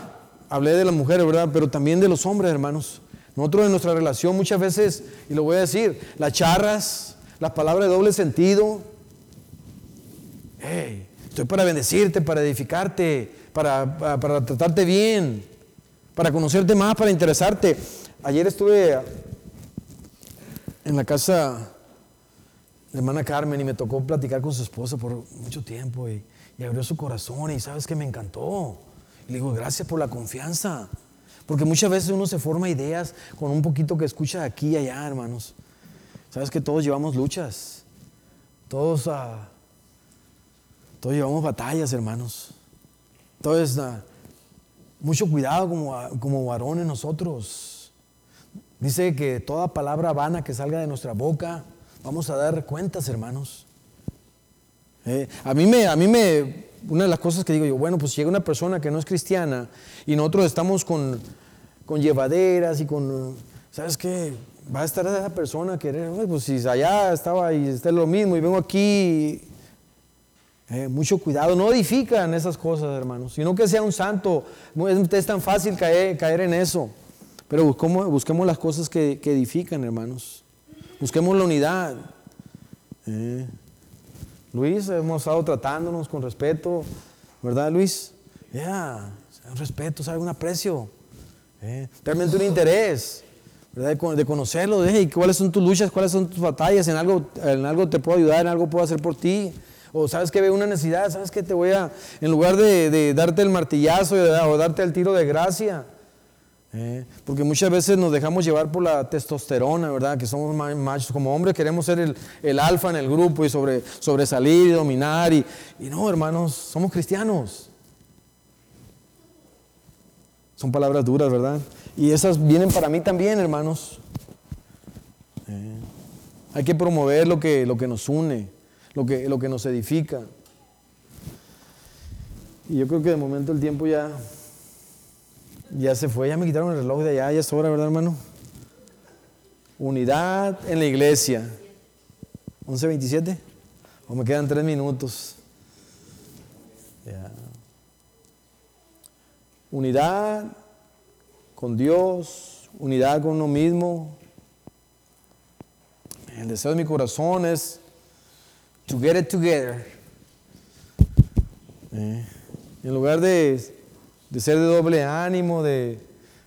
hablé 0.47 0.71
de 0.71 0.85
las 0.85 0.93
mujeres, 0.93 1.25
¿verdad? 1.25 1.49
Pero 1.51 1.69
también 1.69 1.99
de 1.99 2.07
los 2.07 2.25
hombres, 2.25 2.49
hermanos. 2.49 3.01
Nosotros 3.35 3.65
en 3.65 3.71
nuestra 3.71 3.93
relación 3.93 4.37
muchas 4.37 4.57
veces, 4.57 5.03
y 5.29 5.33
lo 5.33 5.43
voy 5.43 5.57
a 5.57 5.59
decir, 5.59 5.99
las 6.17 6.31
charras, 6.31 7.17
las 7.41 7.51
palabras 7.51 7.89
de 7.89 7.93
doble 7.93 8.13
sentido. 8.13 8.79
Hey, 10.59 11.09
estoy 11.27 11.43
para 11.43 11.65
bendecirte, 11.65 12.21
para 12.21 12.41
edificarte, 12.41 13.29
para, 13.51 13.97
para 14.17 14.45
tratarte 14.45 14.85
bien, 14.85 15.43
para 16.15 16.31
conocerte 16.31 16.73
más, 16.73 16.95
para 16.95 17.11
interesarte. 17.11 17.75
Ayer 18.23 18.47
estuve 18.47 18.97
en 20.85 20.95
la 20.95 21.03
casa 21.03 21.73
la 22.91 22.99
hermana 22.99 23.23
Carmen 23.23 23.59
y 23.61 23.63
me 23.63 23.73
tocó 23.73 24.01
platicar 24.01 24.41
con 24.41 24.51
su 24.53 24.63
esposa 24.63 24.97
por 24.97 25.23
mucho 25.37 25.63
tiempo 25.63 26.09
y, 26.09 26.23
abrió 26.65 26.83
su 26.83 26.97
corazón 26.97 27.51
y 27.51 27.59
sabes 27.59 27.87
que 27.87 27.95
me 27.95 28.05
encantó. 28.05 28.77
Y 29.27 29.31
le 29.31 29.37
digo, 29.37 29.53
gracias 29.53 29.87
por 29.87 29.97
la 29.97 30.09
confianza. 30.09 30.89
Porque 31.45 31.63
muchas 31.63 31.89
veces 31.89 32.09
uno 32.09 32.27
se 32.27 32.37
forma 32.37 32.67
ideas 32.67 33.15
con 33.39 33.51
un 33.51 33.61
poquito 33.61 33.97
que 33.97 34.03
escucha 34.03 34.43
aquí 34.43 34.69
y 34.69 34.77
allá, 34.77 35.07
hermanos. 35.07 35.55
Sabes 36.29 36.49
que 36.51 36.59
todos 36.59 36.83
llevamos 36.83 37.15
luchas. 37.15 37.83
Todos, 38.67 39.07
uh, 39.07 39.37
todos 40.99 41.15
llevamos 41.15 41.41
batallas, 41.41 41.93
hermanos. 41.93 42.51
Entonces, 43.37 43.77
uh, 43.77 43.93
mucho 44.99 45.29
cuidado 45.29 45.69
como, 45.69 45.97
como 46.19 46.45
varones 46.45 46.85
nosotros. 46.85 47.93
Dice 48.79 49.15
que 49.15 49.39
toda 49.39 49.73
palabra 49.73 50.11
vana 50.11 50.43
que 50.43 50.53
salga 50.53 50.81
de 50.81 50.87
nuestra 50.87 51.13
boca 51.13 51.63
Vamos 52.03 52.29
a 52.29 52.37
dar 52.37 52.65
cuentas, 52.65 53.09
hermanos. 53.09 53.65
Eh, 55.05 55.27
a, 55.43 55.53
mí 55.53 55.65
me, 55.65 55.85
a 55.85 55.95
mí 55.97 56.05
una 56.87 57.03
de 57.03 57.09
las 57.09 57.19
cosas 57.19 57.43
que 57.43 57.51
digo 57.51 57.65
yo, 57.65 57.77
bueno, 57.77 57.97
pues 57.97 58.15
llega 58.15 58.29
una 58.29 58.43
persona 58.43 58.79
que 58.79 58.89
no 58.89 58.99
es 58.99 59.05
cristiana 59.05 59.67
y 60.05 60.15
nosotros 60.15 60.45
estamos 60.45 60.85
con, 60.85 61.19
con 61.85 62.01
llevaderas 62.01 62.79
y 62.79 62.85
con, 62.85 63.35
¿sabes 63.69 63.97
qué? 63.97 64.33
Va 64.73 64.81
a 64.81 64.85
estar 64.85 65.05
esa 65.07 65.29
persona 65.29 65.77
que, 65.77 65.91
pues 66.27 66.43
si 66.43 66.65
allá 66.67 67.11
estaba 67.11 67.51
y 67.53 67.67
está 67.67 67.91
lo 67.91 68.07
mismo 68.07 68.37
y 68.37 68.39
vengo 68.39 68.57
aquí, 68.57 69.41
eh, 70.69 70.87
mucho 70.87 71.17
cuidado, 71.17 71.55
no 71.55 71.71
edifican 71.71 72.33
esas 72.33 72.57
cosas, 72.57 72.97
hermanos, 72.97 73.33
sino 73.33 73.53
que 73.55 73.67
sea 73.67 73.81
un 73.81 73.91
santo. 73.91 74.45
Es, 74.87 75.13
es 75.13 75.25
tan 75.25 75.41
fácil 75.41 75.75
caer, 75.75 76.17
caer 76.17 76.41
en 76.41 76.53
eso, 76.53 76.89
pero 77.49 77.65
busquemos, 77.65 78.07
busquemos 78.07 78.47
las 78.47 78.57
cosas 78.57 78.87
que, 78.87 79.19
que 79.21 79.33
edifican, 79.33 79.83
hermanos. 79.83 80.38
Busquemos 80.99 81.37
la 81.37 81.45
unidad. 81.45 81.95
Eh. 83.07 83.47
Luis, 84.51 84.89
hemos 84.89 85.21
estado 85.21 85.41
tratándonos 85.45 86.09
con 86.09 86.21
respeto, 86.21 86.83
¿verdad, 87.41 87.71
Luis? 87.71 88.11
Ya, 88.51 89.09
un 89.49 89.55
respeto. 89.55 90.03
Un 90.19 90.27
aprecio, 90.27 90.89
eh. 91.61 91.87
realmente 92.03 92.35
un 92.35 92.41
interés, 92.41 93.23
¿verdad? 93.71 94.15
De, 94.17 94.25
conocerlo, 94.25 94.81
de 94.81 95.09
cuáles 95.09 95.37
son 95.37 95.49
tus 95.53 95.63
luchas, 95.63 95.89
cuáles 95.89 96.11
son 96.11 96.29
tus 96.29 96.39
batallas, 96.39 96.85
en 96.89 96.97
algo, 96.97 97.29
en 97.45 97.65
algo 97.65 97.87
te 97.87 97.99
puedo 97.99 98.17
ayudar, 98.17 98.41
en 98.41 98.47
algo 98.47 98.69
puedo 98.69 98.83
hacer 98.83 99.01
por 99.01 99.15
ti. 99.15 99.53
O 99.93 100.09
sabes 100.09 100.31
que 100.31 100.41
veo 100.41 100.53
una 100.53 100.67
necesidad, 100.67 101.09
sabes 101.09 101.31
que 101.31 101.43
te 101.43 101.53
voy 101.53 101.71
a, 101.71 101.91
en 102.19 102.29
lugar 102.29 102.57
de, 102.57 103.13
darte 103.13 103.41
el 103.41 103.49
martillazo 103.49 104.15
o 104.15 104.57
darte 104.57 104.83
el 104.83 104.91
tiro 104.91 105.13
de 105.13 105.25
gracia, 105.25 105.85
eh, 106.71 107.03
porque 107.25 107.43
muchas 107.43 107.71
veces 107.71 107.97
nos 107.97 108.11
dejamos 108.11 108.45
llevar 108.45 108.71
por 108.71 108.83
la 108.83 109.09
testosterona, 109.09 109.91
¿verdad? 109.91 110.17
Que 110.17 110.27
somos 110.27 110.55
machos. 110.55 111.11
Como 111.11 111.33
hombres 111.33 111.55
queremos 111.55 111.85
ser 111.85 112.15
el, 112.43 112.59
alfa 112.59 112.91
en 112.91 112.97
el 112.97 113.09
grupo 113.09 113.43
y 113.43 113.49
sobre, 113.49 113.81
sobresalir 113.99 114.67
y 114.67 114.71
dominar. 114.71 115.33
Y, 115.33 115.45
no, 115.79 116.09
hermanos, 116.09 116.53
somos 116.53 116.91
cristianos. 116.91 117.69
Son 120.55 120.71
palabras 120.71 121.05
duras, 121.05 121.31
¿verdad? 121.31 121.59
Y 121.97 122.11
esas 122.11 122.45
vienen 122.45 122.69
para 122.69 122.89
mí 122.89 123.01
también, 123.01 123.39
hermanos. 123.39 123.99
Eh, 125.47 125.79
hay 126.53 126.63
que 126.63 126.75
promover 126.75 127.27
lo 127.27 127.39
que, 127.39 127.65
lo 127.65 127.77
que 127.77 127.87
nos 127.87 128.07
une, 128.09 128.49
lo 128.93 129.05
que, 129.05 129.27
lo 129.27 129.39
que 129.39 129.49
nos 129.49 129.65
edifica. 129.65 130.21
Y 132.69 132.77
yo 132.77 132.87
creo 132.87 133.01
que 133.01 133.09
de 133.09 133.15
momento 133.15 133.51
el 133.51 133.59
tiempo 133.59 133.87
ya 133.87 134.11
ya 135.77 135.95
se 135.95 136.09
fue, 136.09 136.27
ya 136.29 136.37
me 136.37 136.45
quitaron 136.45 136.71
el 136.71 136.77
reloj 136.77 137.03
de 137.03 137.11
allá, 137.11 137.31
ya 137.31 137.39
es 137.39 137.53
hora, 137.53 137.69
¿verdad, 137.69 137.87
hermano? 137.87 138.15
Unidad 139.77 140.59
en 140.69 140.79
la 140.79 140.85
iglesia. 140.85 141.47
11.27. 142.65 143.37
O 144.07 144.15
me 144.15 144.25
quedan 144.25 144.47
tres 144.47 144.63
minutos. 144.63 145.35
Unidad 149.71 150.45
con 151.53 151.77
Dios, 151.77 152.69
unidad 152.79 153.21
con 153.21 153.31
uno 153.31 153.47
mismo. 153.47 154.17
El 156.37 156.47
deseo 156.47 156.71
de 156.71 156.77
mi 156.77 156.85
corazón 156.85 157.45
es 157.45 157.79
to 158.87 158.99
get 158.99 159.15
it 159.15 159.29
together. 159.29 159.85
Eh, 161.91 162.25
en 162.83 162.93
lugar 162.93 163.19
de 163.19 163.53
de 164.29 164.39
ser 164.39 164.57
de 164.57 164.65
doble 164.65 165.03
ánimo, 165.03 165.63
de, 165.63 165.99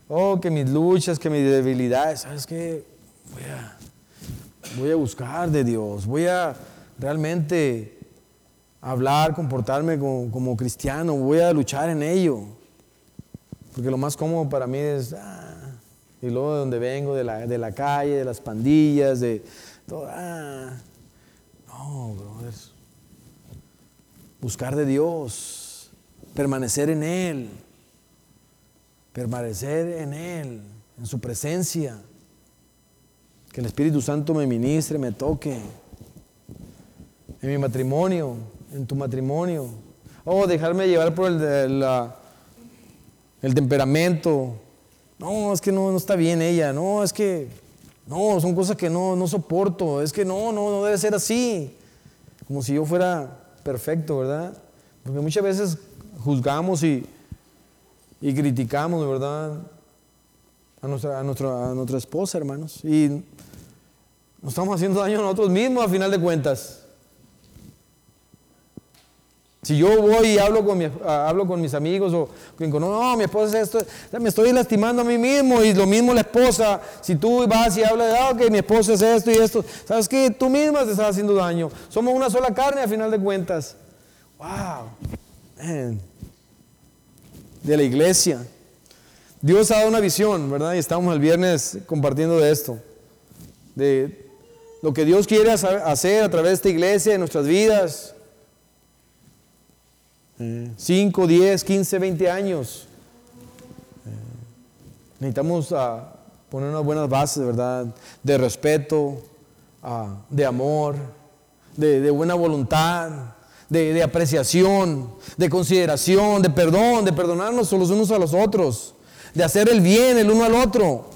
oh, 0.09 0.41
que 0.41 0.51
mis 0.51 0.69
luchas, 0.69 1.19
que 1.19 1.29
mis 1.29 1.45
debilidades, 1.45 2.21
¿sabes 2.21 2.47
qué? 2.47 2.85
Voy 3.33 3.43
a, 3.45 3.77
voy 4.79 4.91
a 4.91 4.97
buscar 4.97 5.51
de 5.51 5.65
Dios, 5.65 6.07
voy 6.07 6.27
a 6.27 6.55
realmente 6.99 7.99
hablar, 8.81 9.35
comportarme 9.35 9.99
como, 9.99 10.57
cristiano, 10.57 11.15
voy 11.17 11.41
a 11.41 11.53
luchar 11.53 11.89
en 11.91 12.03
ello. 12.03 12.43
Porque 13.75 13.91
lo 13.91 13.97
más 13.97 14.17
cómodo 14.17 14.49
para 14.49 14.67
mí 14.67 14.79
es, 14.79 15.15
ah, 15.15 15.73
y 16.21 16.29
luego 16.29 16.53
de 16.53 16.59
donde 16.61 16.79
vengo, 16.79 17.15
de 17.15 17.25
la, 17.25 17.47
de 17.47 17.59
la 17.59 17.73
calle, 17.73 18.17
de 18.17 18.25
las 18.25 18.41
pandillas, 18.41 19.21
de 19.21 19.43
todo, 19.89 20.07
ah, 20.09 20.77
no, 21.67 22.15
brother. 22.15 22.55
Buscar 24.41 24.77
de 24.77 24.85
Dios, 24.85 25.91
permanecer 26.35 26.91
en 26.91 27.03
Él 27.03 27.51
permanecer 29.13 30.01
en 30.01 30.13
Él, 30.13 30.63
en 30.99 31.07
su 31.07 31.21
presencia. 31.21 31.99
Que 33.53 33.61
el 33.61 33.67
Espíritu 33.67 34.01
Santo 34.01 34.33
me 34.35 34.47
ministre, 34.47 34.99
me 34.99 35.13
toque. 35.13 35.59
En 37.41 37.51
mi 37.51 37.59
matrimonio, 37.59 38.37
en 38.73 38.87
tu 38.87 38.95
matrimonio. 38.95 39.69
Oh, 40.25 40.47
dejarme 40.47 40.87
llevar 40.87 41.15
por 41.15 41.31
el, 41.31 41.85
el 43.43 43.55
temperamento. 43.55 44.55
No, 45.19 45.53
es 45.53 45.61
que 45.61 45.73
no, 45.73 45.91
no, 45.91 45.97
está 45.97 46.17
bien 46.17 46.41
ella. 46.41 46.73
No, 46.73 47.03
es 47.03 47.13
que 47.13 47.49
no, 48.07 48.41
son 48.41 48.55
cosas 48.55 48.77
que 48.77 48.89
no, 48.89 49.17
no 49.17 49.29
soporto. 49.29 50.01
Es 50.01 50.13
que 50.13 50.25
no, 50.25 50.53
no, 50.53 50.71
no 50.71 50.85
debe 50.85 50.97
ser 50.97 51.15
así. 51.15 51.77
Como 52.47 52.63
si 52.63 52.75
yo 52.75 52.85
fuera 52.85 53.39
perfecto, 53.63 54.19
¿verdad? 54.19 54.57
Porque 55.05 55.21
muchas 55.21 55.43
veces 55.43 55.79
juzgamos 56.21 56.83
y 56.83 57.05
y 58.23 58.33
criticamos, 58.33 59.07
¿verdad? 59.07 59.59
A 60.81 60.87
nuestra, 60.87 61.19
a, 61.19 61.23
nuestra, 61.25 61.71
a 61.71 61.75
nuestra 61.75 61.99
esposa, 61.99 62.39
hermanos. 62.39 62.85
Y 62.85 63.09
nos 64.41 64.53
estamos 64.53 64.77
haciendo 64.77 65.01
daño 65.01 65.19
a 65.19 65.23
nosotros 65.23 65.51
mismos 65.51 65.85
a 65.85 65.89
final 65.89 66.11
de 66.11 66.21
cuentas. 66.21 66.79
Si 69.63 69.77
yo 69.77 70.01
voy 70.01 70.27
y 70.27 70.39
hablo 70.39 70.65
con, 70.65 70.79
mi, 70.79 70.89
hablo 71.05 71.47
con 71.47 71.61
mis 71.61 71.75
amigos 71.75 72.13
o 72.13 72.29
con 72.59 72.81
no, 72.81 73.17
mi 73.17 73.25
esposa 73.25 73.61
es 73.61 73.69
esto, 73.69 73.79
me 74.19 74.29
estoy 74.29 74.53
lastimando 74.53 75.03
a 75.03 75.05
mí 75.05 75.19
mismo 75.19 75.63
y 75.63 75.73
lo 75.73 75.87
mismo 75.87 76.13
la 76.15 76.23
esposa. 76.23 76.81
Si 77.01 77.15
tú 77.17 77.47
vas 77.47 77.77
y 77.77 77.85
hablas 77.85 78.13
de, 78.13 78.19
ah, 78.19 78.37
que 78.37 78.51
mi 78.51 78.59
esposa 78.59 78.95
es 78.95 79.03
esto 79.03 79.31
y 79.31 79.35
esto, 79.35 79.65
¿sabes 79.87 80.09
qué? 80.09 80.31
Tú 80.31 80.49
misma 80.49 80.85
te 80.85 80.93
estás 80.93 81.11
haciendo 81.11 81.35
daño. 81.35 81.71
Somos 81.89 82.13
una 82.15 82.29
sola 82.29 82.53
carne 82.53 82.83
a 82.83 82.89
final 82.89 83.11
de 83.11 83.21
cuentas. 83.21 83.77
¡Wow! 84.39 84.91
Man 85.59 86.12
de 87.63 87.77
la 87.77 87.83
iglesia. 87.83 88.45
Dios 89.41 89.71
ha 89.71 89.77
dado 89.77 89.89
una 89.89 90.01
visión, 90.01 90.51
¿verdad? 90.51 90.75
Y 90.75 90.79
estamos 90.79 91.13
el 91.13 91.21
viernes 91.21 91.79
compartiendo 91.87 92.39
de 92.39 92.51
esto, 92.51 92.79
de 93.75 94.31
lo 94.83 94.93
que 94.93 95.05
Dios 95.05 95.27
quiere 95.27 95.51
hacer 95.51 96.25
a 96.25 96.31
través 96.31 96.51
de 96.51 96.55
esta 96.55 96.69
iglesia, 96.69 97.15
en 97.15 97.21
nuestras 97.21 97.47
vidas. 97.47 98.15
5, 100.77 101.27
10, 101.27 101.65
15, 101.65 101.99
20 101.99 102.31
años. 102.31 102.87
Necesitamos 105.21 105.73
ah, 105.73 106.15
poner 106.51 106.71
unas 106.71 106.85
buenas 106.85 107.09
bases, 107.09 107.47
¿verdad? 107.47 107.87
De 108.25 108.39
respeto, 108.39 109.23
ah, 109.85 110.17
de 110.29 110.45
amor, 110.45 110.97
de 111.77 112.11
buena 112.11 112.35
voluntad, 112.35 113.35
de, 113.73 114.03
apreciación, 114.03 115.11
de 115.39 115.49
consideración, 115.49 116.43
de 116.43 116.51
perdón, 116.51 117.07
de 117.07 117.13
perdonarnos 117.13 117.73
los 117.73 117.91
unos 117.91 118.11
a 118.11 118.19
los 118.19 118.35
otros, 118.35 118.95
de 119.33 119.43
hacer 119.43 119.69
el 119.71 119.81
bien 119.81 120.19
el 120.19 120.31
uno 120.31 120.45
al 120.45 120.55
otro. 120.55 121.07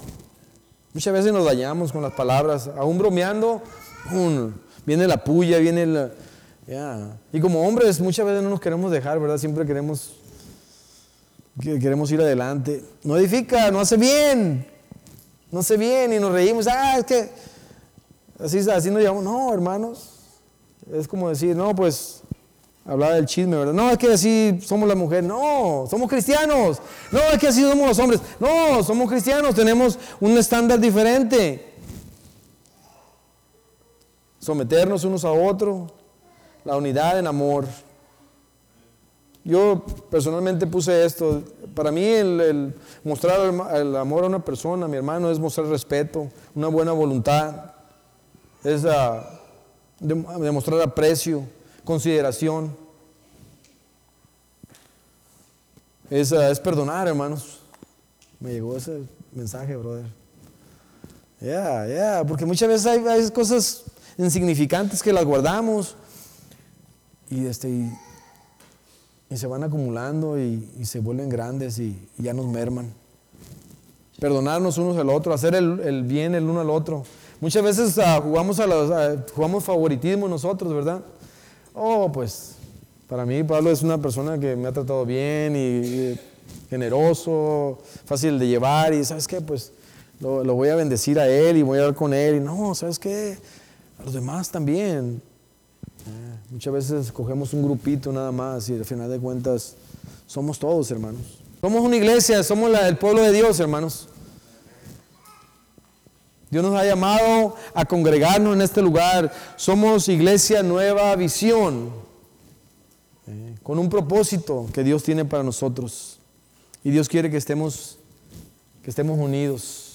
Muchas 0.91 1.13
veces 1.13 1.31
nos 1.31 1.45
dañamos 1.45 1.91
con 1.91 2.01
las 2.01 2.13
palabras, 2.13 2.69
aún 2.75 2.97
bromeando, 2.97 3.61
viene 4.85 5.07
la 5.07 5.23
puya, 5.23 5.59
viene 5.59 5.85
la... 5.85 6.11
Y 7.31 7.39
como 7.39 7.65
hombres 7.65 8.01
muchas 8.01 8.25
veces 8.25 8.41
no 8.41 8.49
nos 8.49 8.59
queremos 8.59 8.91
dejar, 8.91 9.19
¿verdad? 9.19 9.37
Siempre 9.37 9.65
queremos, 9.65 10.13
queremos 11.61 12.11
ir 12.11 12.19
adelante. 12.19 12.83
No 13.03 13.15
edifica, 13.17 13.69
no 13.69 13.79
hace 13.79 13.97
bien, 13.97 14.67
no 15.51 15.59
hace 15.59 15.77
bien 15.77 16.11
y 16.11 16.19
nos 16.19 16.31
reímos. 16.31 16.65
Ah, 16.67 16.97
es 16.97 17.05
que 17.05 17.29
así, 18.39 18.67
así 18.69 18.89
nos 18.89 19.03
llamamos. 19.03 19.23
No, 19.23 19.53
hermanos, 19.53 20.09
es 20.91 21.07
como 21.07 21.29
decir, 21.29 21.55
no, 21.55 21.75
pues 21.75 22.23
Hablaba 22.87 23.15
del 23.15 23.25
chisme, 23.25 23.57
¿verdad? 23.57 23.73
No, 23.73 23.89
es 23.89 23.97
que 23.97 24.13
así 24.13 24.59
somos 24.63 24.87
la 24.87 24.95
mujer. 24.95 25.21
No, 25.21 25.85
somos 25.89 26.09
cristianos. 26.09 26.79
No, 27.11 27.19
es 27.19 27.37
que 27.37 27.47
así 27.47 27.61
somos 27.61 27.85
los 27.85 27.99
hombres. 27.99 28.21
No, 28.39 28.81
somos 28.81 29.09
cristianos. 29.09 29.53
Tenemos 29.53 29.99
un 30.21 30.37
estándar 30.37 30.79
diferente. 30.79 31.73
Someternos 34.39 35.03
unos 35.03 35.25
a 35.25 35.31
otros. 35.31 35.91
La 36.63 36.77
unidad 36.77 37.19
en 37.19 37.27
amor. 37.27 37.65
Yo 39.43 39.83
personalmente 40.09 40.65
puse 40.65 41.03
esto. 41.03 41.43
Para 41.75 41.91
mí 41.91 42.05
el, 42.05 42.73
mostrar 43.03 43.53
el, 43.75 43.95
amor 43.97 44.23
a 44.23 44.27
una 44.27 44.39
persona, 44.39 44.87
mi 44.87 44.95
hermano, 44.95 45.29
es 45.29 45.39
mostrar 45.39 45.67
respeto, 45.67 46.29
una 46.55 46.69
buena 46.69 46.93
voluntad. 46.93 47.73
Es 48.63 48.85
ah, 48.85 49.41
demostrar 49.99 50.81
aprecio 50.81 51.56
consideración. 51.87 52.75
Es, 56.09 56.33
ah, 56.33 56.51
es 56.51 56.59
perdonar, 56.59 57.07
hermanos. 57.07 57.59
Me 58.41 58.51
llegó 58.51 58.75
ese 58.75 59.03
mensaje, 59.31 59.75
brother. 59.77 60.05
Ya, 61.39 61.87
ya, 61.87 62.23
porque 62.27 62.45
muchas 62.45 62.67
veces 62.67 62.85
hay, 62.87 63.31
cosas 63.31 63.83
insignificantes 64.17 65.01
que 65.01 65.13
las 65.13 65.23
guardamos 65.23 65.95
y, 67.29 67.45
este, 67.45 67.69
y, 69.29 69.37
se 69.37 69.47
van 69.47 69.63
acumulando 69.63 70.37
y, 70.37 70.67
se 70.83 70.99
vuelven 70.99 71.29
grandes 71.29 71.79
y, 71.79 71.97
ya 72.17 72.33
nos 72.33 72.47
merman. 72.47 72.91
perdonarnos 74.19 74.77
unos 74.77 74.97
al 74.97 75.09
otro, 75.09 75.33
hacer 75.33 75.55
el, 75.55 75.79
el 75.79 76.03
bien 76.03 76.35
el 76.35 76.43
uno 76.43 76.59
al 76.59 76.69
otro. 76.69 77.03
Muchas 77.39 77.63
veces 77.63 77.97
ah, 77.99 78.19
jugamos, 78.21 78.59
a 78.59 78.67
los, 78.67 78.91
ah, 78.91 79.23
jugamos 79.33 79.63
favoritismo 79.63 80.27
nosotros, 80.27 80.73
¿verdad? 80.73 81.01
Oh, 81.79 82.11
pues 82.11 82.55
para 83.07 83.23
mí 83.23 83.43
Pablo 83.43 83.69
es 83.69 83.83
una 83.83 83.99
persona 83.99 84.39
que 84.39 84.55
me 84.55 84.67
ha 84.67 84.71
tratado 84.71 85.05
bien 85.05 85.55
y, 85.55 86.19
generoso, 86.71 87.77
fácil 88.03 88.39
de 88.39 88.47
llevar 88.47 88.95
y 88.95 89.05
¿sabes 89.05 89.27
qué? 89.27 89.41
Pues 89.41 89.71
lo, 90.19 90.43
lo 90.43 90.55
voy 90.55 90.69
a 90.69 90.75
bendecir 90.75 91.19
a 91.19 91.27
él 91.27 91.55
y 91.55 91.61
voy 91.61 91.77
a 91.77 91.81
hablar 91.81 91.95
con 91.95 92.15
él 92.15 92.37
y 92.37 92.39
no, 92.39 92.73
¿sabes 92.73 92.97
qué? 92.97 93.37
A 93.99 94.03
los 94.03 94.13
demás 94.15 94.49
también. 94.49 95.21
Eh, 96.07 96.49
muchas 96.49 96.73
veces 96.73 97.11
cogemos 97.11 97.53
un 97.53 97.61
grupito 97.61 98.11
nada 98.11 98.31
más 98.31 98.67
y 98.69 98.73
al 98.73 98.85
final 98.85 99.11
de 99.11 99.19
cuentas 99.19 99.75
somos 100.25 100.57
todos 100.57 100.89
hermanos. 100.89 101.21
Somos 101.61 101.83
una 101.83 101.95
iglesia, 101.95 102.41
somos 102.41 102.71
la, 102.71 102.87
el 102.87 102.97
pueblo 102.97 103.21
de 103.21 103.33
Dios 103.33 103.59
hermanos. 103.59 104.09
Dios 106.49 106.63
nos 106.63 106.75
ha 106.75 106.85
llamado 106.85 107.55
a 107.73 107.85
congregarnos 107.85 108.55
en 108.55 108.61
este 108.61 108.81
lugar. 108.81 109.31
Somos 109.55 110.07
iglesia 110.07 110.63
nueva 110.63 111.15
visión, 111.15 111.91
eh, 113.27 113.55
con 113.63 113.79
un 113.79 113.89
propósito 113.89 114.67
que 114.73 114.83
Dios 114.83 115.03
tiene 115.03 115.25
para 115.25 115.43
nosotros. 115.43 116.19
Y 116.83 116.91
Dios 116.91 117.09
quiere 117.09 117.29
que 117.29 117.37
estemos, 117.37 117.97
que 118.81 118.89
estemos 118.89 119.19
unidos. 119.19 119.86